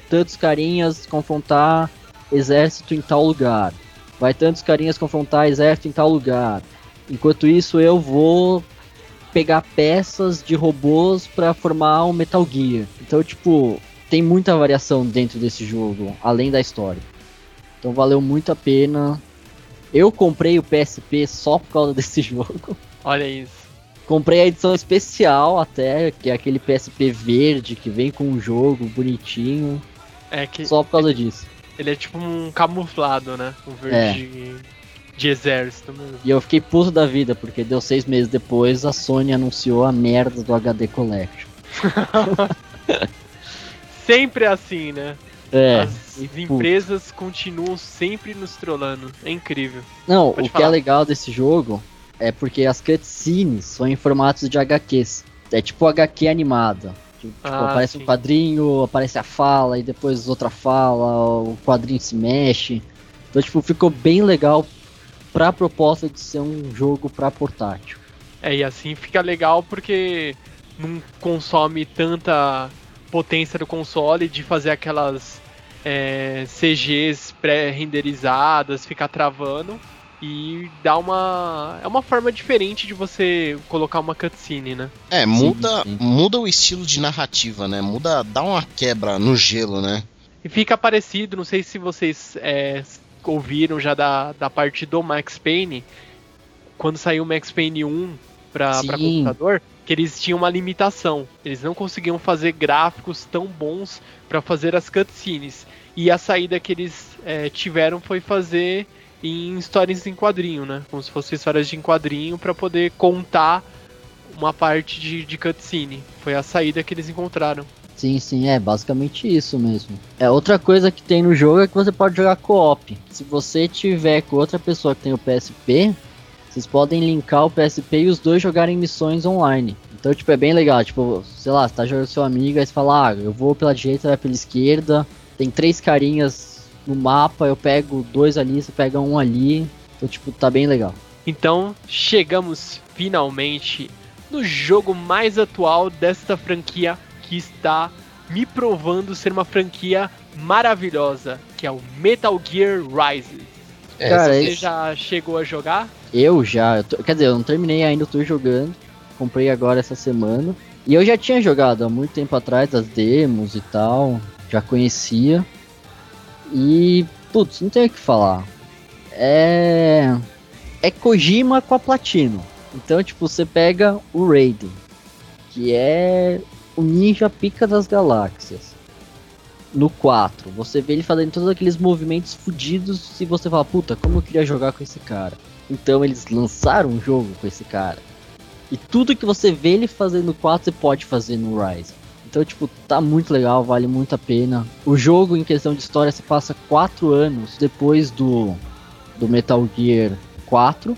tantos 0.09 0.36
carinhas 0.36 1.05
confrontar 1.05 1.89
exército 2.36 2.93
em 2.93 3.01
tal 3.01 3.25
lugar 3.25 3.73
vai 4.19 4.33
tantos 4.33 4.61
carinhas 4.61 4.97
confrontar 4.97 5.47
exército 5.47 5.88
em 5.88 5.91
tal 5.91 6.09
lugar. 6.09 6.61
Enquanto 7.09 7.47
isso, 7.47 7.79
eu 7.79 7.99
vou 7.99 8.63
pegar 9.33 9.61
peças 9.75 10.41
de 10.41 10.55
robôs 10.55 11.27
para 11.27 11.53
formar 11.53 12.05
um 12.05 12.13
Metal 12.13 12.47
Gear. 12.49 12.86
Então, 13.01 13.23
tipo, 13.23 13.79
tem 14.09 14.21
muita 14.21 14.55
variação 14.55 15.05
dentro 15.05 15.38
desse 15.38 15.65
jogo, 15.65 16.15
além 16.23 16.49
da 16.49 16.59
história. 16.59 17.01
Então, 17.79 17.93
valeu 17.93 18.21
muito 18.21 18.51
a 18.51 18.55
pena. 18.55 19.21
Eu 19.93 20.11
comprei 20.11 20.57
o 20.57 20.63
PSP 20.63 21.27
só 21.27 21.59
por 21.59 21.71
causa 21.71 21.93
desse 21.93 22.21
jogo. 22.21 22.75
Olha 23.03 23.27
isso. 23.27 23.65
Comprei 24.07 24.41
a 24.41 24.47
edição 24.47 24.73
especial 24.73 25.59
até, 25.59 26.11
que 26.11 26.29
é 26.29 26.33
aquele 26.33 26.59
PSP 26.59 27.11
verde 27.11 27.75
que 27.75 27.89
vem 27.89 28.11
com 28.11 28.31
o 28.31 28.39
jogo 28.39 28.86
bonitinho, 28.86 29.81
É 30.29 30.45
que 30.45 30.63
só 30.63 30.83
por 30.83 30.91
causa 30.91 31.11
disso. 31.11 31.47
Ele 31.78 31.91
é 31.91 31.95
tipo 31.95 32.17
um 32.17 32.51
camuflado, 32.51 33.38
né? 33.38 33.53
Um 33.67 33.73
verde 33.73 34.28
de, 34.28 34.55
de 35.17 35.30
exército 35.30 35.93
mesmo. 35.93 36.19
E 36.23 36.30
eu 36.30 36.39
fiquei 36.41 36.61
puto 36.61 36.91
da 36.91 37.05
vida, 37.05 37.36
porque 37.36 37.63
deu 37.63 37.82
seis 37.82 38.05
meses 38.05 38.28
depois 38.28 38.86
a 38.86 38.93
Sony 38.93 39.34
anunciou 39.34 39.84
a 39.84 39.91
merda 39.91 40.43
do 40.43 40.53
HD 40.53 40.88
Collection. 40.88 41.47
Sempre 44.05 44.45
assim, 44.45 44.91
né? 44.91 45.15
É. 45.51 45.82
As 45.82 46.17
e, 46.17 46.28
puto. 46.28 46.53
empresas 46.53 47.11
continuam 47.11 47.78
sempre 47.78 48.34
nos 48.34 48.55
trollando. 48.55 49.11
É 49.23 49.32
incrível. 49.32 49.82
Não, 50.07 50.32
Pode 50.32 50.47
o 50.47 50.51
que 50.51 50.57
é 50.57 50.61
falar. 50.61 50.69
legal 50.69 51.05
desse 51.05 51.32
jogo 51.32 51.82
é 52.19 52.32
porque 52.32 52.65
as 52.65 52.82
cutscenes 52.82 53.65
são 53.65 53.88
em 53.88 53.95
formatos 53.95 54.49
de 54.49 54.57
HQs. 54.57 55.23
É 55.51 55.61
tipo 55.61 55.88
HQ 55.88 56.28
animada. 56.28 56.93
Tipo, 57.32 57.47
Ah, 57.47 57.65
aparece 57.65 57.97
sim. 57.97 58.03
um 58.03 58.05
quadrinho, 58.05 58.84
aparece 58.84 59.17
a 59.19 59.23
fala 59.23 59.78
e 59.80 59.84
depois 59.84 60.28
outra 60.28 60.49
fala, 60.49 61.41
o 61.41 61.57
quadrinho 61.65 61.99
se 61.99 62.15
mexe. 62.15 62.82
Então, 63.30 63.41
tipo, 63.41 63.61
ficou 63.61 63.89
bem 63.89 64.21
legal 64.23 64.65
pra 65.34 65.51
proposta 65.51 66.09
de 66.09 66.19
ser 66.19 66.39
um 66.39 66.73
jogo 66.73 67.09
pra 67.09 67.30
portátil. 67.32 67.97
É, 68.41 68.55
e 68.55 68.63
assim 68.63 68.95
fica 68.95 69.21
legal 69.21 69.63
porque 69.63 70.36
não 70.78 71.01
consome 71.19 71.86
tanta 71.86 72.69
potência 73.11 73.57
do 73.57 73.65
console 73.65 74.28
de 74.28 74.43
fazer 74.43 74.71
aquelas 74.71 75.41
é, 75.84 76.45
CGs 76.45 77.34
pré-renderizadas, 77.41 78.86
ficar 78.86 79.07
travando. 79.07 79.80
E 80.22 80.70
dá 80.82 80.97
uma. 80.97 81.80
É 81.84 81.88
uma 81.88 82.01
forma 82.01 82.32
diferente 82.32 82.88
de 82.88 82.93
você 82.93 83.57
colocar 83.68 83.99
uma 83.99 84.16
cutscene, 84.16 84.76
né? 84.76 84.89
É, 85.11 85.26
muda, 85.26 85.84
sim. 85.84 85.97
muda 85.99 86.39
o 86.39 86.47
estilo 86.47 86.86
de 86.86 86.99
narrativa, 86.99 87.68
né? 87.68 87.82
Muda, 87.82 88.24
dá 88.24 88.41
uma 88.41 88.63
quebra 88.63 89.20
no 89.20 89.36
gelo, 89.36 89.82
né? 89.82 90.03
E 90.43 90.49
fica 90.49 90.78
parecido, 90.78 91.36
não 91.36 91.43
sei 91.43 91.63
se 91.63 91.78
vocês 91.78 92.38
é, 92.38 92.84
ouviram 93.24 93.80
já 93.80 93.93
da, 93.93 94.32
da 94.34 94.49
parte 94.49 94.86
do 94.86 95.01
Max 95.01 95.38
Payne, 95.38 95.84
quando 96.78 96.97
saiu 96.97 97.24
o 97.24 97.26
Max 97.26 97.51
Payne 97.51 97.84
1 97.84 98.18
pra, 98.53 98.84
pra 98.84 98.97
Sim. 98.97 99.24
computador, 99.24 99.61
que 99.86 99.93
eles 99.93 100.20
tinham 100.20 100.38
uma 100.38 100.49
limitação. 100.49 101.28
Eles 101.43 101.61
não 101.61 101.74
conseguiam 101.74 102.18
fazer 102.18 102.51
gráficos 102.51 103.26
tão 103.26 103.45
bons 103.45 104.01
pra 104.30 104.41
fazer 104.41 104.76
as 104.76 104.89
cutscenes. 104.89 105.68
E 105.95 106.09
a 106.09 106.18
saída 106.18 106.59
que 106.59 106.72
eles 106.72 107.18
é, 107.24 107.49
tiveram 107.49 107.99
foi 107.99 108.20
fazer 108.20 108.88
em 109.28 109.57
histórias 109.57 110.05
em 110.05 110.13
quadrinho, 110.13 110.65
né? 110.65 110.82
Como 110.89 111.01
se 111.01 111.11
fossem 111.11 111.36
histórias 111.36 111.67
de 111.67 111.78
quadrinho 111.78 112.38
pra 112.38 112.53
poder 112.53 112.91
contar 112.97 113.63
uma 114.38 114.53
parte 114.53 114.99
de, 114.99 115.26
de 115.26 115.38
cutscene. 115.38 116.03
Foi 116.21 116.36
a 116.36 116.43
saída 116.43 116.84
que 116.84 116.93
eles 116.93 117.09
encontraram. 117.09 117.65
Sim, 117.95 118.19
sim, 118.19 118.47
é 118.49 118.59
basicamente 118.59 119.28
isso 119.28 119.57
mesmo. 119.57 119.97
É 120.19 120.30
outra 120.30 120.59
coisa 120.59 120.91
que 120.91 121.01
tem 121.01 121.23
no 121.23 121.34
jogo 121.34 121.61
é 121.61 121.67
que 121.67 121.73
você 121.73 121.91
pode 121.91 122.15
jogar 122.17 122.36
co-op. 122.36 122.97
Se 123.09 123.23
você 123.23 123.67
tiver 123.67 124.21
com 124.21 124.36
outra 124.36 124.59
pessoa 124.59 124.93
que 124.93 125.01
tem 125.01 125.13
o 125.13 125.17
PSP, 125.17 125.95
vocês 126.49 126.67
podem 126.67 126.99
linkar 126.99 127.45
o 127.45 127.49
PSP 127.49 127.99
e 127.99 128.07
os 128.07 128.19
dois 128.19 128.41
jogarem 128.41 128.78
missões 128.78 129.26
online. 129.26 129.78
Então, 129.93 130.13
tipo, 130.13 130.30
é 130.32 130.38
bem 130.38 130.53
legal. 130.53 130.84
Tipo, 130.84 131.23
sei 131.38 131.51
lá, 131.51 131.67
você 131.67 131.73
tá 131.73 131.86
jogando 131.86 132.05
com 132.05 132.13
seu 132.13 132.23
amigo, 132.23 132.59
aí 132.59 132.65
você 132.65 132.73
fala, 132.73 133.09
ah, 133.09 133.13
eu 133.13 133.32
vou 133.32 133.55
pela 133.55 133.73
direita, 133.73 134.09
vai 134.09 134.17
pela 134.17 134.34
esquerda. 134.34 135.07
Tem 135.38 135.49
três 135.49 135.80
carinhas 135.80 136.55
no 136.86 136.95
mapa, 136.95 137.45
eu 137.47 137.55
pego 137.55 138.05
dois 138.13 138.38
ali, 138.38 138.61
você 138.61 138.71
pega 138.71 138.99
um 138.99 139.17
ali. 139.17 139.67
Então, 139.97 140.07
tipo, 140.09 140.31
tá 140.31 140.49
bem 140.49 140.67
legal. 140.67 140.93
Então, 141.25 141.75
chegamos 141.88 142.81
finalmente 142.93 143.89
no 144.29 144.43
jogo 144.43 144.93
mais 144.93 145.38
atual 145.39 145.89
desta 145.89 146.36
franquia 146.38 146.97
que 147.23 147.38
está 147.38 147.89
me 148.29 148.45
provando 148.45 149.15
ser 149.15 149.31
uma 149.31 149.45
franquia 149.45 150.09
maravilhosa, 150.38 151.39
que 151.57 151.65
é 151.65 151.71
o 151.71 151.79
Metal 151.99 152.39
Gear 152.43 152.81
Rise. 152.81 153.41
É, 153.99 154.09
Cara, 154.09 154.33
Você 154.33 154.43
esse- 154.43 154.61
já 154.61 154.95
chegou 154.95 155.38
a 155.38 155.43
jogar? 155.43 155.88
Eu 156.13 156.43
já, 156.43 156.77
eu 156.77 156.83
tô- 156.83 156.97
quer 156.97 157.13
dizer, 157.13 157.27
eu 157.27 157.36
não 157.36 157.43
terminei 157.43 157.83
ainda, 157.83 158.03
eu 158.03 158.07
tô 158.07 158.23
jogando. 158.23 158.73
Comprei 159.17 159.49
agora 159.49 159.79
essa 159.79 159.95
semana. 159.95 160.55
E 160.86 160.93
eu 160.93 161.05
já 161.05 161.17
tinha 161.17 161.41
jogado 161.41 161.83
há 161.86 161.89
muito 161.89 162.11
tempo 162.11 162.36
atrás 162.36 162.75
as 162.75 162.86
demos 162.88 163.55
e 163.55 163.61
tal, 163.61 164.19
já 164.51 164.61
conhecia. 164.61 165.45
E, 166.52 167.06
putz, 167.32 167.62
não 167.62 167.70
tenho 167.70 167.88
o 167.88 167.89
que 167.89 168.00
falar. 168.00 168.46
É. 169.12 170.16
É 170.82 170.91
Kojima 170.91 171.62
com 171.62 171.76
a 171.76 171.80
Platino. 171.80 172.46
Então, 172.74 173.02
tipo, 173.02 173.28
você 173.28 173.46
pega 173.46 173.98
o 174.14 174.28
Raiden, 174.28 174.72
que 175.52 175.74
é 175.74 176.41
o 176.76 176.82
ninja 176.82 177.30
pica 177.30 177.66
das 177.66 177.88
galáxias. 177.88 178.76
No 179.74 179.89
4, 179.89 180.52
você 180.52 180.82
vê 180.82 180.93
ele 180.93 181.04
fazendo 181.04 181.32
todos 181.32 181.50
aqueles 181.50 181.78
movimentos 181.78 182.34
fudidos 182.34 183.20
e 183.20 183.26
você 183.26 183.50
fala, 183.50 183.66
puta, 183.66 183.96
como 183.96 184.18
eu 184.18 184.22
queria 184.22 184.46
jogar 184.46 184.72
com 184.72 184.84
esse 184.84 185.00
cara. 185.00 185.38
Então 185.70 186.04
eles 186.04 186.28
lançaram 186.28 186.89
um 186.89 187.02
jogo 187.02 187.30
com 187.41 187.48
esse 187.48 187.64
cara. 187.64 187.98
E 188.72 188.78
tudo 188.78 189.16
que 189.16 189.26
você 189.26 189.52
vê 189.52 189.70
ele 189.70 189.88
fazendo 189.88 190.26
no 190.26 190.34
4, 190.34 190.66
você 190.66 190.72
pode 190.72 191.06
fazer 191.06 191.38
no 191.38 191.60
Rise. 191.60 191.93
Então, 192.36 192.43
tipo, 192.43 192.69
tá 192.86 192.99
muito 192.99 193.31
legal, 193.31 193.63
vale 193.63 193.88
muito 193.88 194.13
a 194.13 194.17
pena. 194.17 194.67
O 194.86 194.97
jogo, 194.97 195.38
em 195.38 195.43
questão 195.45 195.73
de 195.73 195.79
história, 195.79 196.11
se 196.11 196.21
passa 196.21 196.53
4 196.67 197.13
anos 197.13 197.55
depois 197.57 198.11
do, 198.11 198.53
do 199.17 199.25
Metal 199.25 199.65
Gear 199.73 200.11
4. 200.45 200.97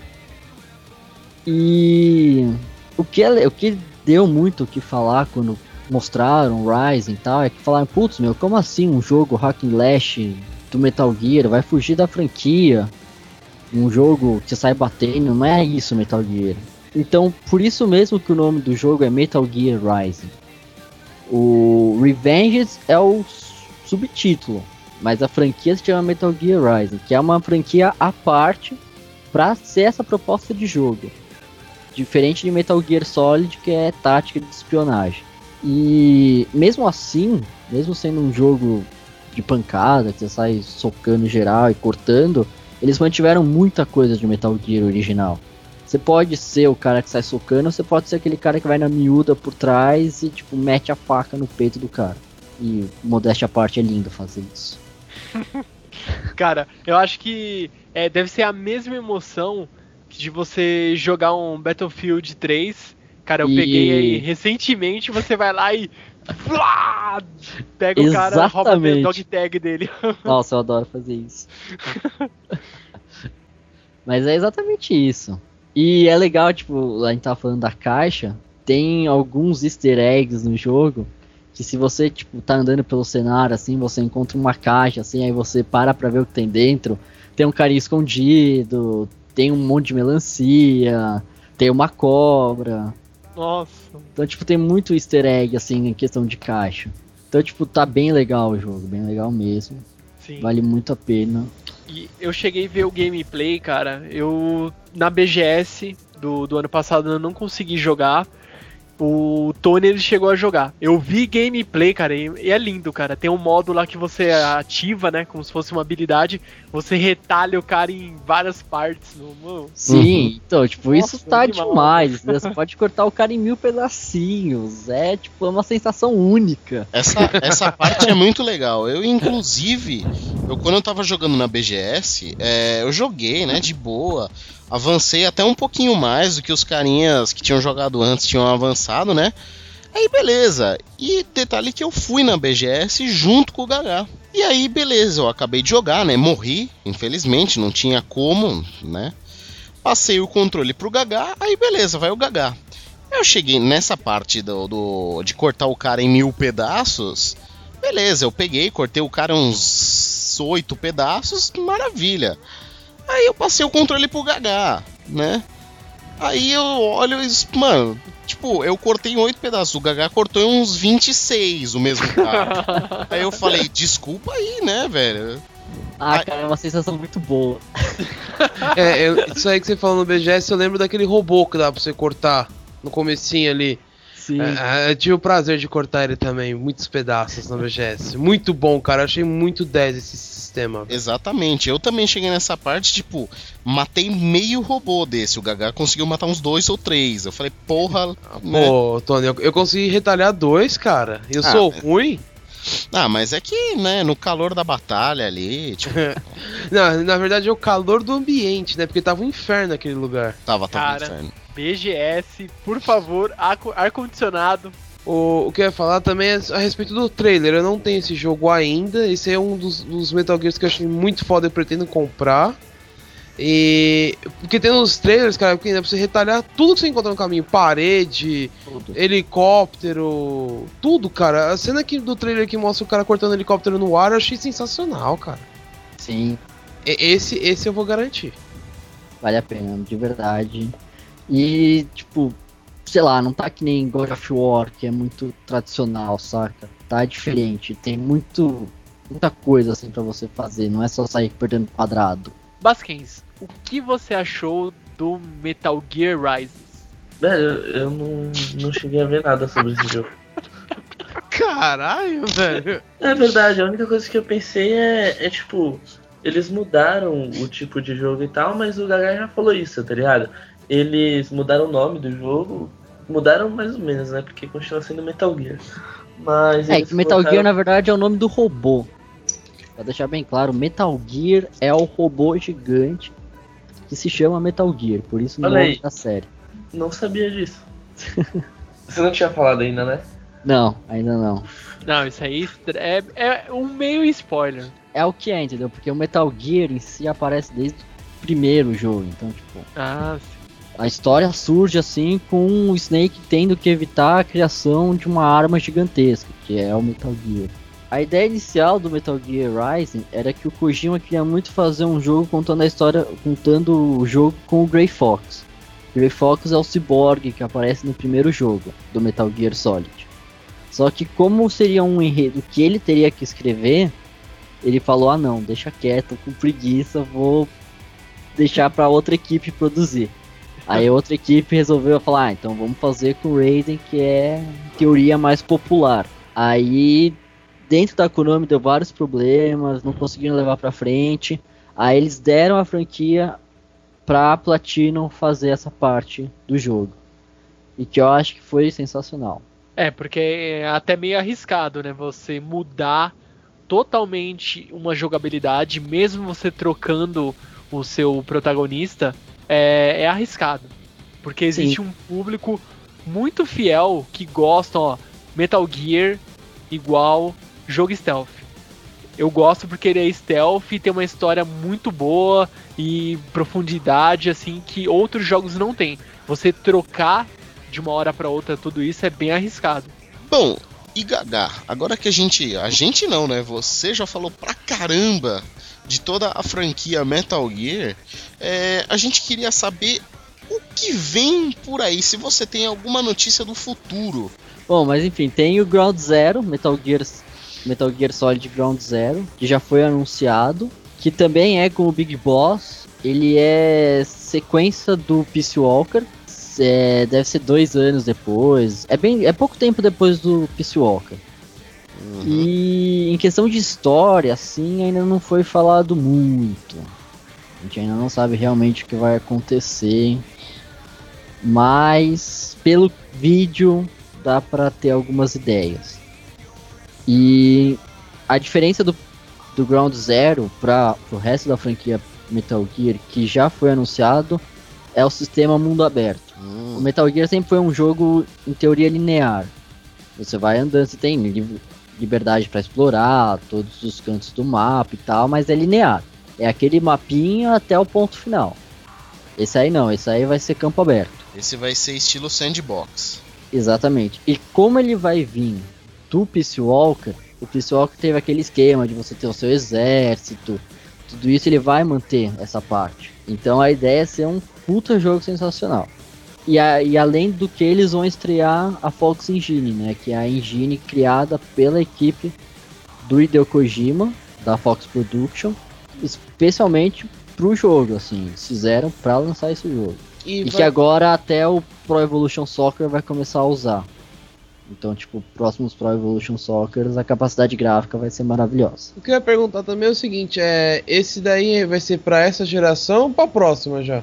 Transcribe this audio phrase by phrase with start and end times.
[1.46, 2.52] E
[2.96, 5.56] o que, é, o que deu muito o que falar quando
[5.88, 9.68] mostraram Rise e tal, é que falaram, putz, meu, como assim um jogo hack and
[9.68, 10.36] slash
[10.72, 12.88] do Metal Gear vai fugir da franquia?
[13.72, 16.56] Um jogo que sai batendo, não é isso Metal Gear.
[16.96, 20.47] Então, por isso mesmo que o nome do jogo é Metal Gear Rising.
[21.30, 23.24] O Revengeance é o
[23.84, 24.62] subtítulo,
[25.00, 28.76] mas a franquia se chama Metal Gear Rising, que é uma franquia à parte
[29.32, 31.10] para ser essa proposta de jogo.
[31.94, 35.22] Diferente de Metal Gear Solid, que é tática de espionagem.
[35.62, 38.84] E mesmo assim, mesmo sendo um jogo
[39.34, 42.46] de pancada, que você sai socando geral e cortando,
[42.80, 45.38] eles mantiveram muita coisa de Metal Gear original.
[45.88, 48.76] Você pode ser o cara que sai socando, você pode ser aquele cara que vai
[48.76, 52.16] na miúda por trás e tipo mete a faca no peito do cara.
[52.60, 54.78] E modéstia à parte é lindo fazer isso.
[56.36, 59.66] cara, eu acho que é, deve ser a mesma emoção
[60.10, 63.56] de você jogar um Battlefield 3 Cara, eu e...
[63.56, 65.90] peguei aí recentemente, você vai lá e.
[67.78, 69.90] Pega o cara, rouba o dog tag dele.
[70.24, 71.46] Nossa, eu adoro fazer isso.
[74.06, 75.38] Mas é exatamente isso.
[75.80, 80.56] E é legal, tipo, a gente tava falando da caixa, tem alguns easter eggs no
[80.56, 81.06] jogo
[81.54, 85.30] que se você, tipo, tá andando pelo cenário, assim, você encontra uma caixa, assim, aí
[85.30, 86.98] você para pra ver o que tem dentro,
[87.36, 91.22] tem um carinha escondido, tem um monte de melancia,
[91.56, 92.92] tem uma cobra,
[93.36, 93.70] nossa.
[94.12, 96.90] Então, tipo, tem muito easter egg, assim, em questão de caixa.
[97.28, 99.78] Então, tipo, tá bem legal o jogo, bem legal mesmo.
[100.28, 100.40] Sim.
[100.40, 101.46] Vale muito a pena.
[101.88, 104.06] E eu cheguei a ver o gameplay, cara.
[104.10, 108.26] Eu, na BGS do, do ano passado, eu não consegui jogar
[109.00, 110.74] o Tony ele chegou a jogar.
[110.80, 113.16] Eu vi gameplay, cara, e é lindo, cara.
[113.16, 115.24] Tem um modo lá que você ativa, né?
[115.24, 116.40] Como se fosse uma habilidade.
[116.72, 119.16] Você retalha o cara em várias partes.
[119.16, 119.70] No...
[119.74, 120.40] Sim, uhum.
[120.46, 122.22] então, tipo, Nossa, isso tá demais.
[122.22, 122.34] Né?
[122.34, 124.88] Você pode cortar o cara em mil pedacinhos.
[124.88, 126.86] É, tipo, é uma sensação única.
[126.92, 128.88] Essa, essa parte é muito legal.
[128.88, 130.06] Eu, inclusive,
[130.48, 134.30] eu, quando eu tava jogando na BGS, é, eu joguei, né, de boa
[134.70, 139.14] avancei até um pouquinho mais do que os carinhas que tinham jogado antes tinham avançado,
[139.14, 139.32] né?
[139.94, 140.78] Aí beleza.
[140.98, 144.08] E detalhe que eu fui na BGS junto com o Gaga.
[144.32, 146.16] E aí beleza, eu acabei de jogar, né?
[146.16, 149.12] Morri, infelizmente, não tinha como, né?
[149.82, 152.56] Passei o controle pro Gaga, aí beleza, vai o Gaga.
[153.10, 157.36] Eu cheguei nessa parte do, do de cortar o cara em mil pedaços.
[157.80, 162.38] Beleza, eu peguei, cortei o cara uns oito pedaços, maravilha.
[163.08, 165.42] Aí eu passei o controle pro Gaga, né?
[166.20, 167.98] Aí eu olho e, mano,
[168.28, 173.06] tipo, eu cortei em oito pedaços, o Gaga cortou em uns 26 o mesmo cara.
[173.10, 175.42] aí eu falei, desculpa aí, né, velho?
[175.98, 177.58] Ah, cara, é uma sensação muito boa.
[178.76, 181.72] é, eu, isso aí que você falou no BGS, eu lembro daquele robô que dá
[181.72, 182.48] pra você cortar
[182.82, 183.78] no comecinho ali.
[184.28, 184.42] Sim.
[184.42, 188.18] É, é, eu tive o prazer de cortar ele também, muitos pedaços no BGS.
[188.18, 189.00] Muito bom, cara.
[189.00, 190.84] Eu achei muito 10 esse sistema.
[190.90, 191.70] Exatamente.
[191.70, 193.26] Eu também cheguei nessa parte, tipo,
[193.64, 195.38] matei meio robô desse.
[195.38, 197.24] O Gaga conseguiu matar uns dois ou três.
[197.24, 198.14] Eu falei, porra.
[198.30, 198.66] Ah, né?
[198.66, 201.22] Pô, Tony, eu, eu, consegui retalhar dois, cara.
[201.30, 202.20] Eu ah, sou ruim.
[202.92, 205.94] Ah, mas é que, né, no calor da batalha ali, tipo...
[206.70, 208.86] Não, na verdade é o calor do ambiente, né?
[208.86, 210.34] Porque tava um inferno aquele lugar.
[210.44, 211.32] Tava, tava Cara, um inferno.
[211.54, 214.70] BGS, por favor, ar-condicionado.
[215.04, 217.54] O, o que eu ia falar também é a respeito do trailer.
[217.54, 219.06] Eu não tenho esse jogo ainda.
[219.06, 222.54] Esse é um dos, dos Metal Gears que eu achei muito foda e pretendo comprar.
[223.38, 224.18] E.
[224.40, 227.16] Porque tem nos trailers, cara, que dá pra você retalhar tudo que você encontra no
[227.16, 228.92] caminho: parede, tudo.
[228.96, 231.52] helicóptero, tudo, cara.
[231.52, 234.36] A cena aqui do trailer que mostra o cara cortando helicóptero no ar eu achei
[234.36, 235.38] sensacional, cara.
[235.96, 236.36] Sim.
[236.84, 238.32] E, esse, esse eu vou garantir.
[239.22, 240.68] Vale a pena, de verdade.
[241.30, 242.32] E, tipo,
[242.84, 246.68] sei lá, não tá que nem God of War, que é muito tradicional, saca?
[246.88, 248.66] Tá diferente, tem muito
[249.10, 252.32] muita coisa assim para você fazer, não é só sair perdendo quadrado.
[252.60, 256.86] Basquens, o que você achou do Metal Gear Rises?
[257.20, 260.08] Velho, eu não, não cheguei a ver nada sobre esse jogo.
[261.30, 262.82] Caralho, velho.
[263.00, 265.80] É verdade, a única coisa que eu pensei é, é tipo,
[266.22, 269.94] eles mudaram o tipo de jogo e tal, mas o Gaga já falou isso, tá
[269.94, 270.28] ligado?
[270.68, 272.70] Eles mudaram o nome do jogo,
[273.08, 274.20] mudaram mais ou menos, né?
[274.22, 275.58] Porque continua sendo Metal Gear.
[276.18, 277.34] Mas é que Metal colocaram...
[277.34, 278.84] Gear na verdade é o nome do robô.
[279.78, 283.12] Pra deixar bem claro, Metal Gear é o robô gigante
[283.88, 286.26] que se chama Metal Gear, por isso não é da série.
[286.74, 287.62] Não sabia disso.
[288.88, 290.00] Você não tinha falado ainda, né?
[290.44, 291.44] Não, ainda não.
[291.86, 294.66] Não, isso aí é, é um meio spoiler.
[294.92, 295.70] É o que é, entendeu?
[295.70, 299.60] Porque o Metal Gear em si aparece desde o primeiro jogo, então, tipo.
[299.76, 300.38] Ah, sim.
[300.76, 305.60] A história surge assim com o Snake tendo que evitar a criação de uma arma
[305.60, 307.48] gigantesca, que é o Metal Gear.
[307.90, 311.98] A ideia inicial do Metal Gear Rising era que o Kojima queria muito fazer um
[311.98, 315.42] jogo contando a história, contando o jogo com o Grey Fox.
[315.96, 319.88] Grey Fox é o cyborg que aparece no primeiro jogo do Metal Gear Solid.
[320.70, 323.90] Só que como seria um enredo que ele teria que escrever,
[324.62, 327.48] ele falou: "Ah, não, deixa quieto, com preguiça, vou
[328.36, 330.10] deixar para outra equipe produzir".
[330.68, 334.44] Aí a outra equipe resolveu falar: ah, então vamos fazer com o Raiden, que é
[334.44, 336.06] em teoria mais popular.
[336.36, 337.14] Aí
[337.68, 341.40] dentro da Konami deu vários problemas, não conseguiram levar para frente.
[341.76, 343.36] Aí eles deram a franquia
[344.04, 346.92] pra Platinum fazer essa parte do jogo.
[347.76, 349.42] E que eu acho que foi sensacional.
[349.76, 351.92] É, porque é até meio arriscado, né?
[351.92, 353.14] Você mudar
[353.68, 357.34] totalmente uma jogabilidade, mesmo você trocando
[357.70, 359.14] o seu protagonista,
[359.48, 360.64] é, é arriscado.
[361.22, 361.82] Porque existe Sim.
[361.82, 362.60] um público
[363.06, 364.98] muito fiel que gosta, ó,
[365.36, 366.18] Metal Gear
[366.70, 367.34] igual
[367.68, 368.28] jogo stealth.
[369.16, 372.48] Eu gosto porque ele é stealth e tem uma história muito boa
[372.78, 375.98] e profundidade assim que outros jogos não têm.
[376.26, 377.26] Você trocar
[377.70, 379.86] de uma hora para outra tudo isso é bem arriscado.
[380.30, 380.56] Bom,
[380.94, 382.56] e Gaga, agora que a gente.
[382.56, 383.42] A gente não, né?
[383.42, 385.42] Você já falou pra caramba
[385.86, 387.96] de toda a franquia Metal Gear.
[388.40, 390.00] é, a gente queria saber
[390.50, 394.30] o que vem por aí, se você tem alguma notícia do futuro.
[394.66, 397.02] Bom, mas enfim, tem o Ground Zero, Metal Gear,
[397.66, 402.16] Metal Gear Solid Ground Zero, que já foi anunciado, que também é com o Big
[402.16, 402.86] Boss.
[403.04, 406.02] Ele é sequência do Peace Walker.
[406.58, 408.84] é, deve ser dois anos depois.
[408.88, 411.16] É bem, é pouco tempo depois do Peace Walker.
[412.24, 416.76] E em questão de história, assim, ainda não foi falado muito.
[417.58, 420.18] A gente ainda não sabe realmente o que vai acontecer.
[421.42, 423.88] Mas pelo vídeo
[424.22, 425.97] dá pra ter algumas ideias.
[427.10, 427.78] E
[428.28, 428.94] a diferença do,
[429.56, 431.98] do Ground Zero para o resto da franquia
[432.30, 434.38] Metal Gear que já foi anunciado
[434.94, 436.34] é o sistema mundo aberto.
[436.76, 439.46] O Metal Gear sempre foi um jogo em teoria linear.
[440.18, 441.60] Você vai andando, você tem li-
[441.98, 446.02] liberdade para explorar todos os cantos do mapa e tal, mas é linear.
[446.38, 448.54] É aquele mapinha até o ponto final.
[449.38, 451.10] Esse aí não, esse aí vai ser campo aberto.
[451.34, 453.20] Esse vai ser estilo sandbox.
[453.52, 454.20] Exatamente.
[454.26, 455.56] E como ele vai vir
[456.10, 460.60] do Peace Walker, o Peace Walker teve aquele esquema de você ter o seu exército,
[461.08, 463.12] tudo isso ele vai manter essa parte.
[463.26, 465.86] Então a ideia é ser um puta jogo sensacional.
[466.46, 470.16] E, a- e além do que eles vão estrear a Fox Engine, né, que é
[470.16, 472.32] a engine criada pela equipe
[473.08, 474.12] do Hideo Kojima,
[474.44, 475.52] da Fox Production,
[476.02, 477.06] especialmente
[477.36, 479.94] pro jogo, assim, eles fizeram para lançar esse jogo.
[480.24, 483.84] E, E vai- que agora até o Pro Evolution Soccer vai começar a usar.
[484.70, 488.92] Então, tipo, próximos Pro Evolution Soccer, a capacidade gráfica vai ser maravilhosa.
[488.96, 492.20] O que eu ia perguntar também é o seguinte, é, esse daí vai ser pra
[492.20, 494.02] essa geração ou pra próxima já?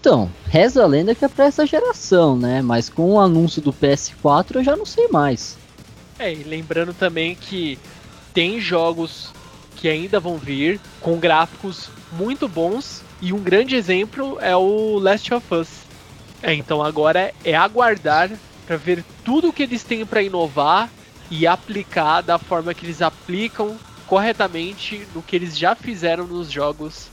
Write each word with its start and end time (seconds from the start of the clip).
Então, 0.00 0.30
reza 0.46 0.82
a 0.82 0.86
lenda 0.86 1.14
que 1.14 1.24
é 1.24 1.28
pra 1.28 1.46
essa 1.46 1.66
geração, 1.66 2.36
né? 2.36 2.62
Mas 2.62 2.88
com 2.88 3.14
o 3.14 3.20
anúncio 3.20 3.60
do 3.60 3.72
PS4 3.72 4.56
eu 4.56 4.64
já 4.64 4.76
não 4.76 4.86
sei 4.86 5.08
mais. 5.08 5.58
É, 6.18 6.32
e 6.32 6.44
lembrando 6.44 6.94
também 6.94 7.34
que 7.34 7.78
tem 8.32 8.60
jogos 8.60 9.32
que 9.76 9.88
ainda 9.88 10.20
vão 10.20 10.36
vir 10.36 10.80
com 11.00 11.18
gráficos 11.18 11.88
muito 12.12 12.48
bons 12.48 13.02
e 13.20 13.32
um 13.32 13.38
grande 13.38 13.74
exemplo 13.74 14.38
é 14.40 14.56
o 14.56 14.98
Last 14.98 15.32
of 15.34 15.54
Us. 15.54 15.68
É, 16.42 16.54
então 16.54 16.82
agora 16.82 17.32
é 17.44 17.54
aguardar 17.54 18.30
para 18.68 18.76
ver 18.76 19.02
tudo 19.24 19.50
que 19.50 19.62
eles 19.62 19.82
têm 19.82 20.04
para 20.04 20.22
inovar 20.22 20.90
e 21.30 21.46
aplicar 21.46 22.20
da 22.20 22.38
forma 22.38 22.74
que 22.74 22.84
eles 22.84 23.00
aplicam 23.00 23.74
corretamente 24.06 25.08
no 25.14 25.22
que 25.22 25.34
eles 25.34 25.56
já 25.56 25.74
fizeram 25.74 26.26
nos 26.26 26.50
jogos 26.50 27.08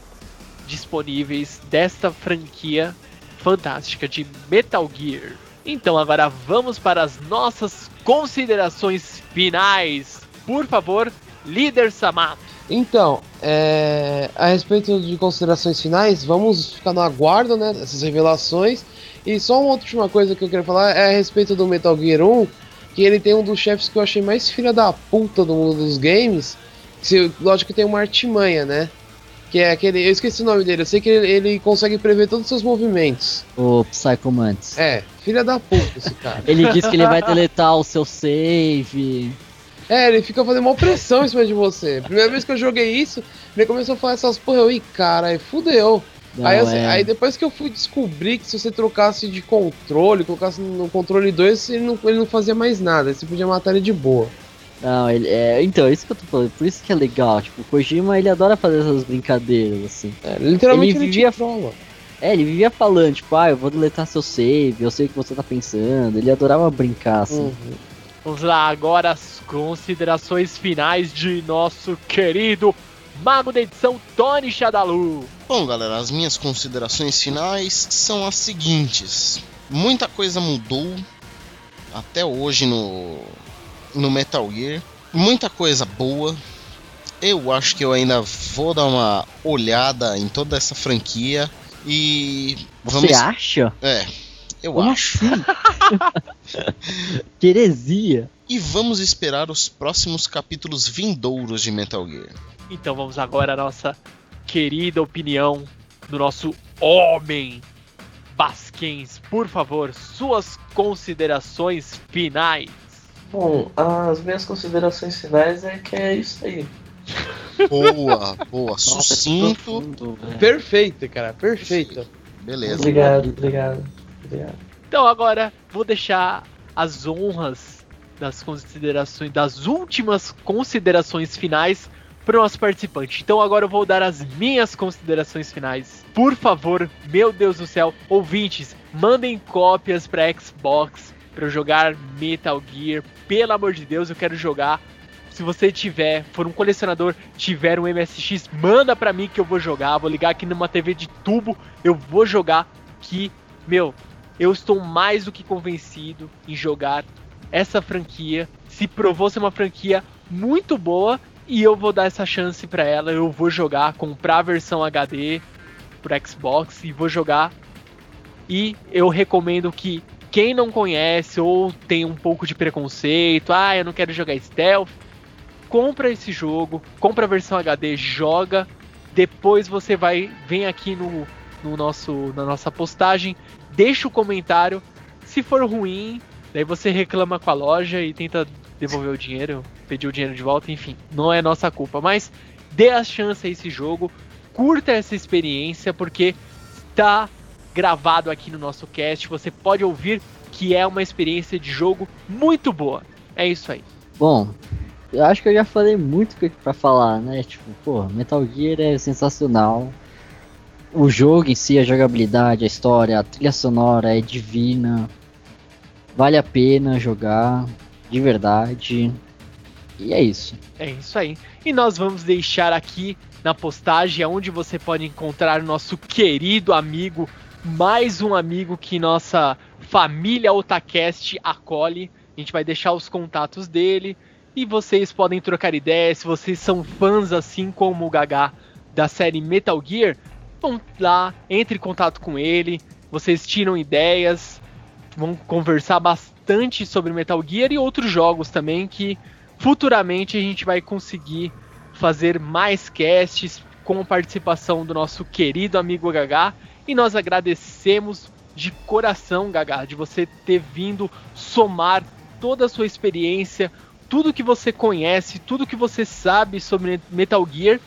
disponíveis 0.67 1.61
desta 1.69 2.11
franquia 2.11 2.93
fantástica 3.37 4.05
de 4.05 4.27
Metal 4.51 4.89
Gear. 4.93 5.37
Então 5.65 5.97
agora 5.97 6.27
vamos 6.27 6.77
para 6.77 7.01
as 7.01 7.21
nossas 7.21 7.89
considerações 8.03 9.23
finais. 9.33 10.19
Por 10.45 10.67
favor, 10.67 11.09
líder 11.45 11.89
Samato. 11.89 12.39
Então, 12.69 13.21
é, 13.41 14.29
a 14.35 14.47
respeito 14.47 14.99
de 14.99 15.15
considerações 15.17 15.79
finais, 15.79 16.25
vamos 16.25 16.73
ficar 16.73 16.91
no 16.91 17.01
aguardo, 17.01 17.55
né, 17.55 17.71
dessas 17.71 18.01
revelações. 18.01 18.83
E 19.25 19.39
só 19.39 19.61
uma 19.61 19.71
última 19.71 20.07
coisa 20.07 20.35
que 20.35 20.43
eu 20.43 20.49
queria 20.49 20.63
falar 20.63 20.91
é 20.95 21.07
a 21.07 21.17
respeito 21.17 21.55
do 21.55 21.67
Metal 21.67 21.97
Gear 21.97 22.21
1, 22.21 22.47
que 22.93 23.03
ele 23.03 23.19
tem 23.19 23.33
um 23.33 23.43
dos 23.43 23.59
chefes 23.59 23.89
que 23.89 23.97
eu 23.97 24.01
achei 24.01 24.21
mais 24.21 24.49
filha 24.49 24.71
da 24.71 24.93
puta 24.93 25.43
do 25.43 25.53
mundo 25.53 25.77
dos 25.77 25.97
games. 25.97 26.57
Se, 27.01 27.31
lógico 27.41 27.67
que 27.67 27.73
tem 27.73 27.85
uma 27.85 27.99
artimanha, 27.99 28.65
né? 28.65 28.89
Que 29.51 29.59
é 29.59 29.71
aquele. 29.71 30.05
Eu 30.05 30.11
esqueci 30.11 30.41
o 30.41 30.45
nome 30.45 30.63
dele, 30.63 30.83
eu 30.83 30.85
sei 30.85 31.01
que 31.01 31.09
ele, 31.09 31.31
ele 31.31 31.59
consegue 31.59 31.97
prever 31.97 32.27
todos 32.27 32.45
os 32.45 32.49
seus 32.49 32.63
movimentos. 32.63 33.43
O 33.57 33.83
Psycho 33.85 34.31
Mantis. 34.31 34.77
É, 34.77 35.03
filha 35.21 35.43
da 35.43 35.59
puta 35.59 35.91
esse 35.97 36.13
cara. 36.15 36.43
Ele 36.47 36.71
disse 36.71 36.89
que 36.89 36.95
ele 36.95 37.05
vai 37.05 37.21
deletar 37.21 37.75
o 37.75 37.83
seu 37.83 38.05
save. 38.05 39.31
É, 39.87 40.07
ele 40.07 40.21
fica 40.21 40.43
fazendo 40.43 40.61
uma 40.61 40.75
pressão 40.75 41.23
em 41.23 41.27
cima 41.27 41.45
de 41.45 41.53
você. 41.53 42.01
Primeira 42.01 42.29
vez 42.29 42.43
que 42.43 42.51
eu 42.51 42.57
joguei 42.57 42.91
isso, 42.91 43.23
ele 43.55 43.67
começou 43.67 43.93
a 43.93 43.97
falar 43.97 44.13
essas 44.13 44.37
porra, 44.37 44.57
eu, 44.57 44.71
ih, 44.71 44.79
cara, 44.93 45.37
fudeu. 45.37 46.03
Não, 46.35 46.45
aí, 46.45 46.59
eu- 46.59 46.67
é- 46.67 46.85
aí 46.87 47.03
depois 47.03 47.37
que 47.37 47.45
eu 47.45 47.49
fui 47.49 47.69
descobrir 47.69 48.39
que 48.39 48.45
se 48.47 48.59
você 48.59 48.71
trocasse 48.71 49.29
de 49.29 49.41
controle, 49.41 50.25
colocasse 50.25 50.61
no 50.61 50.89
controle 50.89 51.31
2, 51.31 51.69
ele 51.69 51.83
não, 51.85 51.99
ele 52.03 52.19
não 52.19 52.27
fazia 52.27 52.53
mais 52.55 52.79
nada, 52.81 53.13
você 53.13 53.25
podia 53.25 53.47
matar 53.47 53.71
ele 53.71 53.81
de 53.81 53.93
boa. 53.93 54.29
Não, 54.79 55.09
ele 55.09 55.27
é. 55.29 55.63
Então, 55.63 55.87
é 55.87 55.93
isso 55.93 56.05
que 56.05 56.11
eu 56.11 56.15
tô 56.17 56.25
falando. 56.27 56.51
Por 56.51 56.67
isso 56.67 56.83
que 56.83 56.91
é 56.91 56.95
legal. 56.95 57.41
Tipo, 57.41 57.61
o 57.61 57.65
Kojima 57.65 58.19
ele 58.19 58.29
adora 58.29 58.57
fazer 58.57 58.79
essas 58.79 59.05
brincadeiras, 59.05 59.81
assim. 59.85 60.13
É, 60.21 60.37
literalmente 60.37 60.95
Ele 60.97 61.05
ele, 61.05 61.11
vivia- 61.11 61.31
trola. 61.31 61.73
É, 62.19 62.33
ele 62.33 62.43
vivia 62.45 62.69
falando, 62.71 63.15
tipo, 63.15 63.35
ah, 63.35 63.49
eu 63.49 63.57
vou 63.57 63.69
deletar 63.69 64.05
seu 64.07 64.21
save, 64.21 64.75
eu 64.79 64.91
sei 64.91 65.05
o 65.05 65.09
que 65.09 65.15
você 65.15 65.33
tá 65.35 65.43
pensando. 65.43 66.17
Ele 66.17 66.29
adorava 66.31 66.69
brincar, 66.69 67.21
assim. 67.21 67.41
Uhum. 67.41 67.75
Vamos 68.23 68.41
lá, 68.41 68.67
agora 68.67 69.11
as 69.11 69.39
considerações 69.41 70.57
finais 70.57 71.13
de 71.13 71.41
nosso 71.43 71.95
querido 72.07 72.73
mago 73.23 73.51
da 73.51 73.61
edição, 73.61 73.99
Tony 74.15 74.51
Shadalu. 74.51 75.27
Bom, 75.47 75.65
galera, 75.65 75.97
as 75.97 76.11
minhas 76.11 76.37
considerações 76.37 77.21
finais 77.21 77.87
são 77.89 78.25
as 78.25 78.35
seguintes. 78.35 79.39
Muita 79.69 80.07
coisa 80.07 80.39
mudou 80.39 80.95
até 81.93 82.25
hoje 82.25 82.65
no, 82.65 83.19
no 83.93 84.11
Metal 84.11 84.49
Gear. 84.51 84.81
Muita 85.13 85.49
coisa 85.49 85.85
boa. 85.85 86.35
Eu 87.21 87.51
acho 87.51 87.75
que 87.75 87.85
eu 87.85 87.93
ainda 87.93 88.21
vou 88.21 88.73
dar 88.73 88.85
uma 88.85 89.25
olhada 89.43 90.17
em 90.17 90.27
toda 90.27 90.57
essa 90.57 90.75
franquia. 90.75 91.49
E 91.85 92.57
vamos. 92.83 93.09
Você 93.09 93.15
acha? 93.15 93.73
É, 93.81 94.05
eu 94.67 94.73
Como 94.73 94.89
acho. 94.89 95.19
assim? 95.23 96.65
que 97.39 97.47
heresia. 97.47 98.29
E 98.47 98.59
vamos 98.59 98.99
esperar 98.99 99.49
os 99.49 99.67
próximos 99.67 100.27
capítulos 100.27 100.87
vindouros 100.87 101.61
de 101.63 101.71
Metal 101.71 102.07
Gear. 102.07 102.29
Então 102.69 102.95
vamos 102.95 103.17
agora 103.17 103.53
à 103.53 103.55
nossa 103.55 103.95
querida 104.45 105.01
opinião 105.01 105.63
do 106.09 106.19
nosso 106.19 106.53
homem 106.79 107.61
Basquens. 108.37 109.19
Por 109.29 109.47
favor, 109.47 109.93
suas 109.93 110.57
considerações 110.75 111.99
finais. 112.09 112.69
Bom, 113.31 113.71
as 113.75 114.21
minhas 114.21 114.45
considerações 114.45 115.19
finais 115.19 115.63
é 115.63 115.77
que 115.79 115.95
é 115.95 116.15
isso 116.15 116.45
aí. 116.45 116.67
Boa, 117.69 118.35
boa, 118.51 118.71
Nossa, 118.77 119.01
sucinto. 119.01 119.55
profundo. 119.81 120.19
Perfeito, 120.39 121.07
cara, 121.09 121.33
perfeito. 121.33 122.05
Beleza. 122.41 122.75
Obrigado, 122.75 123.29
obrigado, 123.29 123.83
Então 124.87 125.07
agora 125.07 125.51
vou 125.69 125.83
deixar 125.83 126.43
as 126.75 127.05
honras 127.05 127.85
das 128.19 128.41
considerações, 128.43 129.31
das 129.31 129.67
últimas 129.67 130.31
considerações 130.43 131.35
finais 131.35 131.89
para 132.25 132.37
o 132.37 132.41
nosso 132.41 132.59
participante. 132.59 133.21
Então 133.21 133.39
agora 133.39 133.65
eu 133.65 133.69
vou 133.69 133.85
dar 133.85 134.01
as 134.01 134.25
minhas 134.35 134.75
considerações 134.75 135.51
finais. 135.51 136.03
Por 136.13 136.35
favor, 136.35 136.89
meu 137.09 137.31
Deus 137.31 137.57
do 137.57 137.67
céu, 137.67 137.93
ouvintes, 138.09 138.75
mandem 138.93 139.37
cópias 139.37 140.07
para 140.07 140.31
Xbox 140.33 141.13
para 141.35 141.49
jogar 141.49 141.95
Metal 142.19 142.63
Gear. 142.71 143.03
Pelo 143.27 143.53
amor 143.53 143.73
de 143.73 143.85
Deus, 143.85 144.09
eu 144.09 144.15
quero 144.15 144.35
jogar. 144.35 144.81
Se 145.29 145.43
você 145.43 145.69
tiver, 145.69 146.23
for 146.31 146.47
um 146.47 146.51
colecionador, 146.51 147.13
tiver 147.35 147.77
um 147.77 147.83
MSX, 147.83 148.49
manda 148.53 148.95
pra 148.95 149.11
mim 149.11 149.27
que 149.27 149.39
eu 149.39 149.43
vou 149.43 149.59
jogar. 149.59 149.97
Vou 149.97 150.09
ligar 150.09 150.29
aqui 150.29 150.45
numa 150.45 150.69
TV 150.69 150.93
de 150.93 151.09
tubo, 151.09 151.57
eu 151.83 151.93
vou 151.93 152.25
jogar. 152.25 152.65
Que, 153.01 153.29
meu, 153.67 153.93
eu 154.39 154.51
estou 154.51 154.79
mais 154.79 155.25
do 155.25 155.31
que 155.31 155.43
convencido 155.43 156.29
em 156.47 156.55
jogar 156.55 157.03
essa 157.51 157.81
franquia. 157.81 158.49
Se 158.67 158.87
provou 158.87 159.29
ser 159.29 159.39
uma 159.39 159.51
franquia 159.51 160.03
muito 160.29 160.77
boa 160.77 161.19
e 161.47 161.61
eu 161.61 161.75
vou 161.75 161.93
dar 161.93 162.05
essa 162.05 162.25
chance 162.25 162.67
pra 162.67 162.83
ela. 162.83 163.11
Eu 163.11 163.31
vou 163.31 163.49
jogar, 163.49 163.93
comprar 163.93 164.39
a 164.39 164.43
versão 164.43 164.83
HD 164.83 165.41
pro 166.01 166.15
Xbox 166.27 166.83
e 166.83 166.91
vou 166.91 167.07
jogar. 167.07 167.51
E 168.49 168.75
eu 168.91 169.07
recomendo 169.07 169.71
que 169.71 170.03
quem 170.29 170.53
não 170.53 170.69
conhece 170.69 171.39
ou 171.39 171.71
tem 171.71 172.03
um 172.03 172.13
pouco 172.13 172.45
de 172.45 172.53
preconceito, 172.53 173.53
ah, 173.53 173.75
eu 173.75 173.85
não 173.85 173.93
quero 173.93 174.11
jogar 174.11 174.37
stealth, 174.37 174.89
compra 175.69 176.11
esse 176.11 176.31
jogo, 176.31 176.81
compra 176.99 177.25
a 177.25 177.27
versão 177.27 177.57
HD, 177.57 177.95
joga, 177.95 178.67
depois 179.13 179.67
você 179.67 179.95
vai, 179.95 180.29
vem 180.45 180.65
aqui 180.65 180.95
no, 180.95 181.25
no 181.63 181.77
nosso, 181.77 182.33
na 182.35 182.43
nossa 182.43 182.69
postagem, 182.69 183.35
deixa 183.75 184.07
o 184.07 184.11
comentário, 184.11 184.81
se 185.25 185.43
for 185.43 185.63
ruim, 185.65 186.21
daí 186.53 186.63
você 186.63 186.89
reclama 186.89 187.39
com 187.39 187.49
a 187.49 187.53
loja 187.53 188.01
e 188.01 188.13
tenta 188.13 188.47
devolver 188.79 189.11
o 189.11 189.17
dinheiro, 189.17 189.63
pedir 189.87 190.07
o 190.07 190.11
dinheiro 190.11 190.35
de 190.35 190.43
volta, 190.43 190.71
enfim, 190.71 190.95
não 191.11 191.31
é 191.31 191.41
nossa 191.41 191.69
culpa, 191.71 192.01
mas 192.01 192.31
dê 192.71 192.89
a 192.89 193.03
chance 193.03 193.45
a 193.45 193.49
esse 193.49 193.69
jogo, 193.69 194.11
curta 194.53 194.91
essa 194.91 195.15
experiência, 195.15 195.93
porque 195.93 196.35
está 196.89 197.29
gravado 197.73 198.31
aqui 198.31 198.49
no 198.49 198.57
nosso 198.57 198.87
cast, 198.87 199.27
você 199.27 199.51
pode 199.51 199.83
ouvir 199.83 200.21
que 200.51 200.73
é 200.73 200.87
uma 200.87 201.03
experiência 201.03 201.59
de 201.59 201.69
jogo 201.69 202.07
muito 202.29 202.71
boa. 202.71 203.03
É 203.35 203.45
isso 203.45 203.71
aí. 203.71 203.83
Bom, 204.17 204.47
eu 205.11 205.25
acho 205.25 205.43
que 205.43 205.49
eu 205.49 205.53
já 205.53 205.65
falei 205.65 205.97
muito 205.97 206.37
pra 206.63 206.71
falar, 206.71 207.19
né? 207.19 207.43
Tipo, 207.43 207.63
pô, 207.83 208.03
Metal 208.03 208.45
Gear 208.45 208.79
é 208.79 208.97
sensacional. 208.97 209.91
O 210.97 211.09
jogo 211.09 211.51
em 211.51 211.55
si, 211.55 211.77
a 211.77 211.83
jogabilidade, 211.83 212.63
a 212.63 212.67
história, 212.67 213.19
a 213.19 213.23
trilha 213.23 213.51
sonora 213.51 214.17
é 214.17 214.21
divina. 214.21 215.09
Vale 216.15 216.37
a 216.37 216.41
pena 216.41 216.97
jogar, 216.97 217.65
de 218.09 218.21
verdade. 218.21 219.11
E 219.99 220.13
é 220.13 220.21
isso. 220.21 220.57
É 220.79 220.89
isso 220.89 221.19
aí. 221.19 221.37
E 221.65 221.73
nós 221.73 221.97
vamos 221.97 222.23
deixar 222.23 222.71
aqui 222.71 223.17
na 223.43 223.53
postagem 223.53 224.25
onde 224.25 224.49
você 224.49 224.79
pode 224.79 225.03
encontrar 225.03 225.59
o 225.61 225.65
nosso 225.65 225.97
querido 225.97 226.71
amigo, 226.71 227.27
mais 227.65 228.21
um 228.21 228.33
amigo 228.33 228.77
que 228.77 228.97
nossa 228.97 229.57
família 229.81 230.53
Otacast 230.53 231.37
acolhe. 231.43 232.09
A 232.37 232.39
gente 232.39 232.53
vai 232.53 232.63
deixar 232.63 232.93
os 232.93 233.09
contatos 233.09 233.67
dele 233.67 234.15
e 234.55 234.63
vocês 234.63 235.11
podem 235.11 235.41
trocar 235.41 235.75
ideias. 235.75 236.19
Se 236.19 236.25
vocês 236.25 236.57
são 236.57 236.85
fãs 236.85 237.33
assim 237.33 237.69
como 237.69 238.05
o 238.05 238.09
Gagá 238.09 238.53
da 238.95 239.09
série 239.09 239.41
Metal 239.41 239.83
Gear, 239.85 240.15
vão 240.65 240.81
lá, 240.99 241.33
entre 241.47 241.77
em 241.77 241.79
contato 241.79 242.19
com 242.19 242.39
ele. 242.39 242.81
Vocês 243.11 243.45
tiram 243.45 243.77
ideias, 243.77 244.59
vão 245.15 245.35
conversar 245.35 245.99
bastante 245.99 246.85
sobre 246.85 247.13
Metal 247.13 247.41
Gear 247.45 247.71
e 247.71 247.77
outros 247.77 248.09
jogos 248.09 248.49
também 248.49 248.87
que 248.87 249.17
futuramente 249.59 250.37
a 250.37 250.41
gente 250.41 250.65
vai 250.65 250.81
conseguir 250.81 251.51
fazer 251.93 252.39
mais 252.39 252.89
casts 252.89 253.63
com 253.83 253.99
a 253.99 254.05
participação 254.05 254.83
do 254.83 254.93
nosso 254.93 255.23
querido 255.23 255.77
amigo 255.77 256.11
Gagá. 256.11 256.53
E 256.87 256.95
nós 256.95 257.15
agradecemos 257.15 258.31
de 258.55 258.71
coração, 258.71 259.51
Gagá, 259.51 259.85
de 259.85 259.93
você 259.93 260.25
ter 260.25 260.59
vindo 260.59 261.09
somar 261.35 262.03
toda 262.41 262.65
a 262.65 262.69
sua 262.69 262.85
experiência, 262.85 263.71
tudo 264.09 264.33
que 264.33 264.43
você 264.43 264.71
conhece, 264.71 265.39
tudo 265.39 265.67
que 265.67 265.75
você 265.75 266.05
sabe 266.05 266.59
sobre 266.59 266.99
Metal 267.11 267.47
Gear 267.51 267.79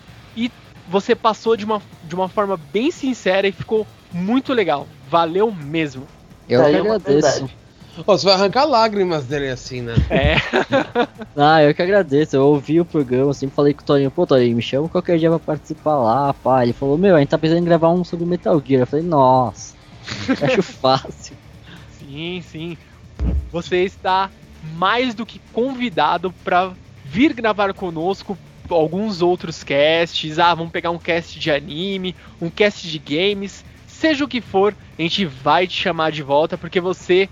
você 0.89 1.15
passou 1.15 1.57
de 1.57 1.65
uma, 1.65 1.83
de 2.05 2.15
uma 2.15 2.29
forma 2.29 2.59
bem 2.73 2.91
sincera 2.91 3.47
e 3.47 3.53
ficou 3.53 3.87
muito 4.13 4.53
legal. 4.53 4.87
Valeu 5.11 5.53
mesmo. 5.53 6.07
Eu 6.49 6.65
que 6.65 6.77
é 6.77 6.79
agradeço. 6.79 7.49
Ó, 8.07 8.17
você 8.17 8.25
vai 8.25 8.35
arrancar 8.35 8.65
lágrimas 8.65 9.27
dele 9.27 9.49
assim, 9.49 9.83
né? 9.83 9.95
É. 10.09 10.37
Ah, 11.41 11.63
eu 11.63 11.73
que 11.73 11.83
agradeço. 11.83 12.35
Eu 12.35 12.47
ouvi 12.47 12.81
o 12.81 12.85
programa, 12.85 13.33
sempre 13.33 13.55
falei 13.55 13.73
com 13.73 13.83
o 13.83 13.85
Toninho, 13.85 14.11
pô, 14.11 14.27
Toninho, 14.27 14.57
me 14.57 14.63
chama 14.63 14.89
qualquer 14.89 15.19
dia 15.19 15.29
pra 15.31 15.39
participar 15.39 15.97
lá, 15.97 16.35
pá. 16.35 16.65
Ele 16.65 16.73
falou, 16.73 16.99
meu, 16.99 17.15
a 17.15 17.21
gente 17.21 17.29
tá 17.29 17.39
pensando 17.39 17.59
em 17.59 17.65
gravar 17.65 17.91
um 17.91 18.03
sobre 18.03 18.27
Metal 18.27 18.61
Gear. 18.65 18.83
Eu 18.83 18.87
falei, 18.87 19.05
nossa, 19.05 19.75
acho 20.43 20.63
fácil. 20.63 21.37
Sim, 21.99 22.43
sim. 22.43 22.77
Você 23.53 23.85
está 23.85 24.31
mais 24.75 25.15
do 25.15 25.25
que 25.25 25.41
convidado 25.53 26.33
para 26.43 26.73
vir 27.05 27.33
gravar 27.33 27.73
conosco 27.73 28.37
alguns 28.71 29.23
outros 29.23 29.63
casts. 29.65 30.39
Ah, 30.39 30.55
vamos 30.55 30.73
pegar 30.73 30.91
um 30.91 30.99
cast 30.99 31.39
de 31.39 31.51
anime, 31.51 32.15
um 32.41 32.51
cast 32.51 32.89
de 32.89 32.99
games, 32.99 33.65
seja 33.87 34.25
o 34.25 34.29
que 34.29 34.41
for, 34.41 34.77
a 34.99 35.03
gente 35.03 35.25
vai 35.25 35.67
te 35.67 35.75
chamar 35.75 36.13
de 36.13 36.23
volta 36.23 36.57
porque 36.57 36.81
você 36.81 37.29